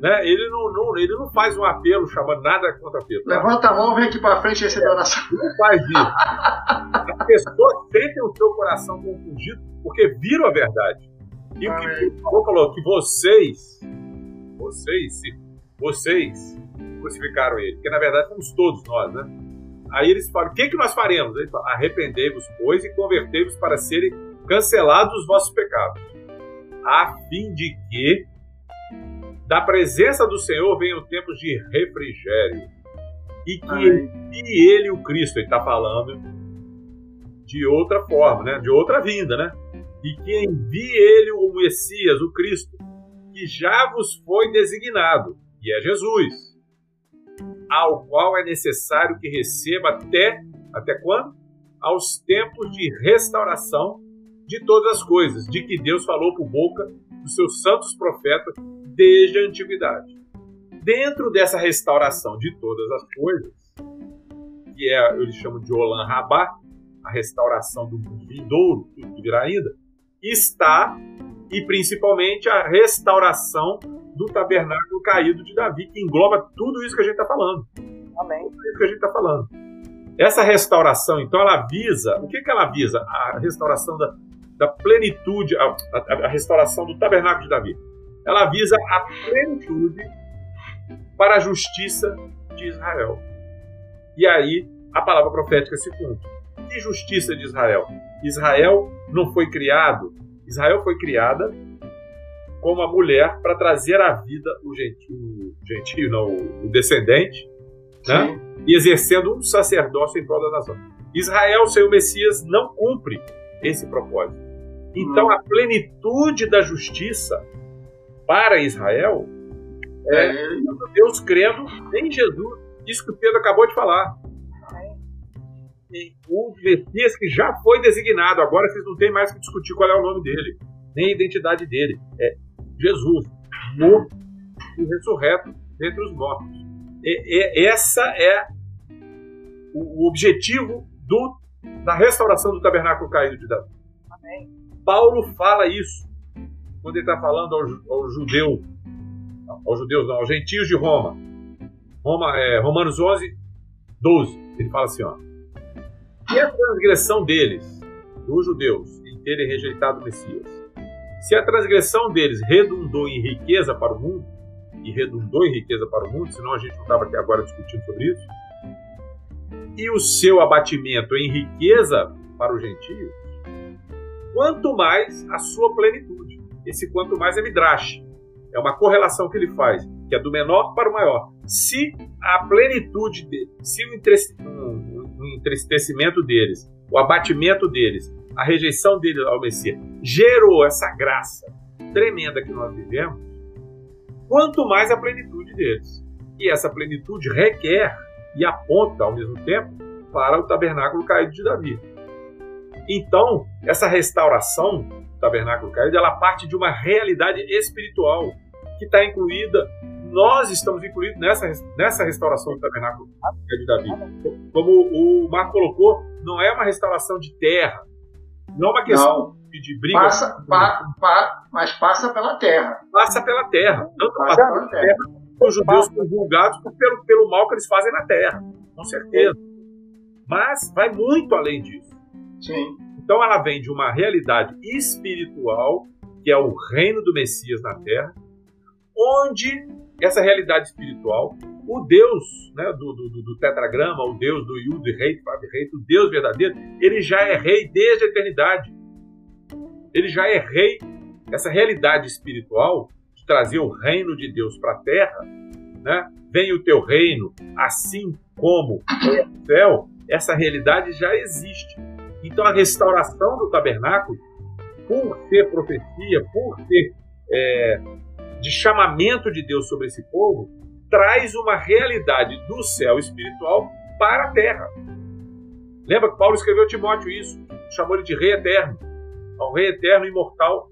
Né? 0.00 0.26
Ele, 0.26 0.48
não, 0.48 0.72
não, 0.72 0.96
ele 0.96 1.14
não 1.14 1.30
faz 1.30 1.56
um 1.58 1.64
apelo 1.64 2.08
chamando 2.08 2.40
nada 2.42 2.72
contra 2.80 3.04
Pedro. 3.06 3.24
Levanta 3.26 3.68
a 3.68 3.74
mão, 3.74 3.94
vem 3.94 4.06
aqui 4.06 4.18
para 4.18 4.40
frente 4.40 4.60
e 4.60 4.64
recebe 4.64 4.86
a 4.86 4.92
oração. 4.92 5.22
Não 5.30 5.56
faz 5.56 5.82
isso. 5.82 6.14
As 7.18 7.26
pessoas 7.26 7.74
sentem 7.92 8.22
o 8.22 8.32
seu 8.34 8.50
coração 8.54 9.02
confundido 9.02 9.60
porque 9.82 10.08
viram 10.20 10.46
a 10.46 10.52
verdade. 10.52 11.10
E 11.60 11.68
o 11.68 11.76
que 11.76 11.88
Pedro 11.88 12.22
falou, 12.22 12.44
falou 12.44 12.74
que 12.74 12.82
vocês, 12.82 13.80
vocês, 14.56 15.20
vocês 15.78 16.58
crucificaram 17.00 17.58
ele. 17.58 17.74
Porque 17.74 17.90
na 17.90 17.98
verdade 17.98 18.28
fomos 18.30 18.52
todos 18.54 18.82
nós, 18.86 19.12
né? 19.12 19.50
Aí 19.92 20.10
eles 20.10 20.30
falam: 20.30 20.50
o 20.50 20.54
que, 20.54 20.68
que 20.68 20.76
nós 20.76 20.94
faremos? 20.94 21.36
Ele 21.36 21.50
fala: 21.50 21.72
arrependei-vos, 21.72 22.44
pois, 22.58 22.82
e 22.84 22.94
convertei-vos 22.94 23.56
para 23.56 23.76
serem 23.76 24.29
cancelados 24.46 25.14
os 25.20 25.26
vossos 25.26 25.52
pecados, 25.54 26.02
a 26.84 27.16
fim 27.28 27.54
de 27.54 27.76
que 27.90 28.26
da 29.46 29.60
presença 29.60 30.26
do 30.26 30.38
Senhor 30.38 30.78
venham 30.78 31.04
tempos 31.06 31.38
de 31.38 31.56
refrigério 31.72 32.68
e 33.46 33.58
que 33.58 33.88
envie 33.88 34.70
ele 34.72 34.90
o 34.90 35.02
Cristo. 35.02 35.38
Ele 35.38 35.46
está 35.46 35.62
falando 35.62 36.20
de 37.44 37.66
outra 37.66 38.06
forma, 38.06 38.44
né? 38.44 38.58
de 38.60 38.70
outra 38.70 39.00
vinda, 39.00 39.36
né? 39.36 39.52
E 40.04 40.14
que 40.22 40.44
envie 40.44 40.92
ele 40.92 41.32
o 41.32 41.52
Messias, 41.52 42.20
o 42.20 42.32
Cristo, 42.32 42.76
que 43.32 43.46
já 43.46 43.90
vos 43.92 44.22
foi 44.24 44.52
designado, 44.52 45.36
e 45.62 45.76
é 45.76 45.80
Jesus 45.80 46.50
ao 47.70 48.04
qual 48.06 48.36
é 48.36 48.44
necessário 48.44 49.18
que 49.20 49.28
receba 49.28 49.90
até 49.90 50.42
até 50.74 50.94
quando? 51.00 51.34
Aos 51.80 52.18
tempos 52.18 52.70
de 52.72 52.90
restauração 53.00 54.00
de 54.50 54.58
todas 54.64 54.96
as 54.96 55.02
coisas, 55.04 55.46
de 55.46 55.62
que 55.62 55.80
Deus 55.80 56.04
falou 56.04 56.34
por 56.34 56.44
boca 56.44 56.90
dos 57.22 57.36
seus 57.36 57.62
santos 57.62 57.94
profetas 57.94 58.52
desde 58.96 59.38
a 59.38 59.46
antiguidade. 59.46 60.18
Dentro 60.82 61.30
dessa 61.30 61.56
restauração 61.56 62.36
de 62.36 62.56
todas 62.56 62.90
as 62.90 63.14
coisas, 63.14 63.52
que 64.74 64.92
é, 64.92 65.12
eu 65.12 65.22
lhe 65.22 65.32
chamo 65.34 65.60
de 65.60 65.72
Olam 65.72 66.04
Rabá, 66.04 66.56
a 67.04 67.12
restauração 67.12 67.88
do 67.88 67.96
vindouro, 68.26 68.88
que 68.92 69.22
virá 69.22 69.42
ainda, 69.42 69.72
está 70.20 70.98
e 71.48 71.64
principalmente 71.64 72.48
a 72.48 72.66
restauração 72.66 73.78
do 74.16 74.26
tabernáculo 74.26 75.00
caído 75.00 75.44
de 75.44 75.54
Davi, 75.54 75.86
que 75.92 76.00
engloba 76.00 76.50
tudo 76.56 76.82
isso 76.82 76.96
que 76.96 77.02
a 77.02 77.04
gente 77.04 77.12
está 77.12 77.24
falando. 77.24 77.64
Amém. 78.18 78.50
Tudo 78.50 78.66
isso 78.66 78.78
que 78.78 78.84
a 78.84 78.86
gente 78.88 78.96
está 78.96 79.12
falando. 79.12 79.48
Essa 80.18 80.42
restauração, 80.42 81.20
então, 81.20 81.40
ela 81.40 81.68
visa. 81.68 82.18
O 82.20 82.26
que, 82.26 82.42
que 82.42 82.50
ela 82.50 82.66
visa? 82.66 82.98
A 82.98 83.38
restauração 83.38 83.96
da, 83.96 84.12
da 84.60 84.68
plenitude, 84.68 85.56
a, 85.56 85.74
a, 85.94 86.26
a 86.26 86.28
restauração 86.28 86.84
do 86.84 86.98
tabernáculo 86.98 87.44
de 87.44 87.48
Davi. 87.48 87.76
Ela 88.26 88.50
visa 88.50 88.76
a 88.76 89.00
plenitude 89.26 90.02
para 91.16 91.36
a 91.36 91.40
justiça 91.40 92.14
de 92.54 92.68
Israel. 92.68 93.18
E 94.18 94.26
aí 94.26 94.68
a 94.92 95.00
palavra 95.00 95.30
profética 95.30 95.74
se 95.78 95.90
cumpre. 95.96 96.28
Que 96.68 96.78
justiça 96.78 97.34
de 97.34 97.42
Israel? 97.42 97.86
Israel 98.22 98.92
não 99.08 99.32
foi 99.32 99.48
criado, 99.48 100.12
Israel 100.46 100.84
foi 100.84 100.98
criada 100.98 101.50
como 102.60 102.82
a 102.82 102.92
mulher 102.92 103.40
para 103.40 103.56
trazer 103.56 103.98
à 103.98 104.12
vida 104.12 104.50
o 104.62 104.76
gentio, 104.76 105.54
gentio 105.66 106.10
não, 106.10 106.26
o 106.64 106.68
descendente, 106.70 107.48
né? 108.06 108.38
e 108.66 108.76
exercendo 108.76 109.34
um 109.34 109.40
sacerdócio 109.40 110.20
em 110.20 110.26
prol 110.26 110.42
da 110.42 110.58
nação. 110.58 110.76
Israel, 111.14 111.66
sem 111.66 111.82
o 111.82 111.88
Messias, 111.88 112.44
não 112.44 112.74
cumpre 112.74 113.18
esse 113.62 113.86
propósito. 113.86 114.49
Então, 114.94 115.26
hum. 115.26 115.32
a 115.32 115.42
plenitude 115.42 116.48
da 116.48 116.60
justiça 116.62 117.42
para 118.26 118.60
Israel 118.60 119.28
é, 120.08 120.26
é 120.26 120.60
Deus 120.94 121.20
crendo 121.20 121.66
em 121.94 122.10
Jesus. 122.10 122.60
Isso 122.86 123.04
que 123.04 123.12
o 123.12 123.16
Pedro 123.16 123.38
acabou 123.38 123.66
de 123.66 123.74
falar. 123.74 124.16
E 125.92 126.14
o 126.28 126.54
Messias 126.62 127.16
que 127.16 127.28
já 127.28 127.52
foi 127.62 127.80
designado, 127.80 128.40
agora 128.40 128.68
vocês 128.68 128.84
não 128.84 128.96
têm 128.96 129.10
mais 129.10 129.32
que 129.32 129.40
discutir 129.40 129.74
qual 129.74 129.90
é 129.90 129.98
o 129.98 130.02
nome 130.02 130.22
dele, 130.22 130.56
nem 130.94 131.08
a 131.08 131.14
identidade 131.14 131.66
dele. 131.66 131.98
É 132.20 132.36
Jesus, 132.78 133.26
morto 133.76 134.16
e 134.78 134.84
ressurreto 134.84 135.52
dentre 135.78 136.04
os 136.04 136.12
mortos. 136.12 136.46
E, 137.02 137.60
e, 137.60 137.66
essa 137.66 138.02
é 138.02 138.46
o, 139.74 140.04
o 140.04 140.08
objetivo 140.08 140.88
do, 141.06 141.36
da 141.84 141.96
restauração 141.96 142.52
do 142.52 142.60
tabernáculo 142.60 143.10
caído 143.10 143.36
de 143.36 143.48
Davi. 143.48 143.68
Amém. 144.10 144.59
Paulo 144.90 145.22
fala 145.34 145.68
isso 145.68 146.04
quando 146.82 146.96
ele 146.96 147.08
está 147.08 147.20
falando 147.20 147.54
ao, 147.54 147.62
ao 147.96 148.10
judeu, 148.10 148.60
aos 149.64 149.78
judeus, 149.78 150.08
não, 150.08 150.16
aos 150.16 150.26
gentios 150.26 150.66
de 150.66 150.76
Roma. 150.76 151.16
Roma 152.04 152.36
é, 152.36 152.58
Romanos 152.60 152.98
11, 152.98 153.36
12. 154.00 154.36
Ele 154.58 154.68
fala 154.68 154.86
assim: 154.86 155.04
ó, 155.04 155.16
e 156.34 156.40
a 156.40 156.50
transgressão 156.50 157.24
deles, 157.24 157.80
dos 158.26 158.44
judeus, 158.44 159.00
em 159.06 159.22
terem 159.22 159.46
rejeitado 159.46 160.00
o 160.00 160.04
Messias, 160.04 160.44
se 161.20 161.36
a 161.36 161.44
transgressão 161.44 162.10
deles 162.12 162.40
redundou 162.48 163.06
em 163.06 163.20
riqueza 163.20 163.72
para 163.72 163.94
o 163.94 164.00
mundo, 164.00 164.26
e 164.82 164.90
redundou 164.90 165.46
em 165.46 165.52
riqueza 165.52 165.86
para 165.86 166.08
o 166.08 166.12
mundo, 166.12 166.32
senão 166.32 166.52
a 166.52 166.58
gente 166.58 166.74
não 166.74 166.82
estava 166.82 167.04
aqui 167.04 167.16
agora 167.16 167.44
discutindo 167.44 167.84
sobre 167.84 168.10
isso, 168.10 168.26
e 169.76 169.88
o 169.88 170.00
seu 170.00 170.40
abatimento 170.40 171.14
em 171.14 171.30
riqueza 171.30 172.12
para 172.36 172.52
os 172.52 172.60
gentios, 172.60 173.19
quanto 174.34 174.74
mais 174.76 175.28
a 175.30 175.38
sua 175.38 175.74
plenitude. 175.74 176.40
Esse 176.66 176.90
quanto 176.90 177.18
mais 177.18 177.36
é 177.36 177.42
midrash. 177.42 178.02
É 178.54 178.58
uma 178.58 178.76
correlação 178.76 179.28
que 179.28 179.36
ele 179.36 179.48
faz. 179.54 179.84
que 180.08 180.16
é 180.16 180.18
do 180.18 180.30
menor 180.30 180.74
para 180.74 180.90
o 180.90 180.92
maior. 180.92 181.32
Se 181.46 181.92
a 182.20 182.44
plenitude 182.48 183.28
dele, 183.28 183.48
se 183.62 183.84
o 183.86 183.94
entristecimento 185.36 186.22
deles, 186.22 186.68
o 186.90 186.98
abatimento 186.98 187.68
deles, 187.68 188.12
a 188.36 188.44
rejeição 188.44 188.98
deles 188.98 189.24
ao 189.26 189.40
Messias 189.40 189.78
gerou 190.02 190.66
essa 190.66 190.90
graça 190.96 191.46
tremenda 191.92 192.42
que 192.42 192.52
nós 192.52 192.74
vivemos, 192.74 193.20
quanto 194.28 194.66
mais 194.66 194.90
a 194.90 194.96
plenitude 194.96 195.54
deles. 195.54 196.04
E 196.38 196.50
essa 196.50 196.68
plenitude 196.70 197.32
requer 197.32 197.96
e 198.36 198.44
aponta 198.44 199.04
ao 199.04 199.14
mesmo 199.14 199.34
tempo 199.44 199.70
para 200.12 200.40
o 200.40 200.46
tabernáculo 200.46 201.04
caído 201.04 201.32
de 201.32 201.42
Davi. 201.44 201.78
Então, 202.88 203.46
essa 203.62 203.86
restauração 203.86 204.82
do 204.82 205.18
tabernáculo 205.20 205.72
caído, 205.72 205.96
ela 205.96 206.12
parte 206.12 206.48
de 206.48 206.56
uma 206.56 206.70
realidade 206.70 207.40
espiritual 207.40 208.32
que 208.78 208.86
está 208.86 209.04
incluída, 209.04 209.68
nós 210.10 210.50
estamos 210.50 210.82
incluídos 210.82 211.20
nessa, 211.20 211.46
nessa 211.76 212.04
restauração 212.04 212.54
do 212.54 212.60
tabernáculo 212.60 213.08
de 213.46 213.66
Davi. 213.66 213.90
Como 214.52 214.70
o 214.70 215.28
Marco 215.30 215.52
colocou, 215.52 216.02
não 216.22 216.40
é 216.40 216.52
uma 216.52 216.64
restauração 216.64 217.18
de 217.18 217.32
terra, 217.38 217.80
não 218.58 218.68
é 218.68 218.72
uma 218.72 218.84
questão 218.84 219.18
não. 219.18 219.36
de 219.50 219.78
briga. 219.78 220.00
Passa, 220.00 220.44
pa, 220.48 220.82
pa, 220.98 221.44
mas 221.52 221.72
passa 221.78 222.12
pela 222.12 222.36
terra. 222.36 222.80
Passa 222.92 223.22
pela 223.22 223.44
terra. 223.48 223.86
Tanto 223.98 224.14
passa, 224.14 224.36
passa 224.36 224.52
pela 224.52 224.68
terra. 224.68 224.82
terra. 224.82 225.20
Os 225.40 225.54
judeus 225.54 225.86
são 225.86 226.06
julgados 226.06 226.58
pelo, 226.78 227.04
pelo 227.04 227.30
mal 227.30 227.48
que 227.48 227.54
eles 227.54 227.66
fazem 227.66 227.92
na 227.92 228.04
terra, 228.04 228.42
com 228.76 228.84
certeza. 228.84 229.38
Mas 230.28 230.72
vai 230.74 230.92
muito 230.92 231.34
além 231.34 231.62
disso. 231.62 231.89
Sim. 232.40 232.76
Então 232.98 233.22
ela 233.22 233.42
vem 233.42 233.60
de 233.60 233.70
uma 233.70 233.92
realidade 233.92 234.54
espiritual, 234.62 235.86
que 236.22 236.30
é 236.30 236.36
o 236.36 236.54
reino 236.72 237.02
do 237.02 237.12
Messias 237.12 237.60
na 237.62 237.74
terra, 237.74 238.14
onde 238.96 239.66
essa 240.02 240.22
realidade 240.22 240.68
espiritual, 240.68 241.36
o 241.66 241.80
Deus 241.82 242.24
né, 242.54 242.72
do, 242.72 242.92
do, 242.92 243.22
do, 243.22 243.38
tetragrama, 243.38 244.02
o 244.04 244.14
Deus 244.18 244.46
do 244.46 244.56
Yud, 244.58 244.90
Rei, 244.92 245.20
Fab, 245.22 245.40
Rei, 245.52 245.68
o 245.72 245.78
Deus 245.86 246.10
verdadeiro, 246.10 246.54
ele 246.80 247.00
já 247.00 247.20
é 247.20 247.36
rei 247.36 247.68
desde 247.68 248.04
a 248.04 248.08
eternidade. 248.08 248.72
Ele 249.92 250.08
já 250.08 250.26
é 250.26 250.38
rei. 250.38 250.78
Essa 251.30 251.50
realidade 251.50 252.06
espiritual 252.06 252.88
de 253.14 253.24
trazer 253.24 253.58
o 253.58 253.68
reino 253.68 254.16
de 254.16 254.32
Deus 254.32 254.58
para 254.58 254.72
a 254.72 254.78
terra, 254.78 255.20
né? 255.82 256.10
vem 256.32 256.52
o 256.52 256.62
teu 256.62 256.80
reino, 256.80 257.32
assim 257.56 258.16
como 258.36 258.76
o 258.76 259.46
céu, 259.46 259.88
essa 260.08 260.34
realidade 260.34 260.92
já 260.92 261.14
existe. 261.14 261.76
Então 262.22 262.44
a 262.44 262.52
restauração 262.52 263.38
do 263.38 263.50
tabernáculo, 263.50 264.18
por 264.86 265.18
ser 265.28 265.50
profecia, 265.50 266.24
por 266.32 266.60
ser 266.66 266.94
é, 267.32 267.80
de 268.40 268.50
chamamento 268.50 269.30
de 269.30 269.46
Deus 269.46 269.68
sobre 269.68 269.86
esse 269.86 270.02
povo, 270.10 270.50
traz 270.90 271.34
uma 271.34 271.56
realidade 271.56 272.36
do 272.48 272.62
céu 272.62 272.98
espiritual 272.98 273.70
para 273.98 274.24
a 274.24 274.32
terra. 274.32 274.68
Lembra 275.86 276.10
que 276.10 276.18
Paulo 276.18 276.34
escreveu 276.34 276.64
a 276.64 276.66
Timóteo 276.66 277.10
isso, 277.10 277.40
chamou 277.70 277.96
ele 277.96 278.04
de 278.04 278.16
rei 278.16 278.32
eterno, 278.32 278.78
ao 279.38 279.52
rei 279.52 279.68
eterno, 279.68 280.06
imortal, 280.06 280.68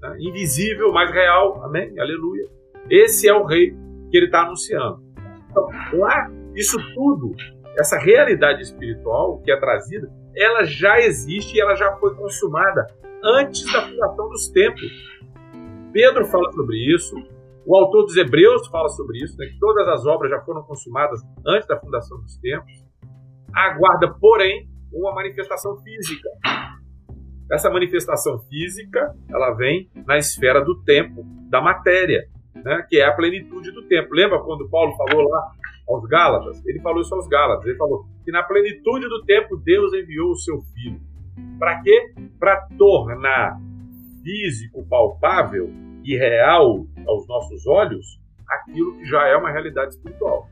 né? 0.00 0.16
invisível, 0.18 0.92
mas 0.92 1.10
real, 1.10 1.64
amém? 1.64 1.98
Aleluia. 1.98 2.46
Esse 2.90 3.28
é 3.28 3.34
o 3.34 3.44
rei 3.44 3.70
que 4.10 4.16
ele 4.16 4.26
está 4.26 4.42
anunciando. 4.42 5.02
Então, 5.50 5.68
lá, 5.94 6.30
isso 6.54 6.76
tudo, 6.94 7.34
essa 7.78 7.98
realidade 7.98 8.62
espiritual 8.62 9.40
que 9.40 9.50
é 9.50 9.56
trazida, 9.58 10.10
ela 10.36 10.64
já 10.64 10.98
existe 10.98 11.56
e 11.56 11.60
ela 11.60 11.74
já 11.74 11.96
foi 11.96 12.14
consumada 12.14 12.86
antes 13.22 13.70
da 13.72 13.82
fundação 13.82 14.28
dos 14.28 14.48
tempos. 14.48 14.82
Pedro 15.92 16.24
fala 16.26 16.50
sobre 16.52 16.76
isso, 16.94 17.14
o 17.64 17.76
autor 17.76 18.04
dos 18.04 18.16
Hebreus 18.16 18.66
fala 18.68 18.88
sobre 18.88 19.18
isso, 19.18 19.36
né, 19.38 19.46
que 19.46 19.58
todas 19.58 19.86
as 19.88 20.06
obras 20.06 20.30
já 20.30 20.40
foram 20.40 20.62
consumadas 20.62 21.20
antes 21.46 21.68
da 21.68 21.78
fundação 21.78 22.18
dos 22.20 22.36
tempos. 22.38 22.72
Aguarda, 23.54 24.12
porém, 24.18 24.68
uma 24.92 25.14
manifestação 25.14 25.76
física. 25.78 26.28
Essa 27.50 27.70
manifestação 27.70 28.38
física, 28.48 29.14
ela 29.28 29.52
vem 29.54 29.90
na 30.06 30.16
esfera 30.16 30.64
do 30.64 30.82
tempo, 30.82 31.22
da 31.48 31.60
matéria, 31.60 32.26
né, 32.54 32.84
que 32.88 32.98
é 32.98 33.04
a 33.04 33.12
plenitude 33.12 33.70
do 33.72 33.86
tempo. 33.86 34.08
Lembra 34.12 34.40
quando 34.40 34.68
Paulo 34.68 34.96
falou 34.96 35.28
lá 35.28 35.52
aos 35.94 36.04
Gálatas? 36.06 36.64
Ele 36.66 36.80
falou 36.80 37.00
isso 37.00 37.14
aos 37.14 37.28
Gálatas. 37.28 37.66
Ele 37.66 37.76
falou 37.76 38.04
que 38.24 38.30
na 38.30 38.42
plenitude 38.42 39.08
do 39.08 39.22
tempo 39.24 39.56
Deus 39.56 39.92
enviou 39.92 40.30
o 40.30 40.36
seu 40.36 40.60
Filho. 40.74 41.00
Para 41.58 41.80
quê? 41.82 42.14
Para 42.38 42.68
tornar 42.78 43.58
físico, 44.22 44.86
palpável 44.88 45.70
e 46.04 46.16
real 46.16 46.86
aos 47.06 47.26
nossos 47.26 47.66
olhos 47.66 48.20
aquilo 48.48 48.96
que 48.96 49.04
já 49.04 49.26
é 49.26 49.36
uma 49.36 49.50
realidade 49.50 49.94
espiritual. 49.94 50.48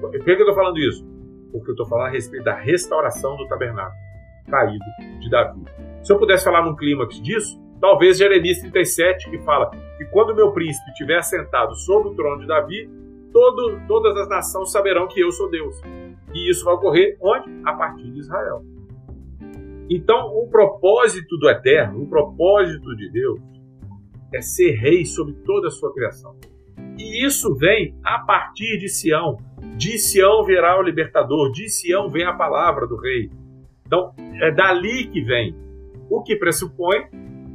Por 0.00 0.10
que, 0.10 0.30
eu 0.30 0.38
estou 0.38 0.54
falando 0.54 0.78
isso? 0.78 1.06
Porque 1.52 1.70
eu 1.70 1.74
estou 1.74 1.86
falando 1.86 2.06
a 2.06 2.10
respeito 2.10 2.44
da 2.44 2.54
restauração 2.54 3.36
do 3.36 3.46
tabernáculo 3.46 4.10
caído 4.48 4.84
de 5.20 5.30
Davi. 5.30 5.62
Se 6.02 6.12
eu 6.12 6.18
pudesse 6.18 6.44
falar 6.44 6.64
num 6.64 6.74
clímax 6.74 7.20
disso, 7.20 7.60
talvez 7.80 8.18
Jeremias 8.18 8.58
37, 8.60 9.30
que 9.30 9.38
fala 9.38 9.70
que 9.96 10.04
quando 10.06 10.34
meu 10.34 10.52
príncipe 10.52 10.90
estiver 10.90 11.22
sentado 11.22 11.74
sobre 11.76 12.08
o 12.08 12.14
trono 12.14 12.40
de 12.40 12.46
Davi, 12.46 12.90
todo, 13.40 13.80
todas 13.88 14.14
as 14.18 14.28
nações 14.28 14.70
saberão 14.70 15.08
que 15.08 15.18
eu 15.18 15.32
sou 15.32 15.50
Deus. 15.50 15.74
E 16.34 16.50
isso 16.50 16.62
vai 16.62 16.74
ocorrer 16.74 17.16
onde? 17.22 17.50
A 17.64 17.72
partir 17.72 18.10
de 18.10 18.18
Israel. 18.18 18.62
Então, 19.88 20.26
o 20.36 20.46
propósito 20.48 21.38
do 21.38 21.48
Eterno, 21.48 22.02
o 22.02 22.06
propósito 22.06 22.94
de 22.94 23.10
Deus, 23.10 23.40
é 24.32 24.42
ser 24.42 24.72
rei 24.72 25.06
sobre 25.06 25.34
toda 25.44 25.68
a 25.68 25.70
sua 25.70 25.92
criação. 25.92 26.36
E 26.98 27.24
isso 27.24 27.54
vem 27.56 27.96
a 28.04 28.18
partir 28.18 28.78
de 28.78 28.88
Sião. 28.88 29.38
De 29.76 29.98
Sião 29.98 30.44
virá 30.44 30.78
o 30.78 30.82
libertador, 30.82 31.50
de 31.50 31.68
Sião 31.68 32.10
vem 32.10 32.24
a 32.24 32.34
palavra 32.34 32.86
do 32.86 32.96
rei. 32.96 33.30
Então, 33.86 34.12
é 34.18 34.52
dali 34.52 35.06
que 35.06 35.22
vem 35.22 35.56
o 36.10 36.22
que 36.22 36.36
pressupõe 36.36 37.06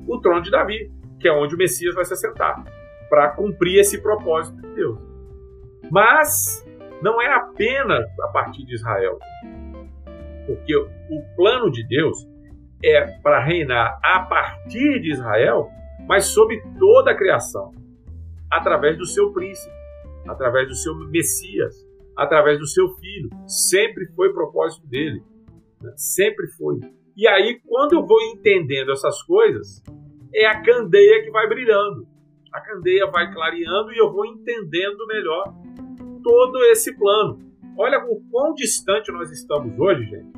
o 0.07 0.19
trono 0.19 0.41
de 0.41 0.49
Davi, 0.49 0.91
que 1.19 1.27
é 1.27 1.31
onde 1.31 1.53
o 1.53 1.57
Messias 1.57 1.93
vai 1.93 2.03
se 2.03 2.13
assentar, 2.13 2.63
para 3.07 3.29
cumprir 3.29 3.79
esse 3.79 4.01
propósito 4.01 4.59
de 4.61 4.75
Deus. 4.75 5.14
Mas 5.91 6.65
não 7.01 7.21
é 7.21 7.33
apenas 7.33 8.05
a 8.21 8.27
partir 8.29 8.65
de 8.65 8.75
Israel. 8.75 9.17
Porque 10.45 10.75
o 10.75 11.35
plano 11.35 11.71
de 11.71 11.85
Deus 11.87 12.17
é 12.83 13.05
para 13.21 13.43
reinar 13.43 13.99
a 14.03 14.19
partir 14.21 15.01
de 15.01 15.11
Israel, 15.11 15.69
mas 16.07 16.25
sobre 16.25 16.61
toda 16.77 17.11
a 17.11 17.15
criação, 17.15 17.71
através 18.51 18.97
do 18.97 19.05
seu 19.05 19.33
príncipe, 19.33 19.73
através 20.27 20.67
do 20.67 20.75
seu 20.75 20.95
Messias, 21.09 21.75
através 22.15 22.59
do 22.59 22.67
seu 22.67 22.89
filho. 22.95 23.29
Sempre 23.47 24.05
foi 24.15 24.33
propósito 24.33 24.87
dele. 24.87 25.23
Né? 25.81 25.93
Sempre 25.95 26.47
foi. 26.57 26.79
E 27.17 27.27
aí, 27.27 27.59
quando 27.65 27.93
eu 27.93 28.05
vou 28.05 28.21
entendendo 28.21 28.91
essas 28.91 29.21
coisas, 29.23 29.81
é 30.33 30.45
a 30.45 30.61
candeia 30.61 31.23
que 31.23 31.31
vai 31.31 31.47
brilhando. 31.47 32.07
A 32.55 32.61
candeia 32.61 33.05
vai 33.07 33.29
clareando 33.33 33.91
e 33.91 33.97
eu 33.97 34.09
vou 34.13 34.25
entendendo 34.25 35.05
melhor 35.07 35.53
todo 36.23 36.57
esse 36.71 36.97
plano. 36.97 37.37
Olha 37.77 37.99
o 37.99 38.21
quão 38.31 38.53
distante 38.53 39.11
nós 39.11 39.29
estamos 39.29 39.77
hoje, 39.77 40.05
gente, 40.05 40.31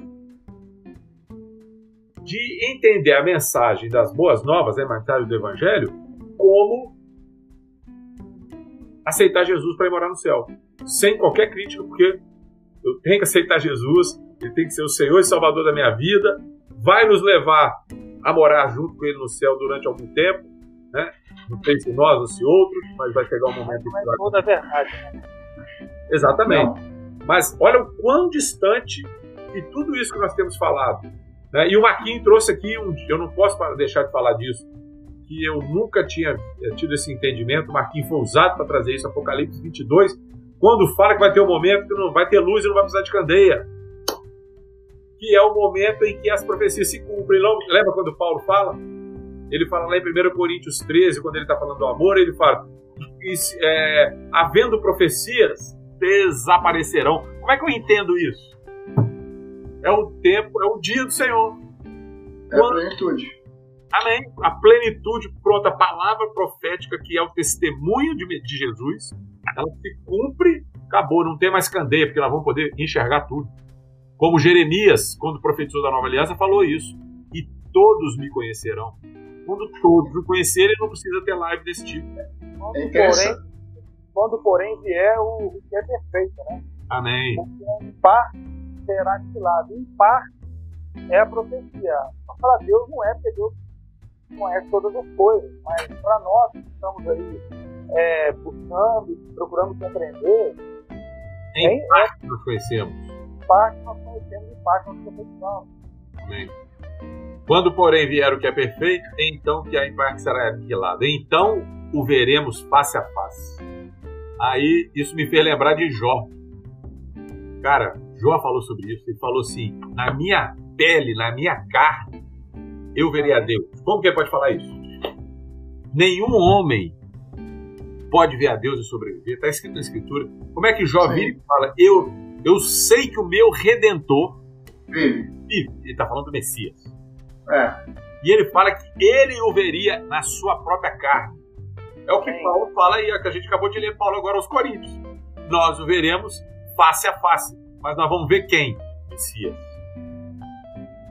de 2.24 2.72
entender 2.72 3.14
a 3.14 3.24
mensagem 3.24 3.88
das 3.88 4.12
boas 4.12 4.44
novas, 4.44 4.80
a 4.80 4.82
né, 4.82 4.96
mensagem 4.96 5.28
do 5.28 5.36
Evangelho, 5.36 5.94
como 6.36 6.98
aceitar 9.06 9.44
Jesus 9.44 9.78
para 9.78 9.86
ir 9.86 9.92
morar 9.92 10.10
no 10.10 10.16
céu. 10.16 10.48
Sem 10.88 11.20
qualquer 11.20 11.52
crítica, 11.52 11.84
porque 11.84 12.20
eu 12.84 13.00
tenho 13.04 13.20
que 13.20 13.26
aceitar 13.26 13.60
Jesus, 13.60 14.20
ele 14.42 14.56
tem 14.56 14.66
que 14.66 14.72
ser 14.72 14.82
o 14.82 14.90
Senhor 14.90 15.20
e 15.20 15.24
Salvador 15.24 15.64
da 15.64 15.72
minha 15.72 15.92
vida, 15.92 16.44
vai 16.84 17.08
nos 17.08 17.22
levar 17.22 17.76
a 18.24 18.34
morar 18.34 18.70
junto 18.70 18.98
com 18.98 19.06
ele 19.06 19.20
no 19.20 19.28
céu 19.28 19.56
durante 19.60 19.88
algum 19.88 20.12
tempo, 20.16 20.57
né? 20.98 21.12
Não 21.50 21.64
sei 21.64 21.80
se 21.80 21.94
nós 21.94 22.20
ou 22.20 22.28
se 22.28 22.44
outros, 22.44 22.84
mas 22.98 23.14
vai 23.14 23.26
chegar 23.26 23.50
um 23.50 23.54
momento 23.54 23.84
que 23.84 23.90
vai. 23.90 24.04
toda 24.18 24.40
a 24.40 24.42
verdade. 24.42 24.92
Né? 25.14 25.22
Exatamente. 26.12 26.82
Não. 26.82 27.26
Mas 27.26 27.56
olha 27.60 27.82
o 27.82 27.86
quão 27.98 28.30
distante 28.30 29.04
e 29.54 29.62
tudo 29.72 29.96
isso 29.96 30.14
que 30.14 30.20
nós 30.20 30.34
temos 30.34 30.58
falado 30.58 31.10
né? 31.52 31.70
E 31.70 31.78
o 31.78 31.82
Marquinhos 31.82 32.24
trouxe 32.24 32.52
aqui, 32.52 32.78
um, 32.78 32.94
eu 33.08 33.18
não 33.18 33.30
posso 33.30 33.58
deixar 33.76 34.04
de 34.04 34.12
falar 34.12 34.34
disso, 34.34 34.68
que 35.28 35.44
eu 35.44 35.60
nunca 35.60 36.06
tinha 36.06 36.38
eh, 36.64 36.76
tido 36.76 36.94
esse 36.94 37.12
entendimento. 37.12 37.70
O 37.70 37.74
Marquinhos 37.74 38.08
foi 38.08 38.20
usado 38.20 38.56
para 38.56 38.66
trazer 38.66 38.94
isso, 38.94 39.08
Apocalipse 39.08 39.62
22, 39.62 40.14
quando 40.60 40.96
fala 40.96 41.14
que 41.14 41.20
vai 41.20 41.34
ter 41.34 41.42
um 41.42 41.48
momento 41.48 41.88
que 41.88 41.94
não 41.94 42.12
vai 42.14 42.28
ter 42.28 42.40
luz 42.40 42.64
e 42.64 42.68
não 42.68 42.74
vai 42.74 42.84
precisar 42.84 43.04
de 43.04 43.12
candeia. 43.12 43.68
Que 45.20 45.36
é 45.36 45.42
o 45.42 45.54
momento 45.54 46.04
em 46.04 46.20
que 46.20 46.30
as 46.30 46.44
profecias 46.44 46.92
se 46.92 47.00
cumprem. 47.04 47.42
Lembra 47.70 47.92
quando 47.92 48.16
Paulo 48.16 48.40
fala? 48.42 48.78
Ele 49.52 49.68
fala 49.68 49.88
lá 49.88 49.98
em 49.98 50.02
1 50.02 50.36
Coríntios 50.36 50.80
13, 50.80 51.22
quando 51.22 51.36
ele 51.36 51.46
está 51.46 51.58
falando 51.58 51.78
do 51.78 51.88
amor, 51.88 52.18
ele 52.18 52.34
fala: 52.34 52.68
é, 53.62 54.18
havendo 54.34 54.82
profecias, 54.82 55.78
desaparecerão. 56.00 57.24
Como 57.40 57.52
é 57.52 57.58
que 57.58 57.64
eu 57.64 57.70
entendo 57.70 58.18
isso? 58.18 58.58
é 59.88 59.92
o 59.92 60.12
tempo, 60.22 60.62
é 60.62 60.66
o 60.66 60.80
dia 60.80 61.06
do 61.06 61.12
Senhor. 61.12 61.58
É 62.52 62.58
Quando, 62.58 62.74
a 62.74 62.82
plenitude. 62.82 63.32
Amém. 63.92 64.22
A 64.44 64.52
plenitude, 64.52 65.30
pronta, 65.42 65.70
a 65.70 65.78
palavra 65.78 66.28
profética 66.34 66.98
que 67.02 67.18
é 67.18 67.22
o 67.22 67.30
testemunho 67.30 68.16
de, 68.16 68.26
de 68.42 68.58
Jesus, 68.58 69.12
ela 69.56 69.70
se 69.82 69.98
cumpre, 70.06 70.66
acabou, 70.88 71.24
não 71.24 71.38
tem 71.38 71.50
mais 71.50 71.70
candeia, 71.70 72.06
porque 72.06 72.20
nós 72.20 72.30
vamos 72.30 72.44
poder 72.44 72.70
enxergar 72.78 73.22
tudo. 73.22 73.48
Como 74.18 74.40
Jeremias, 74.40 75.16
quando 75.18 75.42
profetizou 75.42 75.82
da 75.82 75.92
nova 75.92 76.08
aliança, 76.08 76.36
falou 76.36 76.64
isso. 76.64 76.98
E 77.34 77.48
todos 77.72 78.18
me 78.18 78.30
conhecerão. 78.30 78.94
Quando 79.48 79.72
todos 79.82 80.14
me 80.14 80.24
conhecerem, 80.26 80.76
não 80.78 80.90
precisa 80.90 81.24
ter 81.24 81.34
live 81.34 81.64
desse 81.64 81.86
tipo. 81.86 82.06
Quando, 82.60 82.76
é 82.76 82.90
porém, 82.90 83.38
quando 84.14 84.38
porém 84.40 84.82
vier 84.82 85.18
o, 85.20 85.48
o 85.48 85.62
que 85.70 85.76
é 85.78 85.82
perfeito, 85.84 86.36
né? 86.50 86.62
Amém. 86.90 87.36
Porque 87.38 87.86
em 87.86 87.92
parte 87.94 88.38
será 88.86 89.14
aniquilado. 89.14 89.74
Em 89.74 89.86
parte 89.98 90.38
é 91.10 91.20
a 91.20 91.26
profecia. 91.26 91.96
Para 92.42 92.58
Deus 92.58 92.90
não 92.90 93.06
é, 93.06 93.14
porque 93.14 93.32
Deus 93.32 93.54
conhece 94.38 94.70
todas 94.70 94.94
as 94.94 95.08
coisas. 95.16 95.52
Mas 95.64 95.88
para 95.88 96.20
nós 96.20 96.52
que 96.52 96.60
estamos 96.60 97.08
aí 97.08 97.42
é, 97.92 98.32
buscando, 98.34 99.16
procurando 99.34 99.80
compreender. 99.80 100.56
Em 101.56 101.80
é, 101.80 101.88
parte 101.88 102.26
nós 102.26 102.44
conhecemos. 102.44 102.94
Em 102.94 103.48
parte 103.48 103.78
nós 103.84 103.98
conhecemos, 104.04 104.52
em 104.52 104.64
parte 104.64 104.88
nós 104.88 104.98
profetizamos. 105.04 105.70
Amém. 106.18 106.67
Quando, 107.48 107.72
porém, 107.72 108.10
vier 108.10 108.34
o 108.34 108.40
que 108.40 108.46
é 108.46 108.52
perfeito, 108.52 109.08
então 109.18 109.64
que 109.64 109.78
a 109.78 109.88
em 109.88 109.96
parte 109.96 110.22
será 110.22 110.50
aniquilado. 110.50 111.06
Então 111.06 111.64
o 111.94 112.04
veremos 112.04 112.60
face 112.64 112.98
a 112.98 113.02
face. 113.02 113.64
Aí 114.40 114.92
isso 114.94 115.16
me 115.16 115.26
fez 115.28 115.46
lembrar 115.46 115.74
de 115.76 115.90
Jó. 115.90 116.28
Cara, 117.64 117.98
Jó 118.22 118.42
falou 118.42 118.62
sobre 118.62 118.94
isso. 118.94 119.10
Ele 119.10 119.18
falou 119.18 119.40
assim: 119.40 119.80
na 119.96 120.14
minha 120.14 120.56
pele, 120.76 121.14
na 121.14 121.34
minha 121.34 121.56
carne, 121.72 122.22
eu 122.94 123.10
verei 123.12 123.32
a 123.32 123.40
Deus. 123.40 123.66
Como 123.82 124.02
que 124.02 124.08
ele 124.10 124.16
pode 124.16 124.30
falar 124.30 124.52
isso? 124.52 124.78
Nenhum 125.96 126.34
homem 126.34 126.94
pode 128.12 128.36
ver 128.36 128.48
a 128.48 128.56
Deus 128.58 128.82
e 128.82 128.84
sobreviver. 128.84 129.36
Está 129.36 129.48
escrito 129.48 129.74
na 129.74 129.80
Escritura. 129.80 130.28
Como 130.54 130.68
é 130.68 130.74
que 130.74 130.86
Jó 130.86 131.08
vive 131.08 131.38
e 131.38 131.46
fala: 131.48 131.74
eu, 131.78 132.12
eu 132.44 132.60
sei 132.60 133.08
que 133.08 133.20
o 133.20 133.26
meu 133.26 133.50
redentor 133.52 134.38
vive. 134.86 135.32
Ele 135.50 135.92
está 135.92 136.06
falando 136.06 136.26
do 136.26 136.32
Messias. 136.32 136.97
É. 137.50 137.86
E 138.24 138.32
ele 138.32 138.46
fala 138.52 138.72
que 138.72 138.86
ele 139.00 139.40
o 139.42 139.54
veria 139.54 140.00
na 140.00 140.22
sua 140.22 140.62
própria 140.64 140.92
carne. 140.98 141.38
É 142.08 142.14
o 142.14 142.22
que 142.22 142.32
Sim. 142.32 142.44
Paulo 142.44 142.72
fala 142.74 142.96
aí, 142.98 143.10
é 143.10 143.20
que 143.22 143.28
a 143.28 143.32
gente 143.32 143.48
acabou 143.48 143.70
de 143.70 143.80
ler 143.80 143.96
Paulo 143.98 144.18
agora 144.18 144.38
aos 144.38 144.48
Coríntios. 144.48 144.92
Nós 145.50 145.80
o 145.80 145.86
veremos 145.86 146.42
face 146.76 147.08
a 147.08 147.14
face. 147.20 147.58
Mas 147.82 147.98
nós 147.98 148.10
vamos 148.10 148.28
ver 148.28 148.48
quem? 148.48 148.78
Messias. 149.10 149.56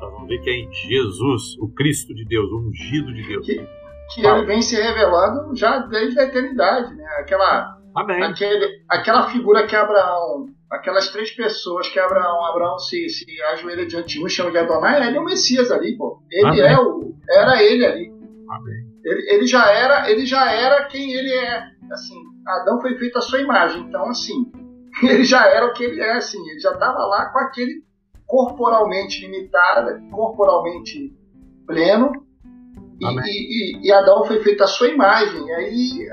Nós 0.00 0.12
vamos 0.12 0.28
ver 0.28 0.40
quem? 0.40 0.72
Jesus, 0.72 1.56
o 1.58 1.68
Cristo 1.68 2.14
de 2.14 2.24
Deus, 2.24 2.50
o 2.50 2.68
ungido 2.68 3.12
de 3.12 3.26
Deus. 3.26 3.46
Que, 3.46 3.66
que 4.14 4.26
ele 4.26 4.46
vem 4.46 4.62
se 4.62 4.80
revelando 4.80 5.54
já 5.54 5.78
desde 5.78 6.18
a 6.18 6.24
eternidade, 6.24 6.94
né? 6.94 7.04
Aquela, 7.20 7.75
Amém. 7.96 8.22
Aquele, 8.22 8.82
aquela 8.90 9.30
figura 9.30 9.66
que 9.66 9.74
Abraão, 9.74 10.46
aquelas 10.70 11.08
três 11.08 11.30
pessoas 11.30 11.88
que 11.88 11.98
Abraão, 11.98 12.44
Abraão 12.44 12.78
se, 12.78 13.08
se 13.08 13.24
ajoelha 13.52 13.86
diante 13.86 14.18
de 14.18 14.24
um, 14.24 14.28
chama 14.28 14.50
de 14.50 14.58
Adonai, 14.58 15.06
ele 15.06 15.16
é 15.16 15.20
o 15.20 15.24
Messias 15.24 15.70
ali, 15.70 15.96
pô. 15.96 16.22
Ele 16.30 16.46
Amém. 16.46 16.60
é 16.60 16.78
o, 16.78 17.14
era 17.30 17.62
ele 17.62 17.86
ali. 17.86 18.12
Amém. 18.50 18.86
Ele, 19.02 19.34
ele 19.34 19.46
já 19.46 19.70
era, 19.70 20.10
ele 20.10 20.26
já 20.26 20.52
era 20.52 20.84
quem 20.84 21.12
ele 21.12 21.32
é. 21.32 21.62
Assim, 21.90 22.20
Adão 22.46 22.80
foi 22.80 22.98
feito 22.98 23.16
à 23.16 23.22
sua 23.22 23.40
imagem, 23.40 23.82
então 23.82 24.08
assim, 24.10 24.52
ele 25.02 25.24
já 25.24 25.46
era 25.46 25.66
o 25.66 25.72
que 25.72 25.84
ele 25.84 26.00
é, 26.00 26.16
assim, 26.16 26.38
ele 26.50 26.60
já 26.60 26.72
estava 26.72 26.98
lá 27.06 27.30
com 27.32 27.38
aquele 27.38 27.82
corporalmente 28.26 29.20
limitado, 29.26 30.10
corporalmente 30.10 31.14
pleno, 31.66 32.25
e, 33.00 33.06
e, 33.06 33.86
e, 33.86 33.92
Adão 33.92 34.24
foi 34.24 34.42
feito 34.42 34.64
à 34.64 34.66
sua 34.66 34.88
imagem. 34.88 35.46
E 35.46 35.52
aí 35.52 36.08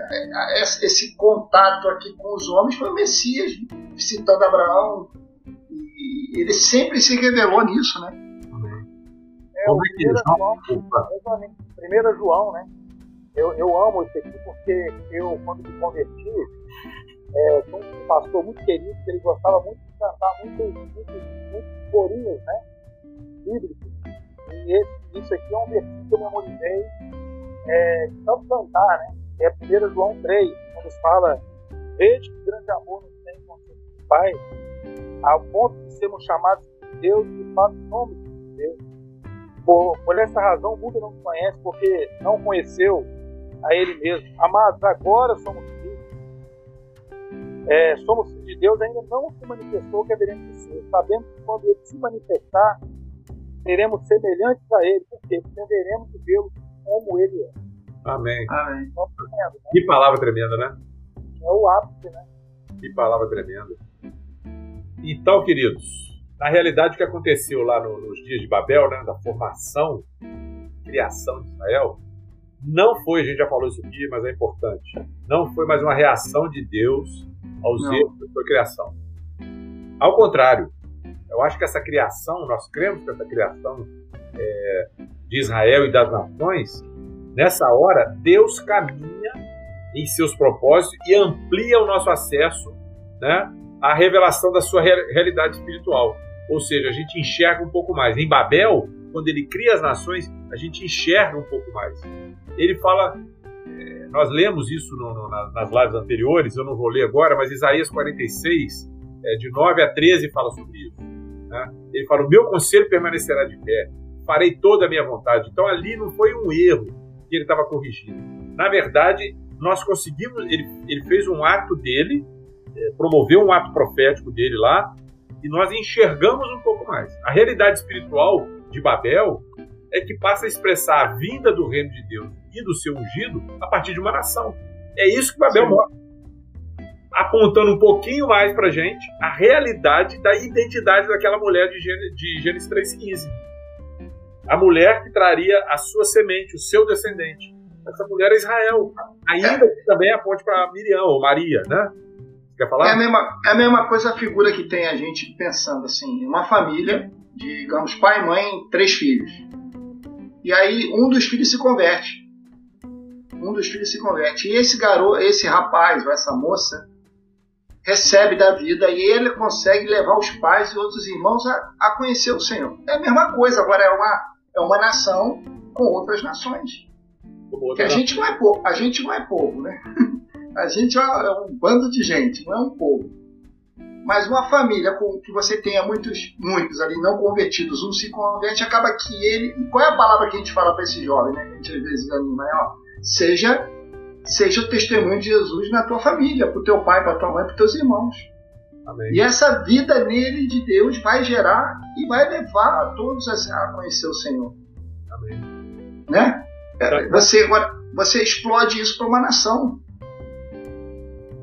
esse 0.61 1.15
contato 1.15 1.87
aqui 1.89 2.13
com 2.13 2.35
os 2.35 2.47
homens 2.49 2.75
foi 2.75 2.89
o 2.89 2.93
Messias, 2.93 3.53
citando 3.97 4.43
Abraão. 4.43 5.09
E 5.69 6.41
ele 6.41 6.53
sempre 6.53 6.99
se 6.99 7.15
revelou 7.15 7.63
nisso, 7.65 8.01
né? 8.01 8.11
É, 9.55 9.71
o 9.71 9.77
primeiro 9.77 10.19
João, 10.27 10.57
primeiro 11.75 12.15
João, 12.17 12.51
né? 12.51 12.67
Eu, 13.35 13.53
eu 13.53 13.87
amo 13.87 14.03
isso 14.03 14.17
aqui 14.17 14.37
porque 14.43 14.93
eu, 15.11 15.39
quando 15.45 15.63
me 15.67 15.79
converti, 15.79 16.29
é, 17.33 17.61
tinha 17.61 17.77
um 17.77 18.07
pastor 18.07 18.43
muito 18.43 18.63
querido, 18.65 18.93
que 19.03 19.11
ele 19.11 19.19
gostava 19.19 19.59
muito 19.61 19.79
de 19.79 19.97
cantar 19.97 20.43
muitos, 20.43 20.73
muitos, 20.73 21.05
muitos 21.51 21.91
corinhos, 21.91 22.41
né? 22.45 22.61
Bíblicos. 23.45 23.92
E 24.53 24.73
esse, 24.73 25.19
isso 25.19 25.33
aqui 25.33 25.53
é 25.53 25.57
um 25.57 25.69
versículo 25.69 26.05
que 26.07 26.13
eu 26.15 26.19
memorizei, 26.19 26.85
é, 27.67 28.09
tanto 28.25 28.45
cantar, 28.47 28.99
né? 28.99 29.15
É 29.41 29.49
1 29.49 29.93
João 29.93 30.21
3, 30.21 30.49
quando 30.73 30.91
fala: 31.01 31.41
Veja 31.97 32.31
que 32.31 32.45
grande 32.45 32.71
amor 32.71 33.01
nos 33.03 33.13
tem 33.23 33.39
com 33.47 33.53
o 33.53 34.07
Pai, 34.07 34.31
ao 35.23 35.41
ponto 35.45 35.75
de 35.85 35.93
sermos 35.93 36.23
chamados 36.23 36.65
de 36.65 36.99
Deus 36.99 37.27
e 37.27 37.53
faz 37.53 37.73
nome 37.89 38.15
de 38.15 38.55
Deus. 38.57 38.77
Por, 39.65 39.97
por 39.99 40.19
essa 40.19 40.39
razão, 40.39 40.73
o 40.73 40.77
mundo 40.77 40.99
não 40.99 41.13
conhece, 41.23 41.57
porque 41.63 42.09
não 42.21 42.41
conheceu 42.41 43.05
a 43.63 43.73
Ele 43.73 43.95
mesmo. 43.95 44.29
Amados, 44.41 44.83
agora 44.83 45.35
somos 45.37 45.73
é, 47.67 47.95
somos 47.97 48.29
filhos 48.29 48.45
de 48.45 48.55
Deus, 48.57 48.81
ainda 48.81 49.01
não 49.09 49.29
se 49.31 49.45
manifestou 49.45 50.01
o 50.01 50.05
que 50.05 50.13
haveremos 50.13 50.55
ser. 50.57 50.83
Sabemos 50.89 51.25
que 51.27 51.41
quando 51.43 51.65
ele 51.65 51.79
se 51.83 51.97
manifestar, 51.97 52.81
seremos 53.63 54.05
semelhantes 54.07 54.71
a 54.71 54.85
ele, 54.85 55.05
porque 55.09 55.41
veremos 55.67 56.09
vê-lo 56.25 56.51
como 56.83 57.19
ele 57.19 57.43
é. 57.43 57.51
Amém. 58.05 58.45
Amém. 58.49 58.89
Então, 58.91 59.09
né? 59.17 59.69
Que 59.71 59.85
palavra 59.85 60.19
tremenda, 60.19 60.57
né? 60.57 60.77
É 61.41 61.51
o 61.51 61.67
ápice, 61.69 62.09
né? 62.09 62.25
Que 62.79 62.89
palavra 62.93 63.29
tremenda. 63.29 63.73
Então, 65.01 65.43
queridos, 65.43 65.83
na 66.39 66.49
realidade 66.49 66.95
o 66.95 66.97
que 66.97 67.03
aconteceu 67.03 67.63
lá 67.63 67.81
no, 67.81 67.99
nos 68.01 68.21
dias 68.23 68.41
de 68.41 68.47
Babel, 68.47 68.89
né, 68.89 69.03
da 69.05 69.15
formação, 69.15 70.03
criação 70.83 71.41
de 71.41 71.49
Israel, 71.49 71.99
não 72.61 73.01
foi, 73.03 73.21
a 73.21 73.23
gente 73.23 73.37
já 73.37 73.47
falou 73.47 73.67
isso 73.67 73.85
aqui, 73.85 74.07
mas 74.09 74.23
é 74.25 74.31
importante, 74.31 75.05
não 75.27 75.53
foi 75.53 75.65
mais 75.65 75.81
uma 75.81 75.93
reação 75.93 76.49
de 76.49 76.65
Deus 76.65 77.27
aos 77.61 77.81
não. 77.81 77.93
erros 77.93 78.19
da 78.19 78.27
sua 78.27 78.43
criação. 78.43 78.95
Ao 79.99 80.15
contrário, 80.15 80.71
eu 81.33 81.41
acho 81.41 81.57
que 81.57 81.63
essa 81.63 81.81
criação, 81.81 82.47
nós 82.47 82.69
cremos 82.71 83.03
que 83.03 83.09
essa 83.09 83.25
criação 83.25 83.85
é, 84.37 84.87
de 85.27 85.39
Israel 85.39 85.85
e 85.85 85.91
das 85.91 86.11
nações, 86.11 86.83
nessa 87.35 87.67
hora, 87.67 88.15
Deus 88.21 88.59
caminha 88.59 89.31
em 89.95 90.05
seus 90.05 90.35
propósitos 90.35 90.97
e 91.07 91.15
amplia 91.15 91.79
o 91.79 91.85
nosso 91.85 92.09
acesso 92.09 92.73
né, 93.19 93.51
à 93.81 93.93
revelação 93.93 94.51
da 94.51 94.61
sua 94.61 94.81
realidade 94.81 95.57
espiritual. 95.57 96.15
Ou 96.49 96.59
seja, 96.59 96.89
a 96.89 96.91
gente 96.91 97.19
enxerga 97.19 97.63
um 97.63 97.69
pouco 97.69 97.93
mais. 97.93 98.17
Em 98.17 98.27
Babel, 98.27 98.87
quando 99.11 99.27
ele 99.27 99.45
cria 99.47 99.75
as 99.75 99.81
nações, 99.81 100.31
a 100.51 100.55
gente 100.55 100.83
enxerga 100.83 101.37
um 101.37 101.43
pouco 101.43 101.71
mais. 101.71 102.01
Ele 102.57 102.75
fala 102.79 103.15
nós 104.13 104.29
lemos 104.29 104.69
isso 104.69 104.95
no, 104.95 105.11
no, 105.11 105.27
nas 105.27 105.71
lives 105.71 105.95
anteriores, 105.95 106.55
eu 106.55 106.63
não 106.63 106.75
vou 106.75 106.87
ler 106.87 107.03
agora, 107.03 107.35
mas 107.35 107.51
Isaías 107.51 107.89
46, 107.89 108.87
é, 109.25 109.35
de 109.37 109.49
9 109.49 109.81
a 109.81 109.91
13, 109.91 110.29
fala 110.29 110.51
sobre 110.51 110.77
isso. 110.77 111.12
Né? 111.53 111.71
Ele 111.93 112.07
fala: 112.07 112.25
O 112.25 112.29
meu 112.29 112.45
conselho 112.45 112.89
permanecerá 112.89 113.45
de 113.45 113.55
pé, 113.57 113.89
farei 114.25 114.55
toda 114.55 114.87
a 114.87 114.89
minha 114.89 115.05
vontade. 115.05 115.47
Então 115.51 115.67
ali 115.67 115.95
não 115.95 116.11
foi 116.11 116.33
um 116.33 116.51
erro 116.51 116.87
que 117.29 117.35
ele 117.35 117.43
estava 117.43 117.63
corrigindo. 117.65 118.19
Na 118.55 118.67
verdade, 118.69 119.35
nós 119.59 119.83
conseguimos, 119.83 120.43
ele, 120.45 120.67
ele 120.87 121.03
fez 121.03 121.27
um 121.27 121.45
ato 121.45 121.75
dele, 121.75 122.25
é, 122.75 122.91
promoveu 122.97 123.45
um 123.45 123.51
ato 123.51 123.71
profético 123.71 124.31
dele 124.31 124.57
lá, 124.57 124.95
e 125.43 125.47
nós 125.47 125.71
enxergamos 125.71 126.47
um 126.53 126.61
pouco 126.61 126.85
mais. 126.87 127.13
A 127.23 127.31
realidade 127.31 127.77
espiritual 127.77 128.47
de 128.71 128.81
Babel 128.81 129.43
é 129.93 130.01
que 130.01 130.17
passa 130.17 130.45
a 130.45 130.47
expressar 130.47 131.07
a 131.07 131.13
vinda 131.13 131.53
do 131.53 131.67
reino 131.67 131.91
de 131.91 132.07
Deus 132.07 132.31
e 132.51 132.63
do 132.63 132.73
seu 132.73 132.95
ungido 132.95 133.43
a 133.61 133.67
partir 133.67 133.93
de 133.93 133.99
uma 133.99 134.11
nação. 134.11 134.55
É 134.97 135.07
isso 135.07 135.33
que 135.33 135.39
Babel 135.39 135.69
mostra. 135.69 136.02
Apontando 137.13 137.71
um 137.71 137.79
pouquinho 137.79 138.27
mais 138.27 138.53
para 138.53 138.69
gente 138.69 139.05
a 139.21 139.33
realidade 139.35 140.21
da 140.21 140.35
identidade 140.35 141.07
daquela 141.07 141.37
mulher 141.37 141.69
de 141.69 141.79
Gênesis, 141.79 142.15
de 142.15 142.41
Gênesis 142.41 142.69
3,15. 142.69 143.29
A 144.47 144.57
mulher 144.57 145.03
que 145.03 145.11
traria 145.11 145.57
a 145.69 145.77
sua 145.77 146.03
semente, 146.03 146.55
o 146.55 146.59
seu 146.59 146.85
descendente. 146.85 147.53
Essa 147.87 148.07
mulher 148.07 148.31
é 148.31 148.35
Israel. 148.35 148.93
Ainda 149.29 149.59
que 149.59 149.85
também 149.85 150.11
aponte 150.11 150.43
para 150.43 150.71
Miriam 150.71 151.03
ou 151.03 151.21
Maria, 151.21 151.61
né? 151.67 151.91
Você 152.49 152.57
quer 152.57 152.69
falar? 152.69 152.89
É 152.89 152.91
a, 152.93 152.97
mesma, 152.97 153.39
é 153.45 153.49
a 153.49 153.55
mesma 153.55 153.87
coisa 153.87 154.09
a 154.09 154.17
figura 154.17 154.51
que 154.51 154.67
tem 154.67 154.87
a 154.87 154.95
gente 154.95 155.35
pensando 155.37 155.85
assim, 155.85 156.25
uma 156.25 156.45
família, 156.45 157.11
digamos, 157.35 157.95
pai, 157.95 158.25
mãe, 158.25 158.43
três 158.71 158.93
filhos. 158.93 159.31
E 160.43 160.51
aí 160.51 160.91
um 160.93 161.09
dos 161.09 161.25
filhos 161.25 161.51
se 161.51 161.57
converte 161.57 162.23
um 163.43 163.53
dos 163.53 163.67
filhos 163.67 163.91
se 163.91 163.99
converte. 163.99 164.47
E 164.47 164.55
esse 164.55 164.77
garoto, 164.77 165.19
esse 165.19 165.45
rapaz 165.45 166.05
ou 166.05 166.11
essa 166.11 166.31
moça 166.35 166.87
recebe 167.85 168.35
da 168.37 168.55
vida 168.55 168.89
e 168.89 169.01
ele 169.01 169.31
consegue 169.31 169.87
levar 169.87 170.17
os 170.17 170.29
pais 170.31 170.71
e 170.71 170.77
outros 170.77 171.05
irmãos 171.07 171.45
a, 171.45 171.73
a 171.79 171.95
conhecer 171.97 172.31
o 172.31 172.39
Senhor. 172.39 172.77
É 172.87 172.93
a 172.93 172.99
mesma 172.99 173.33
coisa, 173.33 173.61
agora 173.61 173.83
é 173.83 173.89
uma, 173.89 174.21
é 174.55 174.59
uma 174.61 174.77
nação 174.77 175.43
com 175.73 175.83
outras 175.83 176.23
nações. 176.23 176.87
Porque 177.49 177.83
a 177.83 177.87
gente 177.87 178.15
não 178.15 178.25
é 178.25 178.37
povo, 178.37 178.61
a 178.65 178.73
gente 178.73 179.03
não 179.03 179.13
é 179.13 179.25
povo, 179.25 179.61
né? 179.61 179.81
A 180.55 180.67
gente 180.67 180.99
é 180.99 181.01
um 181.01 181.57
bando 181.57 181.89
de 181.89 182.03
gente, 182.03 182.45
não 182.45 182.53
é 182.53 182.59
um 182.59 182.69
povo. 182.77 183.09
Mas 184.05 184.27
uma 184.27 184.47
família 184.49 184.93
com 184.93 185.19
que 185.19 185.31
você 185.31 185.59
tenha 185.59 185.83
muitos, 185.83 186.35
muitos 186.37 186.79
ali 186.79 186.95
não 187.01 187.17
convertidos, 187.17 187.83
um 187.83 187.91
se 187.91 188.11
converte, 188.11 188.61
acaba 188.61 188.95
que 188.95 189.15
ele. 189.25 189.69
Qual 189.71 189.83
é 189.83 189.89
a 189.89 189.97
palavra 189.97 190.29
que 190.29 190.35
a 190.35 190.39
gente 190.39 190.53
fala 190.53 190.75
para 190.75 190.83
esse 190.83 191.03
jovem, 191.03 191.33
né? 191.33 191.43
Que 191.45 191.53
a 191.53 191.55
gente 191.55 191.75
às 191.75 191.83
vezes 191.83 192.11
anima, 192.11 192.47
é, 192.47 192.55
ó, 192.55 192.71
seja, 193.01 193.67
seja 194.25 194.61
o 194.61 194.69
testemunho 194.69 195.19
de 195.19 195.27
Jesus 195.27 195.69
na 195.71 195.83
tua 195.83 195.99
família, 195.99 196.47
para 196.47 196.59
o 196.59 196.63
teu 196.63 196.83
pai, 196.83 197.03
para 197.03 197.15
tua 197.15 197.31
mãe, 197.31 197.45
para 197.45 197.55
teus 197.55 197.75
irmãos. 197.75 198.15
Amém. 198.85 199.13
E 199.13 199.21
essa 199.21 199.63
vida 199.63 200.03
nele 200.05 200.47
de 200.47 200.65
Deus 200.65 201.01
vai 201.01 201.23
gerar 201.23 201.79
e 201.97 202.07
vai 202.07 202.29
levar 202.29 202.81
a 202.81 202.93
todos 202.95 203.27
a 203.27 203.73
conhecer 203.73 204.07
o 204.07 204.13
Senhor. 204.13 204.53
Amém. 205.11 206.05
Né? 206.09 206.45
Tá. 206.79 207.07
Você, 207.11 207.43
agora, 207.43 207.73
você 207.95 208.21
explode 208.21 208.81
isso 208.81 208.97
para 208.97 209.07
uma 209.07 209.21
nação. 209.21 209.79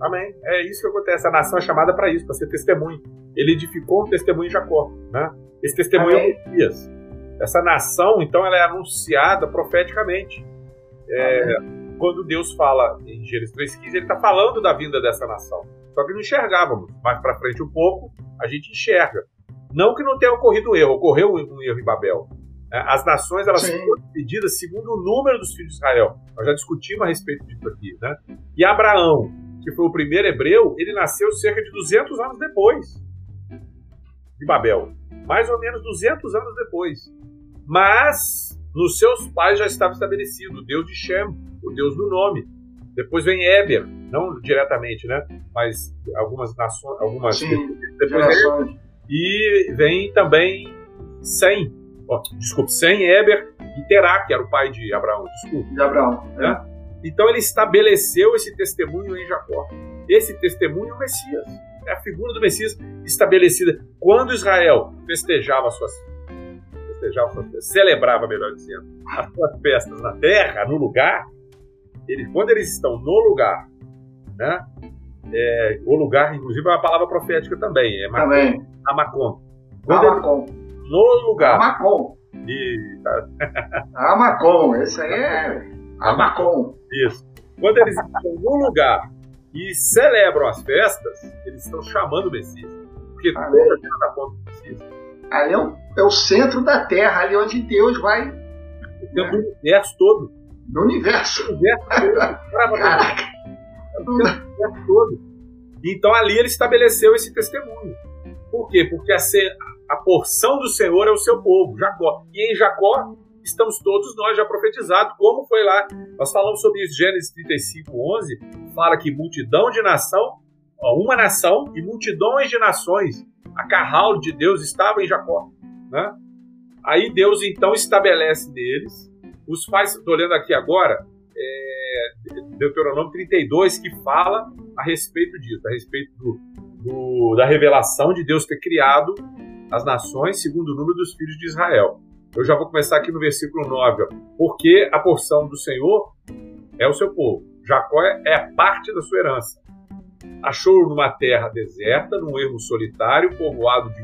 Amém. 0.01 0.35
É 0.45 0.63
isso 0.69 0.83
que 0.83 0.89
acontece. 0.89 1.27
A 1.27 1.31
nação 1.31 1.59
é 1.59 1.63
chamada 1.63 1.95
para 1.95 2.13
isso, 2.13 2.27
para 2.27 2.35
ser 2.35 2.49
testemunho. 2.49 3.01
Ele 3.37 3.53
edificou 3.53 4.07
um 4.07 4.11
testemunho 4.11 4.49
em 4.49 4.51
Jacó. 4.51 4.91
Né? 5.11 5.31
Esse 5.63 5.77
testemunho 5.77 6.17
Amém. 6.17 6.33
é 6.33 6.49
o 6.49 6.51
Messias. 6.51 6.91
Essa 7.41 7.63
nação, 7.63 8.21
então, 8.21 8.45
ela 8.45 8.57
é 8.57 8.63
anunciada 8.63 9.47
profeticamente. 9.47 10.45
É, 11.09 11.57
quando 12.01 12.25
Deus 12.25 12.55
fala 12.55 12.99
em 13.07 13.23
Gênesis 13.27 13.55
3,15, 13.55 13.89
ele 13.89 13.99
está 13.99 14.19
falando 14.19 14.61
da 14.63 14.73
vinda 14.73 15.03
dessa 15.03 15.27
nação. 15.27 15.63
Só 15.93 16.05
que 16.07 16.15
não 16.15 16.21
enxergávamos. 16.21 16.91
Mais 17.05 17.21
para 17.21 17.39
frente 17.39 17.63
um 17.63 17.69
pouco, 17.69 18.11
a 18.41 18.49
gente 18.49 18.71
enxerga. 18.71 19.23
Não 19.73 19.95
que 19.95 20.03
não 20.03 20.19
tenha 20.19 20.33
ocorrido 20.33 20.71
um 20.71 20.75
erro, 20.75 20.95
ocorreu 20.95 21.35
um 21.35 21.63
erro 21.63 21.79
em 21.79 21.85
Babel. 21.85 22.27
É, 22.73 22.79
as 22.87 23.05
nações 23.05 23.47
elas 23.47 23.63
Sim. 23.63 23.79
foram 23.85 24.03
divididas 24.07 24.59
segundo 24.59 24.93
o 24.93 25.03
número 25.03 25.39
dos 25.39 25.53
filhos 25.55 25.73
de 25.73 25.77
Israel. 25.77 26.17
Nós 26.35 26.47
já 26.47 26.55
discutimos 26.55 27.03
a 27.03 27.07
respeito 27.09 27.45
disso 27.45 27.69
aqui. 27.69 27.95
Né? 28.01 28.17
E 28.57 28.65
Abraão, 28.65 29.31
que 29.63 29.71
foi 29.73 29.85
o 29.85 29.93
primeiro 29.93 30.27
hebreu, 30.27 30.75
ele 30.79 30.95
nasceu 30.95 31.31
cerca 31.33 31.63
de 31.63 31.71
200 31.71 32.19
anos 32.19 32.39
depois 32.39 32.87
de 34.39 34.47
Babel. 34.47 34.93
Mais 35.27 35.51
ou 35.51 35.59
menos 35.59 35.83
200 35.83 36.35
anos 36.35 36.55
depois. 36.55 36.99
Mas 37.67 38.50
nos 38.75 38.99
seus 38.99 39.27
pais 39.29 39.59
já 39.59 39.67
estava 39.67 39.93
estabelecido 39.93 40.59
o 40.59 40.65
Deus 40.65 40.87
de 40.87 40.95
Shem, 40.95 41.25
o 41.63 41.71
Deus 41.73 41.97
do 41.97 42.09
nome. 42.09 42.47
Depois 42.95 43.25
vem 43.25 43.43
Eber, 43.45 43.87
não 43.87 44.41
diretamente, 44.41 45.07
né? 45.07 45.27
Mas 45.55 45.95
algumas 46.17 46.55
nações, 46.57 47.01
algumas 47.01 47.39
Sim, 47.39 47.77
depois 47.99 48.81
e 49.09 49.73
vem 49.75 50.13
também 50.13 50.73
Sem, 51.21 51.75
oh, 52.09 52.23
desculpe, 52.39 52.73
Sem, 52.73 53.03
Eber 53.03 53.53
e 53.61 53.89
Terá, 53.89 54.25
que 54.25 54.33
era 54.33 54.43
o 54.43 54.51
pai 54.51 54.71
de 54.71 54.93
Abraão, 54.93 55.25
desculpe. 55.43 55.75
De 55.75 55.83
Abraão, 55.83 56.25
né? 56.37 56.65
É. 56.67 57.09
Então 57.09 57.29
ele 57.29 57.39
estabeleceu 57.39 58.35
esse 58.35 58.55
testemunho 58.57 59.17
em 59.17 59.27
Jacó. 59.27 59.69
Esse 60.09 60.39
testemunho 60.41 60.91
é 60.91 60.95
o 60.95 60.99
Messias. 60.99 61.45
É 61.87 61.93
a 61.93 62.01
figura 62.01 62.33
do 62.33 62.41
Messias 62.41 62.79
estabelecida. 63.05 63.81
Quando 63.99 64.35
Israel 64.35 64.93
festejava 65.07 65.71
suas 65.71 65.93
festejava 67.01 67.61
celebrava, 67.61 68.27
melhor 68.27 68.53
dizendo, 68.53 68.85
as 69.17 69.33
suas 69.33 69.61
festas 69.61 70.01
na 70.01 70.13
terra, 70.17 70.67
no 70.67 70.77
lugar, 70.77 71.27
eles, 72.07 72.29
quando 72.33 72.51
eles 72.51 72.73
estão 72.75 72.99
no 72.99 73.29
lugar, 73.29 73.69
né? 74.37 74.61
É, 75.33 75.81
o 75.87 75.97
lugar, 75.97 76.35
inclusive, 76.35 76.67
é 76.67 76.73
uma 76.73 76.83
palavra 76.83 77.07
profética 77.07 77.57
também. 77.57 78.03
É 78.03 78.09
Macon, 78.09 78.23
também. 78.25 78.67
Amacon. 78.87 79.41
Quando 79.85 80.07
Amacon. 80.09 80.47
Ele, 80.49 80.91
no 80.91 81.29
lugar. 81.29 81.55
Amacon. 81.55 82.17
E. 82.47 83.01
Amacon, 83.95 84.77
esse 84.77 85.01
aí 85.01 85.13
é 85.13 85.73
Amacon. 86.01 86.75
Isso. 87.07 87.25
Quando 87.61 87.79
eles 87.79 87.95
estão 87.97 88.35
no 88.35 88.67
lugar 88.67 89.11
e 89.55 89.75
celebram 89.75 90.49
as 90.49 90.63
festas, 90.63 91.23
eles 91.47 91.65
estão 91.65 91.83
chamando 91.83 92.29
o 92.29 92.31
Messias. 92.31 92.73
Porque 93.13 93.33
toda 93.33 93.47
a 93.47 93.79
terra 93.79 93.99
dá 94.01 94.09
conta 94.15 94.37
do 94.37 94.45
Messias. 94.47 95.00
Ali 95.31 95.53
é 95.55 95.59
o, 95.59 95.77
é 95.99 96.03
o, 96.03 96.11
centro 96.11 96.63
da 96.63 96.85
terra, 96.87 97.23
ali 97.23 97.37
onde 97.37 97.63
Deus 97.63 98.01
vai. 98.01 98.29
O 98.29 99.15
do 99.15 99.37
universo 99.37 99.97
todo. 99.99 100.33
Do 100.69 100.83
universo. 100.83 101.47
Do 101.47 101.55
universo 101.55 102.01
todo. 102.01 102.79
Caraca. 102.79 103.23
É 103.97 104.05
do 104.05 104.13
universo 104.13 104.87
todo. 104.87 105.21
Então 105.85 106.13
ali 106.15 106.39
ele 106.39 106.49
estabeleceu 106.49 107.15
esse 107.15 107.33
testemunho. 107.33 107.95
Por 108.51 108.69
quê? 108.69 108.85
Porque 108.91 109.13
a, 109.13 109.19
a 109.89 109.97
porção 109.97 110.59
do 110.59 110.69
Senhor 110.69 111.07
é 111.07 111.11
o 111.11 111.17
seu 111.17 111.41
povo, 111.43 111.79
Jacó. 111.79 112.25
E 112.33 112.53
em 112.53 112.57
Jacó 112.57 113.15
estamos 113.43 113.79
todos 113.79 114.15
nós 114.17 114.37
já 114.37 114.45
profetizados, 114.45 115.15
como 115.17 115.47
foi 115.47 115.65
lá. 115.65 115.87
Nós 116.19 116.33
falamos 116.33 116.61
sobre 116.61 116.83
isso, 116.85 116.97
Gênesis 116.97 117.33
35, 117.33 117.91
11, 118.19 118.39
fala 118.75 118.97
que 118.97 119.11
multidão 119.11 119.71
de 119.71 119.83
nação, 119.83 120.39
uma 120.83 121.17
nação 121.17 121.73
e 121.75 121.83
multidões 121.83 122.49
de 122.49 122.59
nações, 122.59 123.27
a 123.55 123.67
carral 123.67 124.19
de 124.19 124.33
Deus 124.33 124.63
estava 124.63 125.03
em 125.03 125.07
Jacó. 125.07 125.51
Né? 125.91 126.13
Aí 126.85 127.13
Deus 127.13 127.43
então 127.43 127.73
estabelece 127.73 128.51
neles, 128.53 129.11
os 129.47 129.65
faz, 129.67 129.95
estou 129.95 130.15
olhando 130.15 130.33
aqui 130.35 130.55
agora, 130.55 131.07
é, 131.37 132.13
Deuteronômio 132.57 133.11
32, 133.11 133.79
que 133.79 133.91
fala 134.03 134.51
a 134.77 134.83
respeito 134.83 135.39
disso, 135.39 135.67
a 135.67 135.71
respeito 135.71 136.13
do, 136.17 136.39
do, 136.83 137.35
da 137.37 137.45
revelação 137.45 138.13
de 138.13 138.25
Deus 138.25 138.47
ter 138.47 138.59
criado 138.59 139.15
as 139.71 139.85
nações 139.85 140.41
segundo 140.41 140.73
o 140.73 140.75
número 140.75 140.95
dos 140.95 141.15
filhos 141.15 141.37
de 141.37 141.47
Israel. 141.47 142.01
Eu 142.37 142.45
já 142.45 142.55
vou 142.55 142.67
começar 142.67 142.97
aqui 142.97 143.11
no 143.11 143.19
versículo 143.19 143.69
9. 143.69 144.05
Ó. 144.05 144.09
Porque 144.39 144.89
a 144.93 144.99
porção 144.99 145.49
do 145.49 145.57
Senhor 145.57 146.13
é 146.79 146.87
o 146.87 146.93
seu 146.93 147.13
povo. 147.13 147.45
Jacó 147.65 148.03
é 148.03 148.53
parte 148.55 148.95
da 148.95 149.01
sua 149.03 149.19
herança. 149.19 149.60
Achou 150.43 150.89
numa 150.89 151.11
terra 151.11 151.49
deserta, 151.49 152.19
num 152.19 152.39
ermo 152.39 152.59
solitário, 152.59 153.37
povoado 153.37 153.91
de 153.91 154.03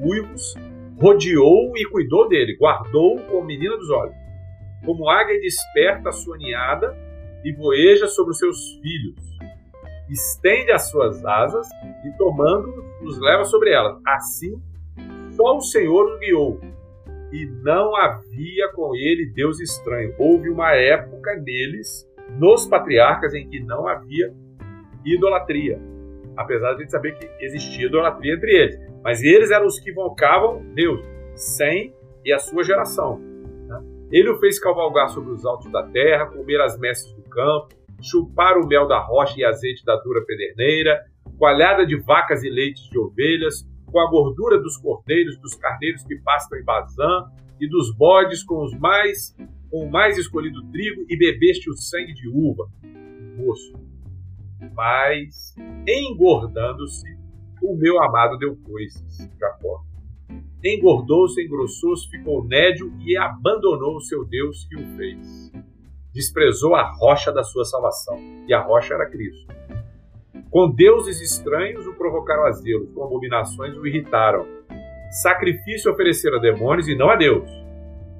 uivos, 0.00 0.54
rodeou 1.00 1.76
e 1.76 1.84
cuidou 1.86 2.28
dele, 2.28 2.56
guardou 2.56 3.18
como 3.22 3.46
menina 3.46 3.76
dos 3.76 3.90
olhos. 3.90 4.14
Como 4.84 5.08
águia 5.08 5.40
desperta 5.40 6.08
a 6.08 6.12
sua 6.12 6.36
ninhada 6.36 6.96
e 7.44 7.52
voeja 7.52 8.06
sobre 8.06 8.32
os 8.32 8.38
seus 8.38 8.58
filhos. 8.80 9.16
Estende 10.08 10.72
as 10.72 10.90
suas 10.90 11.24
asas 11.24 11.68
e, 12.04 12.10
tomando, 12.18 12.84
os 13.02 13.18
leva 13.18 13.44
sobre 13.44 13.72
elas. 13.72 13.98
Assim, 14.06 14.60
só 15.30 15.56
o 15.56 15.60
Senhor 15.60 16.12
os 16.12 16.18
guiou 16.18 16.60
e 17.32 17.46
não 17.62 17.96
havia 17.96 18.68
com 18.74 18.94
ele 18.94 19.32
Deus 19.34 19.58
estranho. 19.58 20.14
Houve 20.18 20.50
uma 20.50 20.74
época 20.74 21.34
neles, 21.36 22.06
nos 22.38 22.66
patriarcas, 22.66 23.32
em 23.34 23.48
que 23.48 23.58
não 23.60 23.88
havia 23.88 24.32
idolatria. 25.04 25.80
Apesar 26.36 26.70
de 26.70 26.76
a 26.76 26.78
gente 26.80 26.90
saber 26.90 27.12
que 27.18 27.44
existia 27.44 27.86
idolatria 27.86 28.34
entre 28.34 28.50
eles. 28.50 28.78
Mas 29.02 29.22
eles 29.22 29.50
eram 29.50 29.66
os 29.66 29.78
que 29.78 29.90
invocavam 29.90 30.64
Deus, 30.74 31.00
sem 31.34 31.94
e 32.24 32.32
a 32.32 32.38
sua 32.38 32.62
geração. 32.62 33.18
Né? 33.18 33.80
Ele 34.10 34.30
o 34.30 34.38
fez 34.38 34.58
cavalgar 34.58 35.08
sobre 35.10 35.32
os 35.32 35.44
altos 35.44 35.70
da 35.70 35.82
terra, 35.88 36.26
comer 36.26 36.60
as 36.60 36.78
messes 36.78 37.12
do 37.14 37.22
campo, 37.22 37.68
chupar 38.00 38.58
o 38.58 38.66
mel 38.66 38.86
da 38.86 38.98
rocha 38.98 39.34
e 39.38 39.44
azeite 39.44 39.84
da 39.84 39.96
dura 39.96 40.24
pederneira, 40.24 41.00
coalhada 41.38 41.86
de 41.86 41.96
vacas 42.00 42.42
e 42.42 42.50
leites 42.50 42.84
de 42.84 42.98
ovelhas, 42.98 43.66
com 43.86 44.00
a 44.00 44.10
gordura 44.10 44.58
dos 44.58 44.76
cordeiros, 44.78 45.38
dos 45.38 45.54
carneiros 45.54 46.02
que 46.04 46.16
pastam 46.16 46.58
em 46.58 46.64
Bazã, 46.64 47.26
e 47.60 47.68
dos 47.68 47.94
bodes 47.94 48.42
com 48.42 48.64
os 48.64 48.76
mais 48.78 49.36
com 49.70 49.86
o 49.86 49.90
mais 49.90 50.18
escolhido 50.18 50.62
trigo, 50.70 51.06
e 51.08 51.16
bebeste 51.16 51.70
o 51.70 51.74
sangue 51.74 52.12
de 52.12 52.28
uva, 52.28 52.68
moço. 53.38 53.72
Mas, 54.74 55.54
engordando-se, 55.86 57.06
o 57.62 57.76
meu 57.76 58.02
amado 58.02 58.38
deu 58.38 58.56
coices, 58.56 59.28
Jacó. 59.38 59.82
Engordou-se, 60.64 61.42
engrossou-se, 61.42 62.08
ficou 62.08 62.44
nédio 62.44 62.92
e 63.00 63.16
abandonou 63.16 63.96
o 63.96 64.00
seu 64.00 64.24
Deus 64.24 64.64
que 64.66 64.76
o 64.76 64.96
fez. 64.96 65.52
Desprezou 66.12 66.74
a 66.74 66.90
rocha 66.92 67.32
da 67.32 67.42
sua 67.42 67.64
salvação, 67.64 68.16
e 68.46 68.54
a 68.54 68.60
rocha 68.60 68.94
era 68.94 69.10
Cristo. 69.10 69.52
Com 70.50 70.70
deuses 70.70 71.20
estranhos 71.20 71.86
o 71.86 71.94
provocaram 71.94 72.44
a 72.44 72.52
zelo, 72.52 72.86
com 72.88 73.02
abominações 73.02 73.76
o 73.76 73.86
irritaram. 73.86 74.46
Sacrifício 75.22 75.90
ofereceram 75.90 76.38
a 76.38 76.40
demônios 76.40 76.88
e 76.88 76.94
não 76.94 77.08
a 77.08 77.16
Deus. 77.16 77.48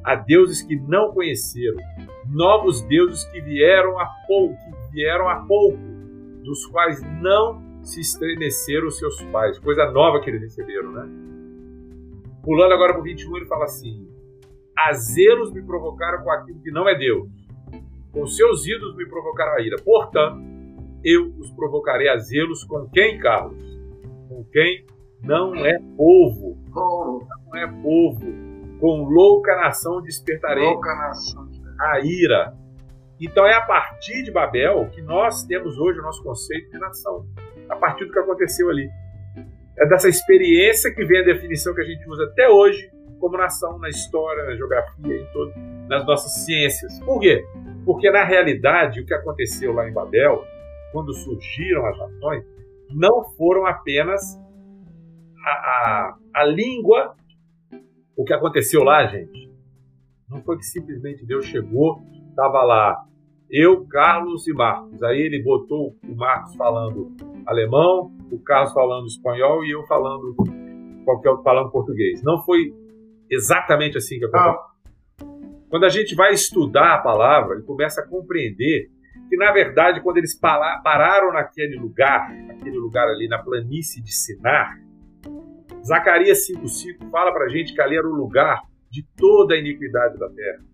A 0.03 0.17
deuses 0.17 0.63
que 0.63 0.75
não 0.75 1.13
conheceram, 1.13 1.77
novos 2.27 2.81
deuses 2.83 3.25
que 3.25 3.41
vieram 3.41 3.99
a 4.01 4.07
pouco, 4.27 4.57
que 4.57 4.93
vieram 4.93 5.29
a 5.29 5.47
pouco, 5.47 5.79
dos 6.43 6.67
quais 6.67 7.01
não 7.21 7.63
se 7.83 8.01
estremeceram 8.01 8.91
seus 8.91 9.21
pais. 9.25 9.59
Coisa 9.59 9.91
nova 9.91 10.21
que 10.21 10.31
eles 10.31 10.43
receberam, 10.43 10.93
né? 10.93 11.09
Pulando 12.43 12.73
agora 12.75 12.93
para 12.93 13.01
o 13.01 13.05
21, 13.05 13.37
ele 13.37 13.47
fala 13.47 13.65
assim: 13.65 14.09
A 14.77 14.93
zelos 14.93 15.53
me 15.53 15.63
provocaram 15.63 16.23
com 16.23 16.31
aquilo 16.31 16.61
que 16.61 16.71
não 16.71 16.89
é 16.89 16.97
Deus. 16.97 17.29
Com 18.13 18.27
seus 18.27 18.67
ídolos 18.67 18.97
me 18.97 19.07
provocaram 19.07 19.53
a 19.55 19.63
ira. 19.63 19.77
Portanto, 19.83 20.41
eu 21.05 21.33
os 21.39 21.51
provocarei 21.53 22.09
a 22.09 22.19
zelos 22.19 22.65
com 22.65 22.89
quem, 22.89 23.19
Carlos? 23.19 23.63
Com 24.29 24.45
quem 24.53 24.85
não 25.23 25.55
é 25.55 25.79
povo. 25.97 26.59
Não 26.69 27.57
é 27.57 27.67
povo. 27.83 28.21
Com 28.81 29.05
louca 29.05 29.55
nação 29.57 30.03
despertarei 30.03 30.65
louca 30.65 30.95
nação. 30.97 31.49
a 31.79 32.01
ira. 32.01 32.62
Então 33.23 33.47
é 33.47 33.55
a 33.55 33.61
partir 33.61 34.25
de 34.25 34.33
Babel 34.33 34.91
que 34.91 35.01
nós 35.01 35.45
temos 35.45 35.79
hoje 35.79 36.01
o 36.01 36.03
nosso 36.03 36.25
conceito 36.25 36.69
de 36.73 36.79
nação. 36.79 37.25
A 37.69 37.77
partir 37.77 38.05
do 38.05 38.13
que 38.13 38.19
aconteceu 38.19 38.69
ali. 38.69 38.91
É 39.79 39.87
dessa 39.87 40.09
experiência 40.09 40.93
que 40.93 41.05
vem 41.05 41.21
a 41.21 41.25
definição 41.25 41.73
que 41.73 41.81
a 41.81 41.85
gente 41.85 42.07
usa 42.11 42.25
até 42.25 42.49
hoje 42.49 42.91
como 43.21 43.39
nação 43.39 43.79
na 43.79 43.89
história, 43.89 44.45
na 44.45 44.57
geografia, 44.57 45.17
em 45.17 45.25
todo, 45.33 45.53
nas 45.89 46.05
nossas 46.05 46.45
ciências. 46.45 46.99
Por 47.05 47.21
quê? 47.21 47.45
Porque 47.85 48.11
na 48.11 48.25
realidade 48.25 49.01
o 49.01 49.07
que 49.07 49.15
aconteceu 49.15 49.73
lá 49.73 49.89
em 49.89 49.93
Babel, 49.93 50.45
quando 50.91 51.15
surgiram 51.15 51.87
as 51.87 51.97
nações, 51.97 52.45
não 52.91 53.23
foram 53.37 53.65
apenas 53.67 54.37
a, 55.47 55.51
a, 55.51 56.17
a 56.35 56.45
língua. 56.45 57.15
O 58.17 58.25
que 58.25 58.33
aconteceu 58.33 58.83
lá, 58.83 59.07
gente, 59.07 59.49
não 60.29 60.43
foi 60.43 60.57
que 60.57 60.65
simplesmente 60.65 61.25
Deus 61.25 61.47
chegou, 61.47 62.03
estava 62.29 62.65
lá 62.65 63.07
eu, 63.53 63.87
Carlos 63.87 64.49
e 64.49 64.53
Marcos. 64.55 65.03
Aí 65.03 65.21
ele 65.21 65.43
botou 65.43 65.95
o 66.09 66.17
Marcos 66.17 66.55
falando 66.57 67.15
alemão, 67.47 68.11
o 68.31 68.39
Carlos 68.39 68.73
falando 68.73 69.07
espanhol 69.07 69.63
e 69.63 69.71
eu 69.71 69.85
falando 69.85 70.35
qualquer 71.05 71.31
falando 71.45 71.71
português. 71.71 72.23
Não 72.23 72.43
foi 72.43 72.73
exatamente 73.31 73.99
assim 73.99 74.19
que 74.19 74.25
aconteceu. 74.25 74.73
Quando 75.69 75.85
a 75.85 75.89
gente 75.91 76.15
vai 76.15 76.33
estudar 76.33 76.95
a 76.95 76.99
palavra 76.99 77.59
e 77.59 77.63
começa 77.63 78.01
a 78.01 78.07
compreender 78.07 78.91
que, 79.29 79.37
na 79.37 79.53
verdade, 79.53 80.03
quando 80.03 80.19
eles 80.19 80.39
pararam 80.39 81.33
naquele 81.33 81.77
lugar, 81.77 82.31
aquele 82.51 82.79
lugar 82.79 83.09
ali 83.09 83.29
na 83.29 83.39
planície 83.39 84.03
de 84.03 84.13
Sinar, 84.13 84.79
Zacarias 85.85 86.47
5,5 86.49 87.11
fala 87.11 87.33
para 87.33 87.47
a 87.47 87.49
gente 87.49 87.75
que 87.75 87.81
ali 87.81 87.97
era 87.97 88.07
o 88.07 88.15
lugar 88.15 88.63
de 88.91 89.03
toda 89.17 89.55
a 89.55 89.59
iniquidade 89.59 90.19
da 90.19 90.29
terra. 90.29 90.72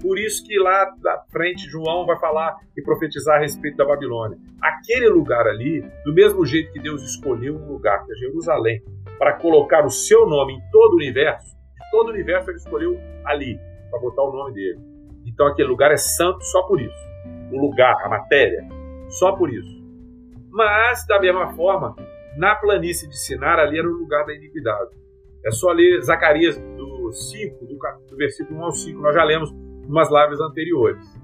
Por 0.00 0.18
isso 0.18 0.44
que 0.44 0.58
lá 0.58 0.84
da 1.02 1.24
frente 1.30 1.68
João 1.70 2.04
vai 2.04 2.18
falar 2.18 2.56
e 2.76 2.82
profetizar 2.82 3.36
a 3.36 3.40
respeito 3.40 3.76
da 3.76 3.84
Babilônia. 3.84 4.38
Aquele 4.60 5.08
lugar 5.08 5.46
ali, 5.46 5.82
do 6.04 6.12
mesmo 6.12 6.44
jeito 6.44 6.72
que 6.72 6.80
Deus 6.80 7.02
escolheu 7.02 7.56
um 7.56 7.72
lugar, 7.72 8.04
que 8.04 8.12
é 8.12 8.16
Jerusalém, 8.16 8.82
para 9.18 9.34
colocar 9.34 9.84
o 9.84 9.90
seu 9.90 10.26
nome 10.26 10.54
em 10.54 10.70
todo 10.70 10.92
o 10.92 10.96
universo, 10.96 11.46
de 11.46 11.90
todo 11.90 12.08
o 12.08 12.12
universo 12.12 12.50
ele 12.50 12.58
escolheu 12.58 13.00
ali, 13.24 13.58
para 13.90 14.00
botar 14.00 14.22
o 14.22 14.32
nome 14.32 14.52
dele. 14.52 14.78
Então 15.24 15.46
aquele 15.46 15.68
lugar 15.68 15.90
é 15.90 15.96
santo 15.96 16.44
só 16.44 16.62
por 16.62 16.80
isso. 16.80 17.06
O 17.50 17.58
lugar, 17.58 17.94
a 18.04 18.08
matéria, 18.08 18.66
só 19.08 19.32
por 19.32 19.52
isso. 19.52 19.76
Mas, 20.50 21.06
da 21.06 21.20
mesma 21.20 21.54
forma, 21.54 21.94
na 22.36 22.54
planície 22.54 23.08
de 23.08 23.18
Sinar, 23.18 23.58
ali 23.58 23.78
era 23.78 23.88
o 23.88 23.92
lugar 23.92 24.24
da 24.26 24.34
iniquidade. 24.34 24.90
É 25.44 25.50
só 25.50 25.70
ler 25.70 26.02
Zacarias 26.02 26.58
do 26.58 27.12
5, 27.12 27.66
do, 27.66 27.78
do 28.10 28.16
versículo 28.16 28.60
1 28.60 28.64
ao 28.64 28.72
5, 28.72 29.00
nós 29.00 29.14
já 29.14 29.22
lemos 29.22 29.54
umas 29.88 30.08
lives 30.10 30.40
anteriores. 30.40 31.20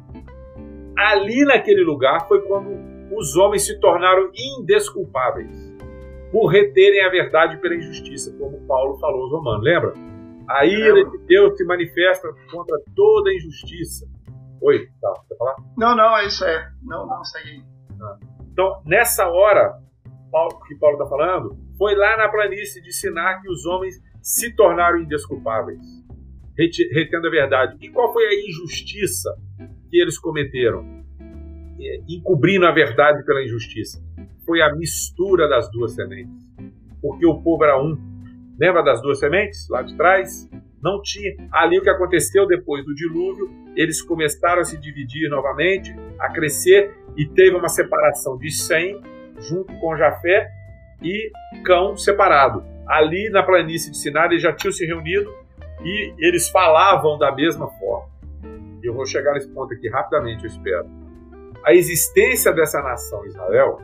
Ali 0.97 1.45
naquele 1.45 1.83
lugar 1.83 2.27
foi 2.29 2.41
quando 2.43 2.71
os 3.17 3.37
homens 3.37 3.67
se 3.67 3.79
tornaram 3.81 4.31
indesculpáveis 4.35 5.73
por 6.31 6.47
reterem 6.47 7.05
a 7.05 7.11
verdade 7.11 7.59
pela 7.59 7.75
injustiça, 7.75 8.35
como 8.39 8.67
Paulo 8.67 8.99
falou 8.99 9.25
aos 9.25 9.33
romanos. 9.33 9.63
Lembra? 9.63 9.93
A 10.49 10.65
ira 10.65 11.05
de 11.05 11.19
Deus 11.27 11.57
se 11.57 11.65
manifesta 11.65 12.29
contra 12.51 12.79
toda 12.97 13.33
injustiça. 13.33 14.07
Oi, 14.61 14.89
tá, 15.01 15.13
quer 15.29 15.37
falar? 15.37 15.57
Não, 15.77 15.95
não, 15.95 16.17
é 16.17 16.27
isso 16.27 16.45
é. 16.45 16.71
Não, 16.83 17.07
não, 17.07 17.23
segue. 17.25 17.63
Ah. 18.01 18.19
Então, 18.51 18.83
nessa 18.87 19.29
hora, 19.29 19.79
Paulo, 20.31 20.61
que 20.67 20.75
Paulo 20.77 20.97
está 20.97 21.09
falando, 21.09 21.57
foi 21.77 21.95
lá 21.95 22.17
na 22.17 22.29
planície 22.29 22.83
de 22.83 22.93
Sinar 22.93 23.43
que 23.43 23.51
os 23.51 23.67
homens 23.67 23.95
se 24.23 24.55
tornaram 24.55 24.99
indesculpáveis 24.99 25.81
retendo 26.57 27.27
a 27.27 27.31
verdade. 27.31 27.77
E 27.81 27.89
qual 27.89 28.13
foi 28.13 28.25
a 28.27 28.49
injustiça 28.49 29.35
que 29.91 30.01
eles 30.01 30.19
cometeram? 30.19 31.03
É, 31.81 32.01
encobrindo 32.09 32.67
a 32.67 32.73
verdade 32.73 33.25
pela 33.25 33.43
injustiça. 33.43 34.03
Foi 34.47 34.61
a 34.61 34.75
mistura 34.75 35.49
das 35.49 35.71
duas 35.71 35.95
sementes. 35.95 36.35
Porque 37.01 37.27
o 37.27 37.43
povo 37.43 37.65
era 37.65 37.83
um. 37.83 37.97
Lembra 38.59 38.83
das 38.83 39.01
duas 39.03 39.19
sementes 39.19 39.69
lá 39.69 39.83
de 39.83 39.97
trás? 39.97 40.49
Não 40.83 41.01
tinha. 41.03 41.33
Ali 41.53 41.79
o 41.79 41.83
que 41.83 41.91
aconteceu 41.91 42.47
depois 42.47 42.85
do 42.85 42.95
dilúvio, 42.95 43.51
eles 43.77 44.03
começaram 44.03 44.61
a 44.61 44.65
se 44.65 44.79
dividir 44.79 45.29
novamente, 45.29 45.95
a 46.19 46.33
crescer, 46.33 46.95
e 47.17 47.27
teve 47.27 47.57
uma 47.57 47.69
separação 47.69 48.37
de 48.37 48.51
Sem, 48.51 49.01
junto 49.39 49.73
com 49.81 49.97
Jafé, 49.97 50.49
e 51.03 51.31
Cão 51.65 51.97
separado. 51.97 52.65
Ali 52.87 53.31
na 53.31 53.43
planície 53.43 53.91
de 53.91 53.99
Sinar, 53.99 54.27
eles 54.27 54.43
já 54.43 54.53
tinham 54.53 54.73
se 54.73 54.85
reunido 54.85 55.33
e 55.85 56.15
eles 56.19 56.49
falavam 56.51 57.19
da 57.19 57.35
mesma 57.35 57.69
forma. 57.69 58.11
Eu 58.83 58.95
vou 58.95 59.07
chegar 59.07 59.33
nesse 59.35 59.49
ponto 59.53 59.73
aqui 59.73 59.89
rapidamente, 59.89 60.45
eu 60.45 60.51
espero. 60.51 60.89
A 61.65 61.73
existência 61.73 62.53
dessa 62.53 62.83
nação 62.83 63.25
Israel, 63.27 63.79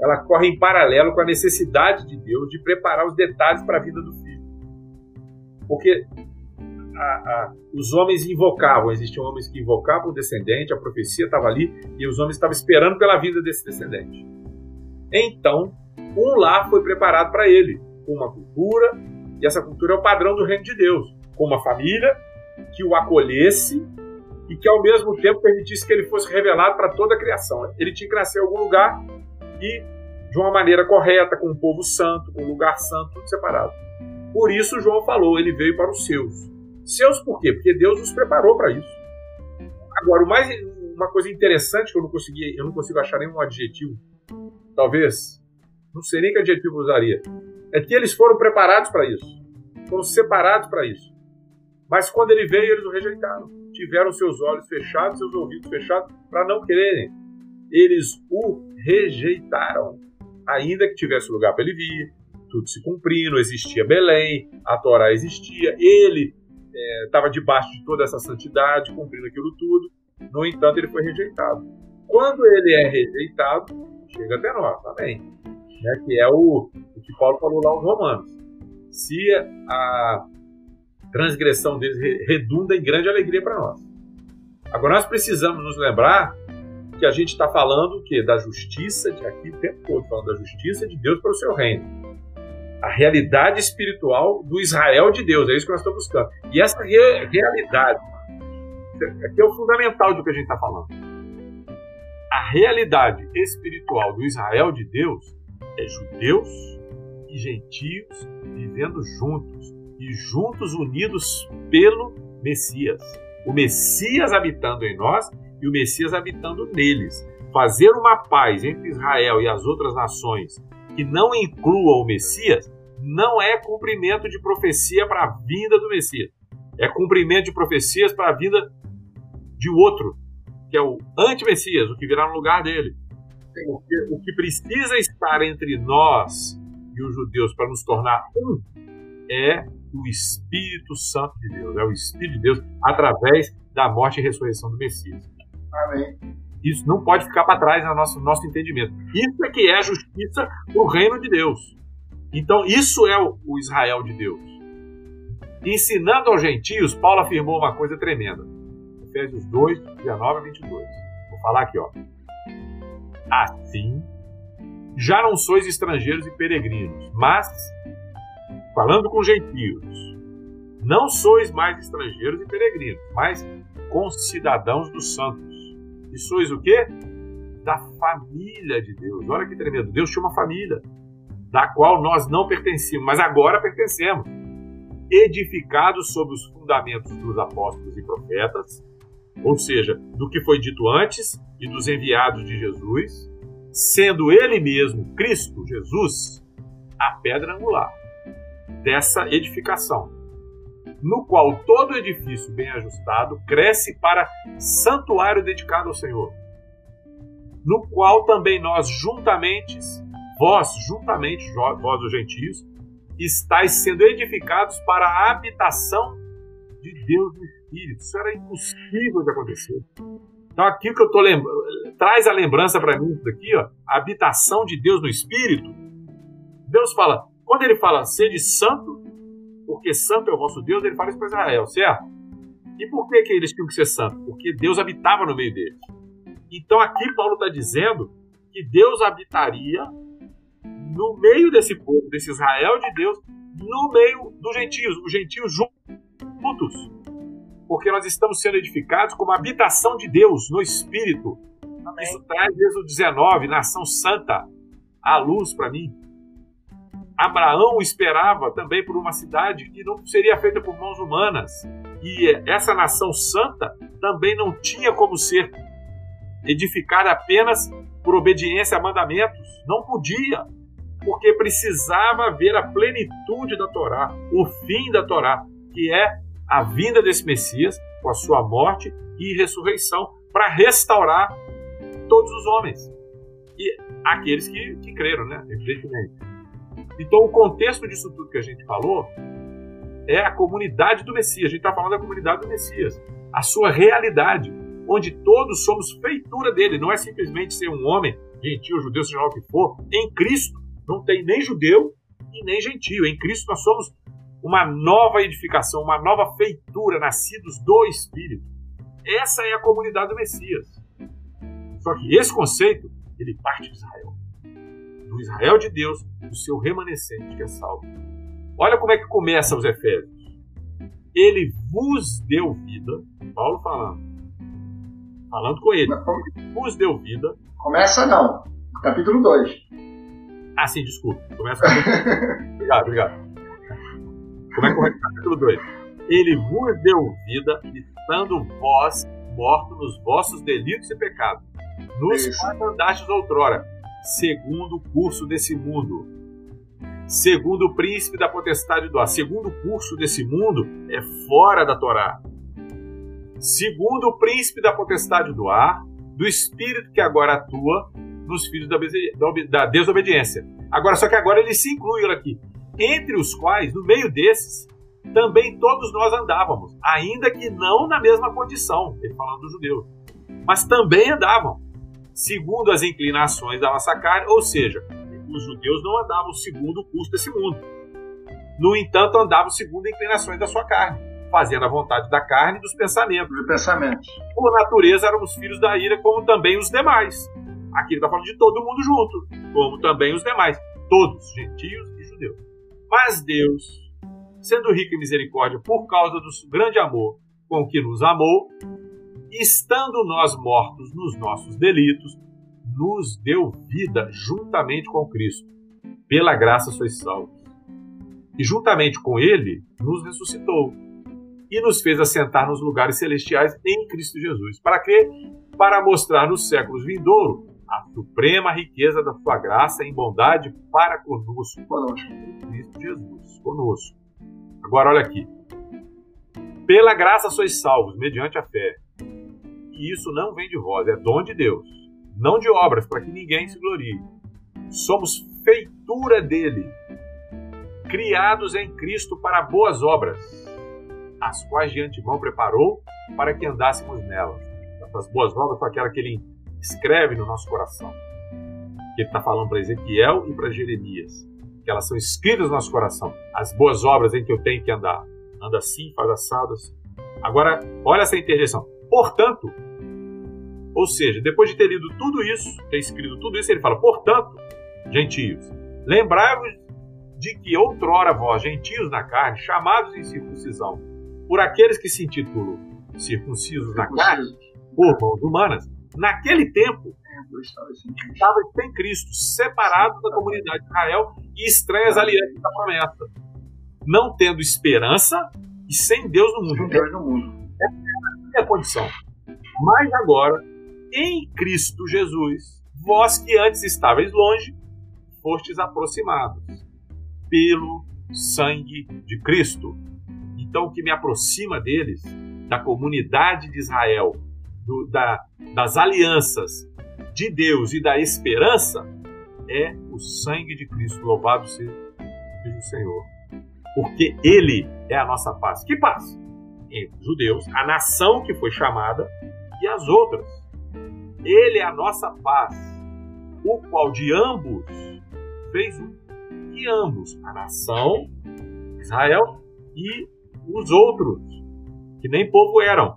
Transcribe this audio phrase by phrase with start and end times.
[0.00, 3.82] ela corre em paralelo com a necessidade de Deus de preparar os detalhes para a
[3.82, 4.42] vida do filho.
[5.66, 6.06] Porque
[6.96, 11.72] a, a, os homens invocavam, existiam homens que invocavam o descendente, a profecia estava ali
[11.98, 14.26] e os homens estavam esperando pela vida desse descendente.
[15.12, 15.72] Então,
[16.16, 18.92] um lar foi preparado para ele, com uma cultura,
[19.40, 22.16] e essa cultura é o padrão do reino de Deus, com uma família
[22.74, 23.86] que o acolhesse
[24.48, 27.72] e que ao mesmo tempo permitisse que ele fosse revelado para toda a criação.
[27.78, 29.00] Ele tinha que nascer em algum lugar
[29.60, 29.82] e
[30.30, 33.72] de uma maneira correta, com um povo santo, com um lugar santo, tudo separado.
[34.32, 36.34] Por isso João falou, ele veio para os seus.
[36.84, 37.52] Seus por quê?
[37.52, 38.98] Porque Deus nos preparou para isso.
[40.02, 40.48] Agora, o mais,
[40.94, 43.98] uma coisa interessante que eu não consegui, eu não consigo achar nenhum adjetivo,
[44.76, 45.42] talvez,
[45.94, 47.20] não sei nem que adjetivo eu usaria,
[47.72, 49.26] é que eles foram preparados para isso,
[49.88, 51.12] foram separados para isso.
[51.90, 53.50] Mas quando ele veio, eles o rejeitaram.
[53.72, 57.10] Tiveram seus olhos fechados, seus ouvidos fechados, para não quererem.
[57.70, 59.98] Eles o rejeitaram.
[60.46, 62.12] Ainda que tivesse lugar para ele vir,
[62.50, 66.34] tudo se cumprindo, existia Belém, a Torá existia, ele
[67.04, 69.90] estava é, debaixo de toda essa santidade, cumprindo aquilo tudo.
[70.32, 71.66] No entanto, ele foi rejeitado.
[72.06, 75.22] Quando ele é rejeitado, chega até nós, também.
[75.82, 78.30] Né, que é o, o que Paulo falou lá aos Romanos.
[78.90, 79.32] Se
[79.68, 80.26] a
[81.12, 83.80] transgressão deles redunda em grande alegria para nós.
[84.70, 86.34] Agora nós precisamos nos lembrar
[86.98, 90.34] que a gente está falando que da justiça de aqui o tempo todo falando da
[90.34, 92.18] justiça de Deus para o seu reino,
[92.82, 96.28] a realidade espiritual do Israel de Deus é isso que nós estamos buscando.
[96.52, 98.00] E essa re realidade
[99.24, 100.86] aqui é o fundamental do que a gente está falando.
[102.30, 105.37] A realidade espiritual do Israel de Deus
[105.78, 106.48] é judeus
[107.28, 113.00] e gentios vivendo juntos e juntos unidos pelo Messias.
[113.46, 115.30] O Messias habitando em nós
[115.62, 117.26] e o Messias habitando neles.
[117.52, 120.56] Fazer uma paz entre Israel e as outras nações
[120.96, 122.70] que não inclua o Messias
[123.00, 126.30] não é cumprimento de profecia para a vinda do Messias.
[126.78, 128.72] É cumprimento de profecias para a vinda
[129.56, 130.16] de outro,
[130.70, 132.94] que é o anti-Messias, o que virá no lugar dele.
[133.66, 136.58] Porque o que precisa estar entre nós
[136.96, 138.60] e os judeus para nos tornar um
[139.30, 141.76] é o Espírito Santo de Deus.
[141.76, 145.28] É o Espírito de Deus através da morte e ressurreição do Messias.
[145.72, 146.18] Amém.
[146.64, 148.92] Isso não pode ficar para trás no nosso, nosso entendimento.
[149.14, 151.76] Isso é que é a justiça do reino de Deus.
[152.32, 154.40] Então, isso é o, o Israel de Deus.
[155.64, 158.44] Ensinando aos gentios, Paulo afirmou uma coisa tremenda.
[159.08, 160.70] Efésios 2, 19 a 22.
[161.30, 161.90] Vou falar aqui, ó.
[163.30, 164.02] Assim,
[164.96, 167.48] já não sois estrangeiros e peregrinos, mas,
[168.74, 170.16] falando com gentios,
[170.82, 173.46] não sois mais estrangeiros e peregrinos, mas
[173.90, 175.54] concidadãos dos santos.
[176.12, 176.86] E sois o quê?
[177.64, 179.28] Da família de Deus.
[179.28, 179.92] Olha que tremendo.
[179.92, 180.80] Deus tinha uma família,
[181.50, 184.26] da qual nós não pertencíamos, mas agora pertencemos.
[185.10, 188.84] Edificados sobre os fundamentos dos apóstolos e profetas,
[189.44, 193.30] ou seja, do que foi dito antes e dos enviados de Jesus,
[193.72, 196.44] sendo ele mesmo, Cristo, Jesus,
[196.98, 197.92] a pedra angular
[198.82, 200.10] dessa edificação,
[201.02, 204.28] no qual todo edifício bem ajustado cresce para
[204.58, 206.32] santuário dedicado ao Senhor,
[207.64, 209.78] no qual também nós juntamente,
[210.38, 212.66] vós juntamente, vós os gentios,
[213.18, 216.16] estáis sendo edificados para a habitação
[216.80, 218.00] de Deus no Espírito.
[218.00, 219.84] Isso era impossível de acontecer.
[220.52, 221.62] Então aqui que eu estou lembrando,
[221.96, 225.72] traz a lembrança para mim aqui, ó, a habitação de Deus no Espírito.
[226.66, 229.02] Deus fala, quando ele fala sede santo,
[229.66, 232.04] porque santo é o vosso Deus, ele fala isso para Israel, certo?
[232.78, 234.18] E por que, que eles tinham que ser santos?
[234.24, 235.78] Porque Deus habitava no meio deles.
[236.50, 238.10] Então aqui Paulo está dizendo
[238.52, 239.84] que Deus habitaria
[240.64, 243.18] no meio desse povo, desse Israel de Deus,
[243.56, 246.97] no meio dos gentios, os gentios juntos
[247.68, 251.38] porque nós estamos sendo edificados como habitação de Deus no Espírito.
[251.84, 252.04] Amém.
[252.04, 254.48] Isso traz Êxodo 19, nação santa,
[255.02, 255.94] a luz para mim.
[257.16, 261.50] Abraão esperava também por uma cidade que não seria feita por mãos humanas.
[262.00, 265.50] E essa nação santa também não tinha como ser
[266.44, 267.68] edificada apenas
[268.04, 269.46] por obediência a mandamentos.
[269.66, 270.46] Não podia,
[271.04, 277.02] porque precisava ver a plenitude da Torá, o fim da Torá, que é a vinda
[277.02, 281.28] desse Messias com a sua morte e ressurreição para restaurar
[282.08, 282.98] todos os homens
[283.58, 285.44] e aqueles que, que creram, né?
[285.50, 286.14] Evidentemente.
[286.98, 289.06] Então, o contexto disso tudo que a gente falou
[290.06, 291.46] é a comunidade do Messias.
[291.46, 293.00] A gente está falando da comunidade do Messias,
[293.32, 294.52] a sua realidade,
[294.88, 296.78] onde todos somos feitura dele.
[296.78, 299.76] Não é simplesmente ser um homem, gentil, judeu, seja o que for.
[299.92, 301.92] Em Cristo não tem nem judeu
[302.32, 303.04] e nem gentio.
[303.04, 303.92] Em Cristo nós somos
[304.42, 308.44] uma nova edificação, uma nova feitura, nascidos do Espírito.
[309.04, 310.66] Essa é a comunidade do Messias.
[311.80, 314.14] Só que esse conceito, ele parte de Israel.
[315.08, 317.86] Do Israel de Deus, do seu remanescente que é salvo.
[318.58, 320.18] Olha como é que começa os Efésios.
[321.14, 322.92] Ele vos deu vida,
[323.34, 324.00] Paulo falando,
[325.30, 325.92] falando com ele,
[326.52, 327.34] vos deu vida.
[327.56, 328.44] Começa não,
[328.82, 329.68] capítulo 2.
[330.56, 331.20] Ah, sim, desculpa.
[331.36, 331.68] Começa com...
[332.56, 333.27] obrigado, obrigado.
[334.54, 334.98] Como é correto?
[335.00, 335.60] Capítulo 2.
[336.08, 341.44] Ele vos deu vida, estando vós mortos nos vossos delitos e pecados,
[342.00, 343.64] nos quais andastes outrora,
[344.02, 346.06] segundo o curso desse mundo,
[347.06, 349.06] segundo o príncipe da potestade do ar.
[349.06, 352.20] Segundo o curso desse mundo é fora da Torá.
[353.38, 355.84] Segundo o príncipe da potestade do ar,
[356.16, 357.92] do espírito que agora atua
[358.26, 358.76] nos filhos da,
[359.48, 360.44] da desobediência.
[360.70, 362.38] Agora, só que agora ele se inclui aqui
[362.78, 364.68] entre os quais, no meio desses,
[365.12, 369.86] também todos nós andávamos, ainda que não na mesma condição, ele falando dos judeus,
[370.46, 371.60] mas também andavam,
[372.14, 374.84] segundo as inclinações da nossa carne, ou seja,
[375.28, 377.58] os judeus não andavam segundo o curso desse mundo.
[378.58, 380.98] No entanto, andavam segundo as inclinações da sua carne,
[381.30, 383.36] fazendo a vontade da carne e dos pensamentos.
[383.36, 384.08] De pensamentos.
[384.34, 387.30] Por natureza, éramos filhos da ira, como também os demais.
[387.74, 392.04] Aqui ele está falando de todo mundo junto, como também os demais, todos, gentios e
[392.04, 392.47] judeus.
[392.90, 393.64] Mas Deus,
[394.40, 398.48] sendo rico em misericórdia por causa do grande amor com que nos amou,
[399.30, 402.18] estando nós mortos nos nossos delitos,
[402.76, 405.46] nos deu vida juntamente com Cristo.
[406.06, 407.42] Pela graça sois salvos.
[408.38, 410.72] E juntamente com Ele nos ressuscitou
[411.50, 414.60] e nos fez assentar nos lugares celestiais em Cristo Jesus.
[414.60, 415.10] Para quê?
[415.56, 421.64] Para mostrar nos séculos vindouros a suprema riqueza da sua graça em bondade para conosco.
[421.66, 422.08] Conosco.
[422.48, 423.96] Cristo Jesus, conosco.
[424.62, 425.26] Agora olha aqui.
[426.66, 428.76] Pela graça sois salvos, mediante a fé.
[429.72, 431.66] E isso não vem de vós, é dom de Deus.
[432.16, 434.00] Não de obras, para que ninguém se glorie.
[434.70, 436.70] Somos feitura dele.
[437.88, 440.18] criados em Cristo para boas obras,
[441.20, 442.82] as quais de antemão preparou
[443.16, 444.42] para que andássemos nelas.
[444.82, 446.22] Essas boas obras são aquelas que ele
[446.60, 447.90] escreve no nosso coração.
[448.94, 451.26] Que ele está falando para Ezequiel e para Jeremias.
[451.64, 453.14] Que elas são escritas no nosso coração.
[453.34, 455.04] As boas obras em que eu tenho que andar.
[455.42, 456.74] Anda assim, faz assadas.
[457.22, 458.66] Agora, olha essa interjeição.
[458.90, 459.52] Portanto,
[460.74, 464.36] ou seja, depois de ter lido tudo isso, ter escrito tudo isso, ele fala: portanto,
[464.90, 465.52] gentios,
[465.84, 466.56] lembrai-vos
[467.18, 470.80] de que outrora vós, gentios na carne, chamados em circuncisão,
[471.26, 472.58] por aqueles que se intitulam
[472.96, 474.36] circuncisos na carne,
[474.74, 476.94] por mãos humanas, naquele tempo
[478.12, 483.06] estava sem Cristo, separados da comunidade de Israel e estranhas alianças da promessa,
[483.86, 485.30] não tendo esperança
[485.68, 486.56] e sem Deus no mundo.
[486.56, 487.48] Sem Deus no mundo.
[487.60, 488.88] Essa é a condição.
[489.60, 490.42] Mas agora,
[490.92, 494.54] em Cristo Jesus, vós que antes estáveis longe,
[495.22, 496.42] fostes aproximados
[497.28, 499.76] pelo sangue de Cristo.
[500.38, 502.02] Então, o que me aproxima deles,
[502.48, 504.12] da comunidade de Israel,
[504.68, 505.18] do, da,
[505.54, 506.68] das alianças
[507.14, 508.86] de Deus e da esperança,
[509.48, 511.00] é o sangue de Cristo.
[511.00, 511.72] Louvado seja
[512.46, 513.02] o Senhor.
[513.74, 515.64] Porque Ele é a nossa paz.
[515.64, 516.04] Que paz?
[516.70, 519.08] Entre os judeus, a nação que foi chamada,
[519.62, 520.26] e as outras.
[521.24, 522.54] Ele é a nossa paz,
[523.44, 524.64] o qual de ambos
[525.50, 525.96] fez um
[526.52, 528.08] que ambos, a nação,
[528.78, 529.40] Israel
[529.74, 530.06] e
[530.52, 531.20] os outros,
[532.00, 532.96] que nem povo eram.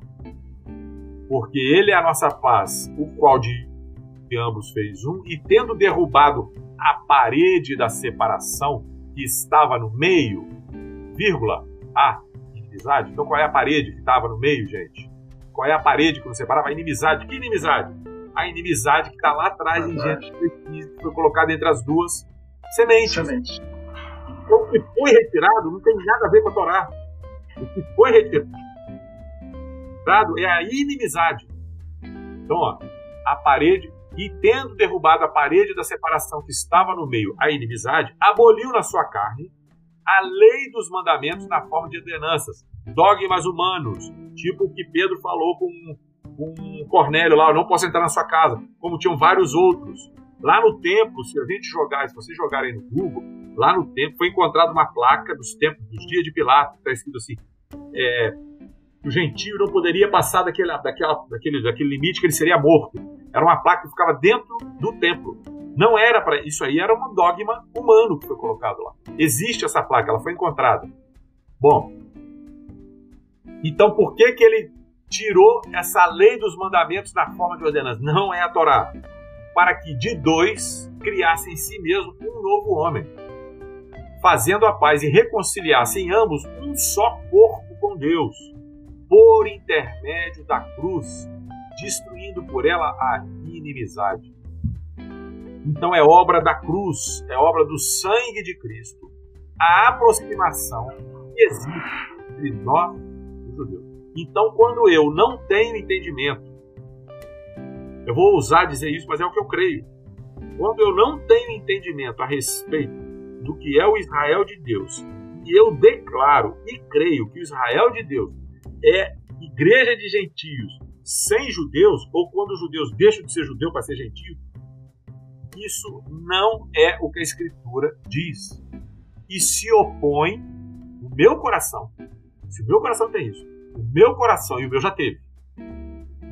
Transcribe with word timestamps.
Porque 1.32 1.58
ele 1.58 1.92
é 1.92 1.96
a 1.96 2.04
nossa 2.04 2.30
paz, 2.30 2.94
o 2.98 3.08
qual 3.16 3.40
de 3.40 3.66
ambos 4.38 4.70
fez 4.72 5.06
um, 5.06 5.22
e 5.26 5.40
tendo 5.40 5.74
derrubado 5.74 6.52
a 6.78 6.96
parede 7.08 7.78
da 7.78 7.88
separação 7.88 8.84
que 9.16 9.24
estava 9.24 9.80
no 9.80 9.90
meio, 9.94 10.46
vírgula, 11.16 11.66
a 11.96 12.20
inimizade. 12.54 13.14
Então 13.14 13.26
qual 13.26 13.40
é 13.40 13.46
a 13.46 13.50
parede 13.50 13.94
que 13.94 14.00
estava 14.00 14.28
no 14.28 14.38
meio, 14.38 14.68
gente? 14.68 15.10
Qual 15.54 15.66
é 15.66 15.72
a 15.72 15.80
parede 15.80 16.20
que 16.22 16.28
nos 16.28 16.36
separava? 16.36 16.68
A 16.68 16.72
inimizade. 16.74 17.26
Que 17.26 17.36
inimizade? 17.36 17.96
A 18.36 18.46
inimizade 18.50 19.10
que 19.10 19.16
está 19.16 19.32
lá 19.32 19.48
atrás 19.48 19.88
em 19.88 19.98
Gênesis 19.98 20.32
que 20.32 21.02
foi 21.02 21.14
colocada 21.14 21.54
entre 21.54 21.70
as 21.70 21.82
duas 21.86 22.28
sementes. 22.76 23.14
Semente. 23.14 23.62
Então, 24.44 24.64
o 24.64 24.70
que 24.70 24.82
foi 24.82 25.12
retirado 25.12 25.72
não 25.72 25.80
tem 25.80 25.96
nada 25.96 26.28
a 26.28 26.30
ver 26.30 26.42
com 26.42 26.50
a 26.50 26.52
Torá. 26.52 26.90
O 27.56 27.66
que 27.68 27.82
foi 27.96 28.12
retirado 28.12 28.50
é 30.38 30.46
a 30.46 30.62
inimizade. 30.64 31.48
Então, 32.44 32.58
ó, 32.58 32.80
a 33.26 33.36
parede, 33.36 33.92
e 34.18 34.30
tendo 34.42 34.76
derrubado 34.76 35.24
a 35.24 35.28
parede 35.28 35.74
da 35.74 35.84
separação 35.84 36.42
que 36.44 36.52
estava 36.52 36.96
no 36.96 37.08
meio, 37.08 37.36
a 37.40 37.50
inimizade, 37.50 38.14
aboliu 38.20 38.70
na 38.72 38.82
sua 38.82 39.06
carne 39.06 39.52
a 40.06 40.22
lei 40.22 40.70
dos 40.72 40.90
mandamentos 40.90 41.48
na 41.48 41.62
forma 41.62 41.90
de 41.90 41.98
ordenanças, 41.98 42.66
dogmas 42.88 43.46
humanos, 43.46 44.12
tipo 44.36 44.66
o 44.66 44.74
que 44.74 44.84
Pedro 44.86 45.20
falou 45.22 45.58
com, 45.58 45.98
com 46.36 46.88
Cornélio 46.90 47.38
lá, 47.38 47.50
eu 47.50 47.56
não 47.56 47.68
posso 47.68 47.86
entrar 47.86 48.02
na 48.02 48.10
sua 48.10 48.26
casa, 48.26 48.62
como 48.80 48.98
tinham 48.98 49.18
vários 49.18 49.54
outros. 49.54 50.12
Lá 50.42 50.60
no 50.60 50.80
templo, 50.82 51.24
se 51.24 51.40
a 51.40 51.46
gente 51.46 51.68
jogar, 51.68 52.10
se 52.10 52.16
vocês 52.16 52.36
jogarem 52.36 52.74
no 52.74 52.82
Google, 52.82 53.24
lá 53.56 53.76
no 53.76 53.86
templo 53.94 54.18
foi 54.18 54.30
encontrada 54.30 54.72
uma 54.72 54.88
placa 54.88 55.36
dos 55.36 55.54
tempos, 55.54 55.86
dos 55.86 56.06
dias 56.08 56.24
de 56.24 56.34
Pilatos, 56.34 56.80
está 56.80 56.92
escrito 56.92 57.18
assim: 57.18 57.36
é, 57.94 58.34
o 59.04 59.10
gentio 59.10 59.58
não 59.58 59.68
poderia 59.68 60.10
passar 60.10 60.44
daquele, 60.44 60.70
daquela, 60.80 61.26
daquele, 61.30 61.64
daquele 61.64 61.90
limite 61.90 62.20
que 62.20 62.28
ele 62.28 62.34
seria 62.34 62.60
morto. 62.60 63.00
Era 63.34 63.44
uma 63.44 63.62
placa 63.62 63.84
que 63.84 63.90
ficava 63.90 64.14
dentro 64.14 64.58
do 64.80 64.94
templo. 65.00 65.38
Não 65.76 65.98
era 65.98 66.22
para 66.22 66.42
isso 66.46 66.64
aí, 66.64 66.80
era 66.80 66.94
um 66.94 67.14
dogma 67.14 67.66
humano 67.76 68.20
que 68.20 68.28
foi 68.28 68.36
colocado 68.36 68.78
lá. 68.84 68.94
Existe 69.18 69.66
essa 69.66 69.82
placa, 69.82 70.12
ela 70.12 70.20
foi 70.20 70.34
encontrada. 70.34 70.88
Bom, 71.60 71.92
então 73.64 73.92
por 73.92 74.16
que 74.16 74.34
que 74.34 74.44
ele 74.44 74.72
tirou 75.10 75.62
essa 75.74 76.06
lei 76.08 76.38
dos 76.38 76.56
mandamentos 76.56 77.14
na 77.14 77.32
forma 77.32 77.58
de 77.58 77.64
ordenança? 77.64 78.00
Não 78.02 78.34
é 78.34 78.42
a 78.42 78.50
Torá 78.50 78.92
para 79.54 79.76
que 79.76 79.94
de 79.94 80.16
dois 80.16 80.92
criasse 81.00 81.52
em 81.52 81.56
si 81.56 81.80
mesmo 81.80 82.16
um 82.22 82.42
novo 82.42 82.74
homem, 82.76 83.06
fazendo 84.22 84.66
a 84.66 84.74
paz 84.74 85.04
e 85.04 85.10
reconciliassem 85.10 86.12
ambos 86.12 86.46
um 86.62 86.76
só 86.76 87.20
corpo 87.30 87.76
com 87.80 87.98
Deus, 87.98 88.36
por 89.12 89.46
intermédio 89.46 90.46
da 90.46 90.62
cruz, 90.62 91.30
destruindo 91.82 92.46
por 92.46 92.66
ela 92.66 92.92
a 92.92 93.26
inimizade. 93.44 94.34
Então 95.66 95.94
é 95.94 96.02
obra 96.02 96.40
da 96.40 96.56
cruz, 96.56 97.22
é 97.28 97.36
obra 97.36 97.66
do 97.66 97.78
sangue 97.78 98.42
de 98.42 98.58
Cristo, 98.58 99.12
a 99.60 99.90
aproximação 99.90 100.88
que 101.36 101.44
existe 101.44 101.78
entre 102.30 102.52
nós 102.52 102.96
e 102.98 103.50
os 103.50 103.56
judeus. 103.58 103.84
Então, 104.16 104.54
quando 104.56 104.90
eu 104.90 105.12
não 105.12 105.38
tenho 105.46 105.76
entendimento 105.76 106.52
eu 108.06 108.16
vou 108.16 108.34
ousar 108.34 108.66
dizer 108.66 108.90
isso, 108.90 109.08
mas 109.08 109.22
é 109.22 109.26
o 109.26 109.32
que 109.32 109.40
eu 109.40 109.46
creio. 109.46 109.86
Quando 110.58 110.80
eu 110.80 110.96
não 110.96 111.20
tenho 111.20 111.52
entendimento 111.52 112.22
a 112.22 112.26
respeito 112.26 112.94
do 113.44 113.56
que 113.58 113.80
é 113.80 113.86
o 113.86 113.98
Israel 113.98 114.44
de 114.44 114.58
Deus, 114.58 115.06
e 115.46 115.58
eu 115.58 115.76
declaro 115.76 116.58
e 116.66 116.80
creio 116.90 117.30
que 117.30 117.40
o 117.40 117.44
Israel 117.44 117.92
de 117.92 118.04
Deus 118.04 118.41
é 118.84 119.16
igreja 119.42 119.96
de 119.96 120.10
gentios 120.10 120.80
sem 121.04 121.50
judeus, 121.52 122.08
ou 122.14 122.30
quando 122.32 122.52
os 122.52 122.60
judeus 122.60 122.92
deixam 122.96 123.26
de 123.26 123.34
ser 123.34 123.44
judeu 123.44 123.72
para 123.72 123.82
ser 123.82 123.96
gentio, 123.96 124.38
isso 125.58 126.04
não 126.10 126.70
é 126.76 126.98
o 127.02 127.12
que 127.12 127.20
a 127.20 127.24
Escritura 127.24 127.98
diz. 128.08 128.62
E 129.30 129.40
se 129.40 129.72
opõe 129.74 130.40
o 131.02 131.14
meu 131.16 131.38
coração. 131.38 131.92
Se 132.50 132.64
o 132.64 132.66
meu 132.66 132.80
coração 132.80 133.12
tem 133.12 133.28
isso, 133.28 133.46
o 133.76 133.84
meu 133.94 134.16
coração, 134.16 134.60
e 134.60 134.66
o 134.66 134.70
meu 134.70 134.80
já 134.80 134.92
teve, 134.92 135.20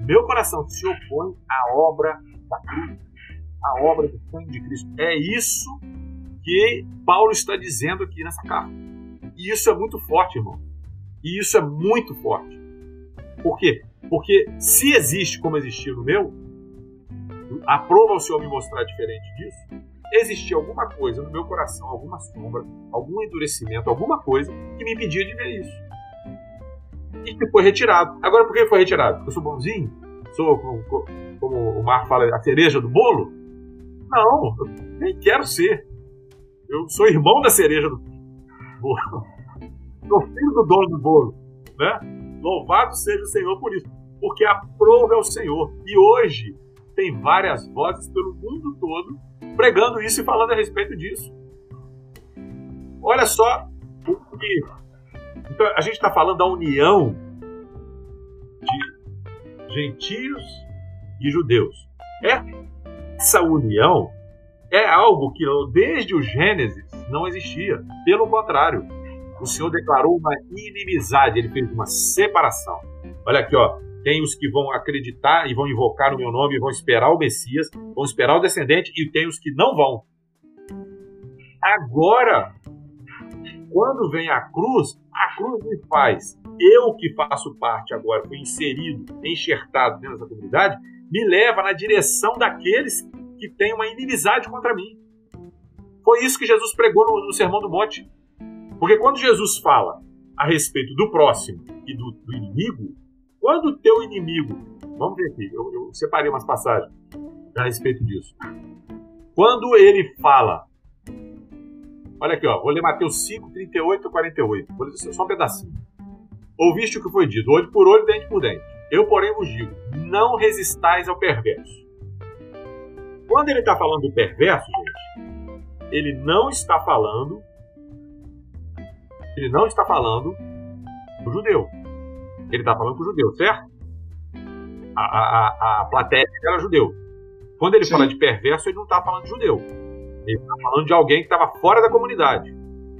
meu 0.05 0.25
coração 0.25 0.67
se 0.67 0.87
opõe 0.87 1.35
à 1.49 1.75
obra 1.75 2.19
da 2.49 2.59
cruz, 2.61 2.99
à 3.63 3.83
obra 3.83 4.07
do 4.07 4.19
sangue 4.31 4.51
de 4.51 4.61
Cristo. 4.61 4.89
É 4.97 5.15
isso 5.15 5.69
que 6.43 6.85
Paulo 7.05 7.31
está 7.31 7.55
dizendo 7.55 8.03
aqui 8.03 8.23
nessa 8.23 8.41
carta. 8.41 8.73
E 9.35 9.51
isso 9.51 9.69
é 9.69 9.77
muito 9.77 9.99
forte, 9.99 10.37
irmão. 10.37 10.59
E 11.23 11.39
isso 11.39 11.57
é 11.57 11.61
muito 11.61 12.15
forte. 12.15 12.59
Por 13.41 13.57
quê? 13.57 13.81
Porque 14.09 14.45
se 14.59 14.93
existe 14.93 15.39
como 15.39 15.57
existiu 15.57 15.95
no 15.95 16.03
meu, 16.03 16.33
aprova 17.65 18.13
o 18.13 18.19
Senhor 18.19 18.39
me 18.39 18.47
mostrar 18.47 18.83
diferente 18.83 19.35
disso, 19.37 19.57
existia 20.13 20.57
alguma 20.57 20.89
coisa 20.89 21.21
no 21.21 21.29
meu 21.29 21.45
coração, 21.45 21.87
alguma 21.87 22.19
sombra, 22.19 22.63
algum 22.91 23.21
endurecimento, 23.21 23.89
alguma 23.89 24.19
coisa 24.19 24.51
que 24.77 24.83
me 24.83 24.93
impedia 24.93 25.25
de 25.25 25.35
ver 25.35 25.59
isso 25.59 25.89
e 27.25 27.35
que 27.35 27.47
foi 27.49 27.63
retirado. 27.63 28.17
Agora, 28.21 28.45
por 28.45 28.53
que 28.53 28.65
foi 28.67 28.79
retirado? 28.79 29.17
Porque 29.17 29.29
eu 29.29 29.33
sou 29.33 29.43
bonzinho? 29.43 29.91
Sou, 30.31 30.57
como, 30.59 30.83
como 31.39 31.55
o 31.79 31.83
Marco 31.83 32.07
fala, 32.07 32.35
a 32.35 32.41
cereja 32.41 32.79
do 32.79 32.89
bolo? 32.89 33.31
Não, 34.09 34.55
eu 34.59 34.65
nem 34.99 35.17
quero 35.17 35.45
ser. 35.45 35.87
Eu 36.67 36.87
sou 36.89 37.07
irmão 37.07 37.41
da 37.41 37.49
cereja 37.49 37.89
do 37.89 37.97
bolo. 38.79 39.25
Sou 40.09 40.21
filho 40.21 40.51
do 40.51 40.65
dono 40.65 40.89
do 40.89 40.99
bolo. 40.99 41.35
Né? 41.77 41.99
Louvado 42.41 42.95
seja 42.95 43.21
o 43.21 43.27
Senhor 43.27 43.59
por 43.59 43.73
isso. 43.73 43.87
Porque 44.19 44.43
aprova 44.43 45.13
é 45.13 45.17
o 45.17 45.23
Senhor. 45.23 45.71
E 45.85 45.97
hoje 45.97 46.55
tem 46.95 47.17
várias 47.21 47.65
vozes 47.69 48.09
pelo 48.09 48.33
mundo 48.33 48.75
todo 48.79 49.17
pregando 49.55 50.01
isso 50.01 50.21
e 50.21 50.25
falando 50.25 50.51
a 50.51 50.55
respeito 50.55 50.95
disso. 50.97 51.33
Olha 53.01 53.25
só 53.25 53.67
o 54.07 54.37
que 54.37 54.61
então 55.49 55.67
a 55.75 55.81
gente 55.81 55.93
está 55.93 56.11
falando 56.11 56.37
da 56.37 56.45
união 56.45 57.15
de 59.67 59.73
gentios 59.73 60.43
e 61.21 61.29
judeus. 61.29 61.87
Essa 62.23 63.41
união 63.41 64.11
é 64.71 64.85
algo 64.87 65.31
que 65.33 65.43
desde 65.71 66.15
o 66.15 66.21
Gênesis 66.21 66.85
não 67.09 67.27
existia. 67.27 67.83
Pelo 68.05 68.27
contrário, 68.27 68.87
o 69.41 69.45
Senhor 69.45 69.69
declarou 69.69 70.17
uma 70.17 70.33
inimizade, 70.51 71.39
ele 71.39 71.49
fez 71.49 71.71
uma 71.71 71.85
separação. 71.85 72.79
Olha 73.25 73.39
aqui, 73.39 73.55
ó. 73.55 73.79
Tem 74.03 74.23
os 74.23 74.33
que 74.33 74.49
vão 74.49 74.71
acreditar 74.71 75.49
e 75.49 75.53
vão 75.53 75.67
invocar 75.67 76.13
o 76.13 76.17
meu 76.17 76.31
nome 76.31 76.57
vão 76.57 76.69
esperar 76.69 77.11
o 77.11 77.17
Messias, 77.17 77.69
vão 77.73 78.05
esperar 78.05 78.37
o 78.37 78.39
descendente, 78.39 78.91
e 78.95 79.11
tem 79.11 79.27
os 79.27 79.37
que 79.37 79.51
não 79.51 79.75
vão. 79.75 80.03
Agora, 81.61 82.53
quando 83.69 84.09
vem 84.09 84.29
a 84.29 84.41
cruz, 84.41 84.97
a 85.13 85.35
cruz 85.35 85.63
me 85.65 85.77
faz. 85.87 86.39
Eu 86.59 86.93
que 86.95 87.13
faço 87.13 87.55
parte 87.55 87.93
agora, 87.93 88.25
fui 88.27 88.39
inserido, 88.39 89.05
enxertado 89.23 89.99
dentro 89.99 90.17
dessa 90.17 90.29
comunidade, 90.29 90.77
me 91.11 91.25
leva 91.25 91.61
na 91.61 91.73
direção 91.73 92.33
daqueles 92.33 93.01
que 93.37 93.49
têm 93.49 93.73
uma 93.73 93.87
inimizade 93.87 94.49
contra 94.49 94.73
mim. 94.73 94.97
Foi 96.03 96.23
isso 96.23 96.39
que 96.39 96.45
Jesus 96.45 96.73
pregou 96.73 97.05
no, 97.05 97.27
no 97.27 97.33
Sermão 97.33 97.59
do 97.59 97.69
Monte. 97.69 98.09
Porque 98.79 98.97
quando 98.97 99.17
Jesus 99.17 99.57
fala 99.59 100.01
a 100.37 100.47
respeito 100.47 100.93
do 100.95 101.11
próximo 101.11 101.63
e 101.85 101.95
do, 101.95 102.11
do 102.11 102.33
inimigo, 102.33 102.95
quando 103.39 103.65
o 103.65 103.77
teu 103.77 104.01
inimigo, 104.03 104.57
vamos 104.97 105.15
ver 105.15 105.31
aqui, 105.31 105.49
eu, 105.53 105.73
eu 105.73 105.93
separei 105.93 106.29
umas 106.29 106.45
passagens 106.45 106.91
a 107.57 107.63
respeito 107.63 108.03
disso. 108.05 108.35
Quando 109.35 109.75
ele 109.75 110.15
fala, 110.21 110.65
olha 112.21 112.35
aqui, 112.35 112.47
ó, 112.47 112.61
vou 112.61 112.71
ler 112.71 112.81
Mateus 112.81 113.25
5, 113.25 113.51
38 113.51 114.07
e 114.07 114.11
48, 114.11 114.73
vou 114.75 114.87
ler 114.87 114.97
só 114.97 115.23
um 115.23 115.27
pedacinho. 115.27 115.73
Ouviste 116.57 116.97
o 116.97 117.03
que 117.03 117.09
foi 117.09 117.25
dito, 117.25 117.49
olho 117.51 117.71
por 117.71 117.87
olho, 117.87 118.05
dente 118.05 118.27
por 118.27 118.41
dente. 118.41 118.63
Eu, 118.91 119.05
porém, 119.07 119.33
vos 119.33 119.47
digo: 119.47 119.71
não 119.95 120.35
resistais 120.35 121.07
ao 121.07 121.17
perverso. 121.17 121.87
Quando 123.27 123.49
ele 123.49 123.59
está 123.59 123.77
falando 123.77 124.01
do 124.01 124.11
perverso, 124.11 124.65
gente, 124.65 125.63
ele 125.91 126.13
não 126.15 126.49
está 126.49 126.79
falando. 126.81 127.41
Ele 129.39 129.49
não 129.49 129.65
está 129.67 129.85
falando 129.85 130.35
do 131.23 131.31
judeu. 131.31 131.67
Ele 132.51 132.61
está 132.61 132.75
falando 132.75 132.97
com 132.97 133.03
o 133.03 133.05
judeu, 133.05 133.31
certo? 133.33 133.69
A, 134.95 135.01
a, 135.01 135.81
a 135.81 135.85
plateia 135.85 136.25
era 136.43 136.59
judeu. 136.59 136.93
Quando 137.57 137.75
ele 137.75 137.85
Sim. 137.85 137.91
fala 137.91 138.07
de 138.07 138.15
perverso, 138.15 138.67
ele 138.67 138.75
não 138.75 138.83
está 138.83 139.01
falando 139.01 139.23
de 139.23 139.29
judeu. 139.29 139.57
Ele 140.27 140.37
está 140.37 140.53
falando 140.61 140.85
de 140.85 140.93
alguém 140.93 141.19
que 141.19 141.33
estava 141.33 141.47
fora 141.59 141.81
da 141.81 141.89
comunidade. 141.89 142.53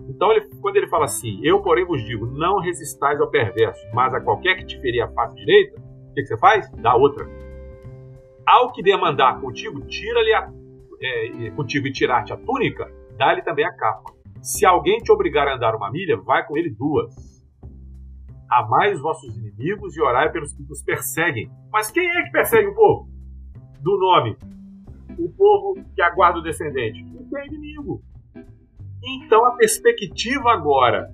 Então, 0.08 0.32
ele, 0.32 0.48
quando 0.62 0.78
ele 0.78 0.88
fala 0.88 1.06
assim, 1.06 1.42
eu, 1.44 1.62
porém, 1.62 1.86
vos 1.86 2.02
digo, 2.06 2.26
não 2.26 2.60
resistais 2.60 3.20
ao 3.20 3.30
perverso, 3.30 3.86
mas 3.94 4.14
a 4.14 4.22
qualquer 4.22 4.56
que 4.56 4.66
te 4.66 4.80
ferir 4.80 5.02
a 5.02 5.10
face 5.10 5.36
direita, 5.36 5.78
o 5.78 6.14
que, 6.14 6.22
que 6.22 6.28
você 6.28 6.38
faz? 6.38 6.72
Dá 6.78 6.96
outra. 6.96 7.28
Ao 8.46 8.72
que 8.72 8.82
demandar 8.82 9.42
contigo, 9.42 9.82
tira-lhe 9.82 10.34
a, 10.34 10.50
é, 11.02 11.52
contigo 11.52 11.86
e 11.86 11.92
tirar-te 11.92 12.32
a 12.32 12.38
túnica, 12.38 12.90
dá-lhe 13.18 13.42
também 13.42 13.66
a 13.66 13.74
capa. 13.74 14.19
Se 14.42 14.66
alguém 14.66 14.98
te 15.00 15.12
obrigar 15.12 15.48
a 15.48 15.56
andar 15.56 15.76
uma 15.76 15.92
milha, 15.92 16.18
vai 16.18 16.46
com 16.46 16.58
ele 16.58 16.70
duas. 16.70 17.14
Amai 18.50 18.94
os 18.94 19.02
vossos 19.02 19.36
inimigos 19.38 19.96
e 19.96 20.02
orai 20.02 20.32
pelos 20.32 20.54
que 20.54 20.64
vos 20.64 20.82
perseguem. 20.82 21.50
Mas 21.72 21.92
quem 21.92 22.08
é 22.08 22.24
que 22.24 22.32
persegue 22.32 22.68
o 22.68 22.76
povo? 22.76 23.10
Do 23.82 23.98
nome. 23.98 24.38
O 25.18 25.30
povo 25.34 25.76
que 25.96 26.02
aguarda 26.02 26.40
o 26.40 26.44
descendente. 26.44 27.04
O 27.16 27.28
que 27.28 27.38
é 27.38 27.48
inimigo. 27.48 28.02
Então 29.04 29.46
a 29.46 29.56
perspectiva 29.56 30.52
agora 30.52 31.08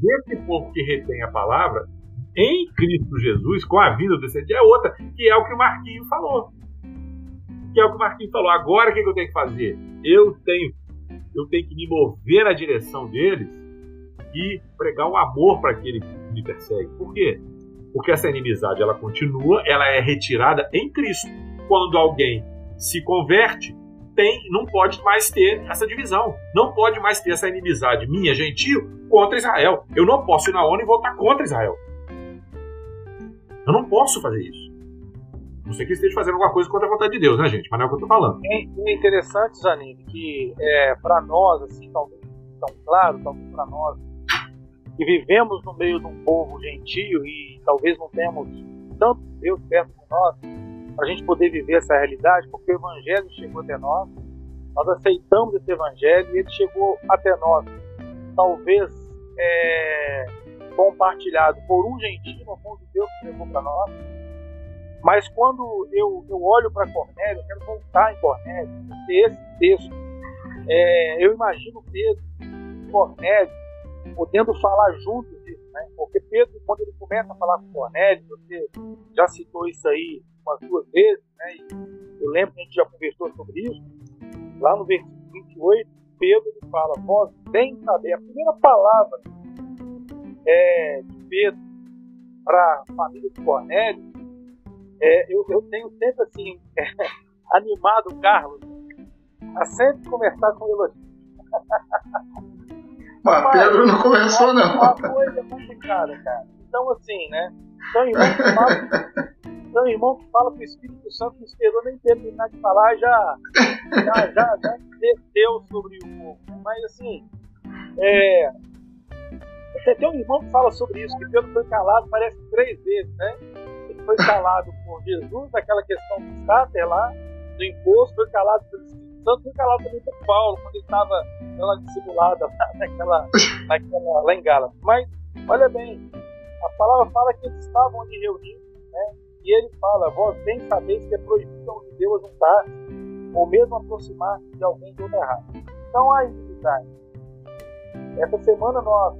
desse 0.00 0.36
povo 0.44 0.72
que 0.72 0.82
retém 0.82 1.22
a 1.22 1.30
palavra 1.30 1.86
em 2.36 2.66
Cristo 2.74 3.18
Jesus, 3.18 3.64
com 3.64 3.78
a 3.78 3.94
vida 3.94 4.14
do 4.14 4.20
descendente, 4.20 4.54
é 4.54 4.62
outra, 4.62 4.90
que 4.92 5.28
é 5.28 5.36
o 5.36 5.44
que 5.44 5.52
o 5.52 5.58
Marquinho 5.58 6.04
falou. 6.06 6.50
Que 7.72 7.80
é 7.80 7.84
o 7.84 7.90
que 7.90 7.96
o 7.96 7.98
Marquinho 7.98 8.30
falou. 8.30 8.50
Agora 8.50 8.90
o 8.90 8.94
que 8.94 9.00
eu 9.00 9.14
tenho 9.14 9.26
que 9.26 9.32
fazer? 9.32 9.78
Eu 10.02 10.34
tenho, 10.44 10.72
eu 11.34 11.46
tenho 11.46 11.66
que 11.66 11.74
me 11.74 11.86
mover 11.88 12.44
na 12.44 12.52
direção 12.52 13.08
deles 13.08 13.48
e 14.34 14.60
pregar 14.76 15.08
o 15.08 15.16
amor 15.16 15.60
para 15.60 15.72
aquele 15.72 16.00
que 16.00 16.32
me 16.32 16.42
persegue. 16.42 16.88
Por 16.96 17.12
quê? 17.12 17.40
Porque 17.92 18.10
essa 18.10 18.28
inimizade 18.28 18.82
ela 18.82 18.94
continua, 18.94 19.62
ela 19.66 19.86
é 19.88 20.00
retirada 20.00 20.68
em 20.72 20.90
Cristo. 20.90 21.28
Quando 21.68 21.96
alguém 21.98 22.44
se 22.76 23.02
converte, 23.02 23.76
tem, 24.14 24.40
não 24.50 24.66
pode 24.66 25.02
mais 25.02 25.30
ter 25.30 25.62
essa 25.68 25.86
divisão. 25.86 26.34
Não 26.54 26.72
pode 26.72 26.98
mais 27.00 27.20
ter 27.20 27.32
essa 27.32 27.48
inimizade 27.48 28.06
minha, 28.06 28.34
gentil, 28.34 29.06
contra 29.08 29.38
Israel. 29.38 29.84
Eu 29.94 30.06
não 30.06 30.24
posso 30.24 30.50
ir 30.50 30.52
na 30.52 30.64
ONU 30.64 30.82
e 30.82 30.86
votar 30.86 31.16
contra 31.16 31.44
Israel. 31.44 31.76
Eu 33.66 33.72
não 33.72 33.88
posso 33.88 34.20
fazer 34.20 34.40
isso. 34.40 34.61
Não 35.64 35.72
sei 35.72 35.86
que 35.86 35.92
esteja 35.92 36.14
fazendo 36.14 36.34
alguma 36.34 36.52
coisa 36.52 36.68
contra 36.68 36.86
a 36.86 36.90
vontade 36.90 37.12
de 37.12 37.20
Deus, 37.20 37.38
né, 37.38 37.48
gente? 37.48 37.68
Mas 37.70 37.78
não 37.78 37.84
é 37.84 37.86
o 37.86 37.88
que 37.90 37.94
eu 37.94 38.06
estou 38.06 38.08
falando. 38.08 38.40
É, 38.44 38.90
é 38.90 38.94
interessante, 38.94 39.58
Zanini, 39.58 40.04
que 40.04 40.54
é, 40.58 40.94
para 41.00 41.20
nós, 41.20 41.62
assim, 41.62 41.90
talvez 41.92 42.20
tão 42.60 42.74
claro, 42.84 43.20
talvez 43.22 43.48
para 43.50 43.66
nós, 43.66 43.98
que 44.96 45.04
vivemos 45.04 45.64
no 45.64 45.74
meio 45.74 45.98
de 45.98 46.06
um 46.06 46.24
povo 46.24 46.60
gentil 46.60 47.24
e 47.24 47.60
talvez 47.64 47.98
não 47.98 48.08
temos 48.10 48.48
tanto 48.98 49.20
Deus 49.40 49.60
perto 49.68 49.88
de 49.88 50.10
nós, 50.10 50.36
para 50.94 51.06
a 51.06 51.08
gente 51.08 51.24
poder 51.24 51.50
viver 51.50 51.74
essa 51.74 51.94
realidade, 51.94 52.48
porque 52.48 52.72
o 52.72 52.76
Evangelho 52.76 53.30
chegou 53.30 53.62
até 53.62 53.76
nós, 53.78 54.08
nós 54.74 54.88
aceitamos 54.88 55.54
esse 55.54 55.70
Evangelho 55.70 56.34
e 56.34 56.38
ele 56.38 56.50
chegou 56.50 56.98
até 57.08 57.36
nós. 57.36 57.66
Talvez 58.34 58.90
é, 59.38 60.26
compartilhado 60.76 61.60
por 61.66 61.86
um 61.86 61.98
gentil, 61.98 62.44
no 62.46 62.78
de 62.78 62.86
Deus 62.92 63.08
que 63.20 63.26
levou 63.26 63.46
para 63.48 63.62
nós. 63.62 63.90
Mas 65.02 65.28
quando 65.30 65.88
eu, 65.92 66.24
eu 66.28 66.42
olho 66.42 66.70
para 66.70 66.90
Cornélio, 66.92 67.40
eu 67.42 67.46
quero 67.46 67.66
voltar 67.66 68.12
em 68.12 68.20
Cornélio, 68.20 68.70
porque 68.88 69.12
esse 69.12 69.58
texto, 69.58 69.94
é, 70.68 71.24
eu 71.24 71.34
imagino 71.34 71.82
Pedro 71.90 72.22
e 72.40 72.90
Cornélio 72.90 73.62
podendo 74.14 74.54
falar 74.60 74.92
juntos 74.98 75.32
disso, 75.44 75.62
né? 75.72 75.88
Porque 75.96 76.20
Pedro, 76.20 76.60
quando 76.66 76.80
ele 76.80 76.92
começa 76.98 77.32
a 77.32 77.36
falar 77.36 77.58
com 77.58 77.72
Cornélio, 77.72 78.24
você 78.28 78.68
já 79.16 79.26
citou 79.28 79.66
isso 79.68 79.86
aí 79.88 80.22
umas 80.44 80.60
duas 80.60 80.88
vezes, 80.90 81.24
né? 81.38 81.54
E 81.56 82.22
eu 82.22 82.30
lembro 82.30 82.54
que 82.54 82.60
a 82.60 82.64
gente 82.64 82.74
já 82.74 82.84
conversou 82.84 83.30
sobre 83.32 83.60
isso. 83.60 83.82
Lá 84.60 84.76
no 84.76 84.84
versículo 84.84 85.32
28, 85.32 85.90
Pedro 86.18 86.48
ele 86.48 86.70
fala: 86.70 86.94
Vós 87.04 87.30
bem 87.50 87.76
saber. 87.82 88.12
A 88.12 88.18
primeira 88.18 88.52
palavra 88.54 89.20
é, 90.46 91.02
de 91.04 91.18
Pedro 91.28 91.60
para 92.44 92.84
a 92.88 92.94
família 92.94 93.30
de 93.30 93.40
Cornélio, 93.40 94.11
é, 95.02 95.34
eu, 95.34 95.44
eu, 95.48 95.62
tenho 95.62 95.90
sempre 95.90 96.22
assim, 96.22 96.60
animado 97.52 98.12
o 98.12 98.20
Carlos 98.20 98.60
a 99.56 99.64
sempre 99.64 100.08
conversar 100.08 100.52
com 100.52 100.68
elogio. 100.68 101.02
Mas 103.24 103.50
Pedro 103.52 103.86
não 103.86 104.00
começou, 104.00 104.54
não. 104.54 104.76
Uma 104.76 104.94
coisa 104.94 105.44
complicada, 105.44 106.18
cara. 106.22 106.44
Então, 106.68 106.90
assim, 106.90 107.28
né? 107.28 107.52
Então, 107.90 108.08
irmão 108.08 108.36
que 108.36 108.42
fala, 108.54 108.72
então, 109.46 109.86
irmão 109.86 110.16
que 110.16 110.30
fala 110.30 110.52
que 110.52 110.58
o 110.58 110.64
Espírito 110.64 111.10
Santo 111.12 111.36
não 111.38 111.44
esperou 111.46 111.84
nem 111.84 111.98
terminar 111.98 112.48
de 112.48 112.58
falar, 112.60 112.96
já, 112.96 113.36
já, 114.04 114.32
já, 114.32 114.58
já 114.62 114.76
desceu 114.98 115.60
sobre 115.70 115.98
o 115.98 116.18
povo. 116.18 116.38
Mas, 116.64 116.84
assim, 116.84 117.28
é, 117.98 118.50
tem 119.98 120.08
um 120.08 120.14
irmão 120.14 120.40
que 120.40 120.50
fala 120.50 120.70
sobre 120.72 121.04
isso, 121.04 121.16
que 121.18 121.28
Pedro 121.28 121.52
foi 121.52 121.64
calado, 121.64 122.08
parece 122.08 122.38
três 122.50 122.82
vezes, 122.82 123.16
né? 123.16 123.36
Foi 124.04 124.16
calado 124.16 124.72
por 124.84 125.02
Jesus, 125.02 125.50
naquela 125.52 125.82
questão 125.84 126.20
do 126.20 126.46
sáter 126.46 126.86
lá, 126.86 127.12
do 127.56 127.64
imposto, 127.64 128.14
foi 128.14 128.28
calado 128.30 128.64
pelo 128.70 128.82
Espírito 128.84 129.22
Santo, 129.24 129.42
foi 129.42 129.52
calado 129.52 129.84
também 129.84 130.00
por 130.00 130.26
Paulo, 130.26 130.58
quando 130.62 130.74
ele 130.74 130.84
estava 130.84 131.22
naquela 131.40 131.76
dissimulada 131.76 132.48
naquela, 132.74 133.28
naquela, 133.68 134.22
lá 134.22 134.34
em. 134.34 134.42
Mas, 134.82 135.08
olha 135.48 135.68
bem, 135.68 136.10
a 136.64 136.68
palavra 136.78 137.10
fala 137.12 137.34
que 137.34 137.46
eles 137.46 137.64
estavam 137.64 138.02
ali 138.02 138.18
reunidos, 138.18 138.62
né? 138.90 139.14
E 139.44 139.58
ele 139.58 139.70
fala, 139.80 140.10
vós 140.10 140.36
bem 140.44 140.60
sabeis 140.68 141.04
que 141.06 141.14
é 141.14 141.18
proibido 141.18 141.72
um 141.72 141.84
judeu 141.90 142.20
juntar 142.20 142.64
ou 143.34 143.46
mesmo 143.46 143.76
aproximar-se 143.76 144.50
de 144.56 144.64
alguém 144.64 144.94
de 144.94 145.02
outra 145.02 145.24
raça. 145.24 145.52
Então 145.88 146.12
há 146.12 146.24
inimizade. 146.24 146.88
Essa 148.18 148.38
semana 148.42 148.80
nós 148.82 149.16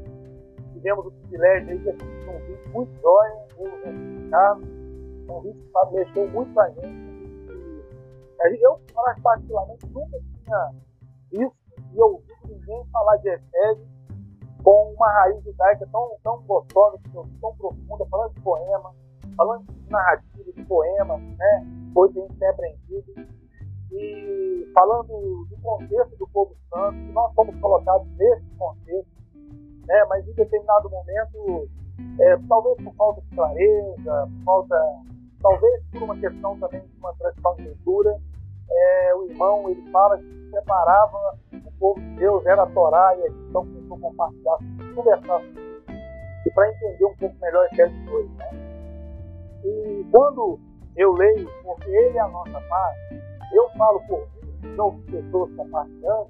tivemos 0.73 1.07
o 1.07 1.11
privilégio 1.11 1.67
de 1.67 1.73
um 2.31 2.39
vídeo 2.39 2.73
muito 2.73 3.01
jóia, 3.01 3.47
eu 3.59 4.31
Carlos, 4.31 4.69
um 5.29 5.41
vídeo 5.41 5.63
que 5.63 5.95
mexeu 5.95 6.29
muito 6.29 6.61
a 6.61 6.69
gente. 6.71 7.13
E 8.45 8.67
eu, 8.67 8.81
particularmente, 9.23 9.87
nunca 9.87 10.19
tinha 10.45 10.75
visto 11.31 11.63
e 11.95 12.01
ouvido 12.01 12.33
ninguém 12.49 12.85
falar 12.93 13.17
de 13.19 13.29
Efésio 13.29 13.87
com 14.63 14.95
uma 14.97 15.11
raiz 15.13 15.43
judaica 15.45 15.87
tão, 15.91 16.17
tão 16.23 16.43
gostosa, 16.43 16.99
tão 17.13 17.55
profunda, 17.57 18.07
falando 18.07 18.35
de 18.35 18.41
poema, 18.41 18.95
falando 19.37 19.65
de 19.65 19.91
narrativa, 19.91 20.53
de 20.53 20.65
poema, 20.65 21.17
né? 21.19 21.67
coisa 21.93 22.15
que 22.15 22.21
a 22.21 22.23
gente 22.23 22.39
tem 22.39 22.49
aprendido, 22.49 23.15
e 23.91 24.71
falando 24.73 25.47
do 25.49 25.57
contexto 25.63 26.17
do 26.17 26.27
povo 26.29 26.57
santo, 26.73 26.93
que 26.93 27.13
nós 27.13 27.35
fomos 27.35 27.61
colocados 27.61 28.07
nesse 28.17 28.47
contexto, 28.57 29.11
né? 29.87 30.05
mas 30.09 30.27
em 30.27 30.33
determinado 30.33 30.89
momento, 30.89 31.69
é, 32.21 32.37
talvez 32.49 32.77
por 32.83 32.95
falta 32.95 33.21
de 33.21 33.37
clareza, 33.37 34.31
falta, 34.45 34.77
talvez 35.41 35.83
por 35.93 36.03
uma 36.03 36.17
questão 36.17 36.59
também 36.59 36.81
de 36.81 36.99
uma 36.99 37.15
tradição 37.15 37.57
de 37.57 37.69
é, 38.71 39.15
o 39.15 39.25
irmão 39.25 39.69
ele 39.69 39.83
fala 39.91 40.19
que 40.19 40.51
separava 40.51 41.39
o 41.53 41.73
povo 41.79 42.01
de 42.01 42.17
Deus, 42.17 42.45
era 42.47 42.63
a 42.63 42.67
Torá, 42.67 43.15
e 43.17 43.23
a 43.23 43.29
gente 43.29 43.41
então 43.49 43.67
começou 43.67 43.97
a 43.97 44.01
compartilhar, 44.01 44.59
conversar 44.95 45.43
e 46.45 46.51
para 46.51 46.71
entender 46.71 47.05
um 47.05 47.17
pouco 47.17 47.37
melhor 47.41 47.67
essas 47.73 48.09
coisas. 48.09 48.31
Né? 48.33 48.51
E 49.65 50.07
quando 50.11 50.59
eu 50.97 51.13
leio, 51.13 51.49
porque 51.63 51.89
ele 51.89 52.19
é 52.19 52.21
a 52.21 52.29
nossa 52.29 52.61
paz, 52.61 52.97
eu 53.53 53.69
falo 53.77 54.01
por 54.07 54.19
mim, 54.19 54.75
não 54.77 54.99
pessoas 55.03 55.55
compartilhando, 55.55 56.29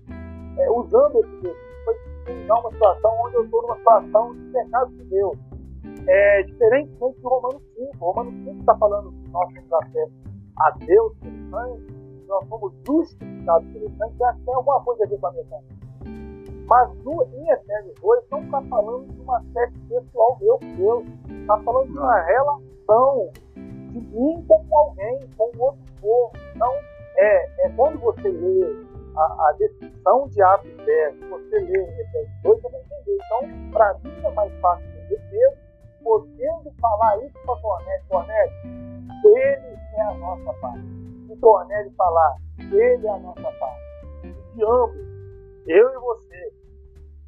é, 0.59 0.71
usando 0.71 1.19
esse 1.21 1.41
versículo 1.41 2.03
para 2.47 2.61
uma 2.61 2.71
situação 2.73 3.11
onde 3.25 3.37
eu 3.37 3.45
estou 3.45 3.63
numa 3.63 3.77
situação 3.77 4.35
de 4.35 4.53
pecado 4.53 4.91
de 4.91 5.05
Deus. 5.05 5.39
É, 6.07 6.43
diferentemente 6.43 7.21
do 7.21 7.29
Romanos 7.29 7.63
5. 7.77 7.97
O 8.01 8.11
Romanos 8.11 8.35
5 8.45 8.61
está 8.61 8.77
falando 8.77 9.13
que 9.13 9.29
nós 9.31 9.53
temos 9.53 9.73
acesso 9.73 10.13
a 10.59 10.71
Deus 10.79 11.17
pelo 11.19 11.51
sangue, 11.51 11.87
nós 12.29 12.49
somos 12.49 12.73
justificados 12.87 13.73
pelo 13.73 13.91
sangue, 13.97 14.13
que 14.13 14.45
tem 14.45 14.55
alguma 14.55 14.81
coisa 14.83 15.05
a 15.05 15.07
ver 15.07 15.19
com 15.19 15.27
a 15.27 15.33
minha 15.33 15.45
Mas 16.67 17.05
no, 17.05 17.23
em 17.35 17.51
Efésios 17.51 17.95
2 18.01 18.25
não 18.31 18.43
está 18.45 18.63
falando 18.63 19.13
de 19.13 19.21
uma 19.21 19.39
aspecto 19.39 19.79
pessoal 19.89 20.39
meu 20.41 20.59
com 20.59 20.77
Deus. 20.77 21.05
Está 21.41 21.59
falando 21.61 21.87
de 21.91 21.99
uma 21.99 22.21
relação 22.21 23.31
de 23.93 24.01
mim 24.01 24.45
com 24.47 24.77
alguém, 24.77 25.21
com 25.37 25.51
outro 25.59 25.83
povo. 26.01 26.33
Então, 26.55 26.73
é, 27.17 27.67
é 27.67 27.69
quando 27.77 27.99
você 28.01 28.29
lê 28.29 28.87
a, 29.17 29.49
a 29.49 29.55
descrição 29.59 30.29
de 30.29 30.43
Atos 30.43 30.77
10, 30.85 31.21
você 31.29 31.59
lê 31.59 31.79
em 31.79 32.01
Efésios 32.01 32.43
2, 32.43 32.63
você 32.63 32.69
vai 32.69 32.81
entender. 32.81 33.19
Então, 33.27 33.71
para 33.71 33.95
mim 33.99 34.25
é 34.25 34.31
mais 34.31 34.53
fácil 34.61 34.87
entender 34.87 35.21
mesmo, 35.31 35.62
podendo 36.03 36.73
falar 36.81 37.25
isso 37.25 37.39
para 37.45 37.61
Cornélio. 37.61 38.05
Cornélio, 38.09 38.53
ele 39.25 39.79
é 39.97 40.03
a 40.03 40.15
nossa 40.15 40.53
paz. 40.55 40.81
E 41.31 41.37
Cornélio 41.37 41.93
falar, 41.97 42.37
ele 42.59 43.07
é 43.07 43.11
a 43.11 43.19
nossa 43.19 43.53
paz. 43.59 43.79
E 44.25 44.33
de 44.55 44.65
ambos, 44.65 45.07
eu 45.67 45.89
e 45.91 45.99
você, 45.99 46.53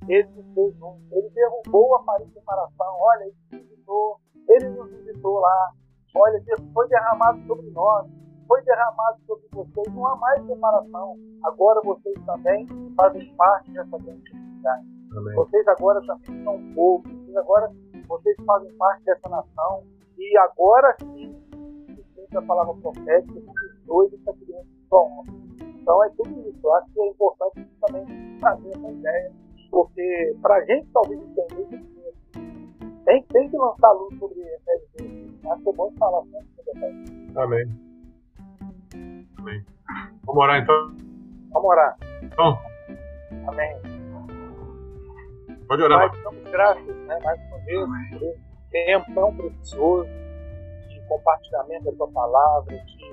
ele 0.09 0.28
nos 0.30 0.55
fez 0.55 0.82
um. 0.82 0.98
Ele 1.12 1.30
derrubou 1.30 1.96
a 1.96 2.02
parede 2.02 2.28
de 2.28 2.34
separação. 2.34 2.96
Olha, 2.98 3.24
ele 3.24 3.34
nos 3.52 3.60
visitou, 3.60 4.20
ele 4.48 4.68
nos 4.70 4.90
visitou 4.90 5.38
lá. 5.40 5.72
Olha, 6.16 6.42
foi 6.72 6.88
derramado 6.88 7.40
sobre 7.46 7.70
nós 7.70 8.06
foi 8.46 8.62
derramado 8.62 9.18
sobre 9.26 9.46
vocês, 9.52 9.94
não 9.94 10.06
há 10.06 10.16
mais 10.16 10.46
separação. 10.46 11.16
Agora 11.44 11.80
vocês 11.84 12.14
também 12.24 12.66
fazem 12.96 13.34
parte 13.36 13.70
dessa 13.72 13.98
grande 13.98 14.30
comunidade. 14.30 14.86
Vocês 15.34 15.66
agora 15.68 16.01
também 16.06 16.44
são 16.44 16.74
povo, 16.74 17.02
vocês 17.05 17.36
agora 17.36 17.70
vocês 18.06 18.36
fazem 18.47 18.72
parte 18.76 19.05
dessa 19.05 19.28
nação. 19.28 19.85
E 20.18 20.39
agora 20.39 20.97
sim, 21.01 21.35
sempre 22.14 22.39
a 22.39 22.43
palavra 22.43 22.74
profética, 22.74 23.39
os 23.39 23.86
dois 23.86 24.12
está 24.12 24.32
criando 24.32 24.66
só 24.89 25.09
Então 25.60 26.05
é 26.05 26.09
tudo 26.10 26.48
isso. 26.48 26.59
Eu 26.62 26.74
acho 26.74 26.93
que 26.93 27.01
é 27.01 27.09
importante 27.09 27.66
também 27.86 28.39
trazer 28.39 28.68
essa 28.70 28.90
ideia, 28.90 29.32
porque 29.70 30.36
para 30.40 30.56
a 30.56 30.64
gente 30.64 30.89
talvez 30.93 31.20
entender 31.20 31.85
tem, 33.05 33.22
tem 33.24 33.48
que 33.51 33.56
lançar 33.56 33.93
luz 33.93 34.18
sobre 34.18 34.40
essa 34.40 34.72
Acho 35.51 35.62
que 35.62 35.68
é 35.68 35.72
bom 35.72 35.93
falar 35.98 36.22
sempre. 36.22 37.36
Amém. 37.36 37.68
Amém. 39.39 39.64
Vamos 40.24 40.43
orar 40.43 40.62
então? 40.62 40.97
Vamos 41.52 41.68
orar. 41.68 41.97
Então. 42.22 42.59
Amém. 43.47 43.93
Pode 45.69 45.82
orar. 45.82 46.11
Pai, 46.11 46.23
damos 46.23 46.51
graças, 46.51 46.97
né, 47.07 47.19
mais 47.23 47.41
uma 47.49 47.59
vez, 47.59 47.86
por 48.11 48.23
esse 48.23 48.70
tempo 48.70 49.15
tão 49.15 49.36
precioso 49.36 50.09
de 50.89 51.01
compartilhamento 51.09 51.85
da 51.85 51.93
tua 51.93 52.09
palavra, 52.09 52.77
de 52.77 53.12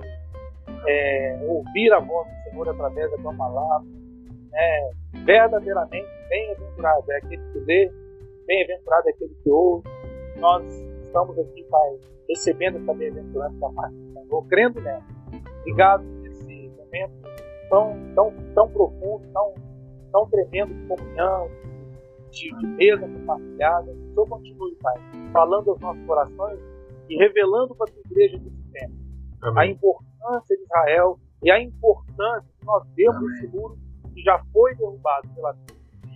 é, 0.86 1.38
ouvir 1.42 1.92
a 1.92 2.00
voz 2.00 2.28
do 2.28 2.50
Senhor 2.50 2.68
através 2.68 3.10
da 3.10 3.16
tua 3.18 3.34
palavra. 3.34 3.88
Né, 4.50 4.90
verdadeiramente, 5.24 6.08
bem-aventurado 6.28 7.12
é 7.12 7.16
aquele 7.16 7.42
que 7.52 7.58
lê, 7.60 7.92
bem-aventurado 8.46 9.08
é 9.08 9.10
aquele 9.10 9.34
que 9.42 9.50
ouve. 9.50 9.88
Nós 10.36 10.64
estamos 11.04 11.38
aqui, 11.38 11.64
Pai, 11.64 11.98
recebendo 12.28 12.78
essa 12.78 12.94
bem-aventurança 12.94 13.58
da 13.58 13.70
parte 13.70 13.94
do 13.94 14.12
Senhor, 14.12 14.46
crendo 14.48 14.80
nela. 14.80 15.02
Obrigado 15.60 16.22
momento 16.92 17.12
tão, 17.70 17.96
tão, 18.14 18.34
tão 18.54 18.68
profundo, 18.68 19.26
tão, 19.32 19.54
tão 20.12 20.28
tremendo 20.28 20.74
de 20.74 20.86
comunhão, 20.86 21.50
de, 22.32 22.66
mesa 22.76 23.08
compartilhada. 23.08 23.92
Que 23.92 23.98
o 23.98 24.08
Senhor 24.08 24.28
continue, 24.28 24.76
Pai, 24.76 24.94
falando 25.32 25.70
aos 25.70 25.80
nossos 25.80 26.04
corações 26.06 26.58
e 27.08 27.16
revelando 27.16 27.74
para 27.74 27.90
a 27.90 27.92
tua 27.92 28.02
igreja 28.10 28.38
desse 28.38 28.62
tempo 28.72 29.02
a 29.56 29.66
importância 29.66 30.56
de 30.56 30.62
Israel 30.62 31.18
e 31.42 31.50
a 31.50 31.60
importância 31.60 32.48
de 32.60 32.66
nós 32.66 32.86
vermos 32.94 33.32
esse 33.34 33.48
muro 33.48 33.76
que 34.14 34.22
já 34.22 34.40
foi 34.52 34.74
derrubado 34.76 35.28
pela 35.34 35.56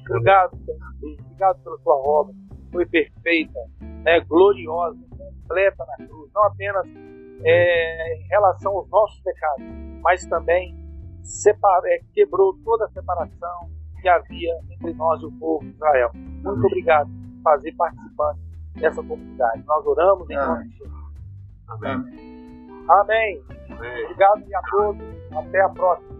Obrigado, 0.08 0.56
Senhor. 0.64 0.78
Obrigado 1.02 1.62
pela 1.64 1.78
tua 1.78 1.96
obra. 1.96 2.34
Foi 2.70 2.86
perfeita, 2.86 3.58
né, 3.80 4.20
gloriosa, 4.20 4.98
completa 5.18 5.84
na 5.84 6.06
cruz. 6.06 6.30
Não 6.32 6.44
apenas 6.44 6.86
é, 7.42 8.16
em 8.16 8.28
relação 8.28 8.76
aos 8.76 8.88
nossos 8.88 9.20
pecados, 9.20 9.66
mas 10.02 10.24
também 10.26 10.76
separa, 11.24 11.88
é, 11.88 11.98
quebrou 12.12 12.56
toda 12.64 12.84
a 12.84 12.88
separação 12.88 13.68
que 14.00 14.08
havia 14.08 14.54
entre 14.70 14.92
nós 14.94 15.20
e 15.20 15.26
o 15.26 15.32
povo 15.32 15.64
de 15.64 15.70
Israel. 15.70 16.10
Muito 16.14 16.66
obrigado 16.66 17.08
por 17.08 17.42
fazer 17.42 17.72
participante 17.72 18.40
dessa 18.74 19.02
comunidade. 19.02 19.64
Nós 19.66 19.86
oramos 19.86 20.28
em 20.30 20.36
nome 20.36 20.68
de 20.68 20.78
Jesus. 20.78 20.94
Amém. 21.68 21.92
Amém. 22.88 23.42
Amém. 23.70 24.04
Obrigado 24.04 24.44
a 24.54 24.62
todos. 24.70 25.02
Até 25.32 25.60
a 25.60 25.68
próxima. 25.70 26.16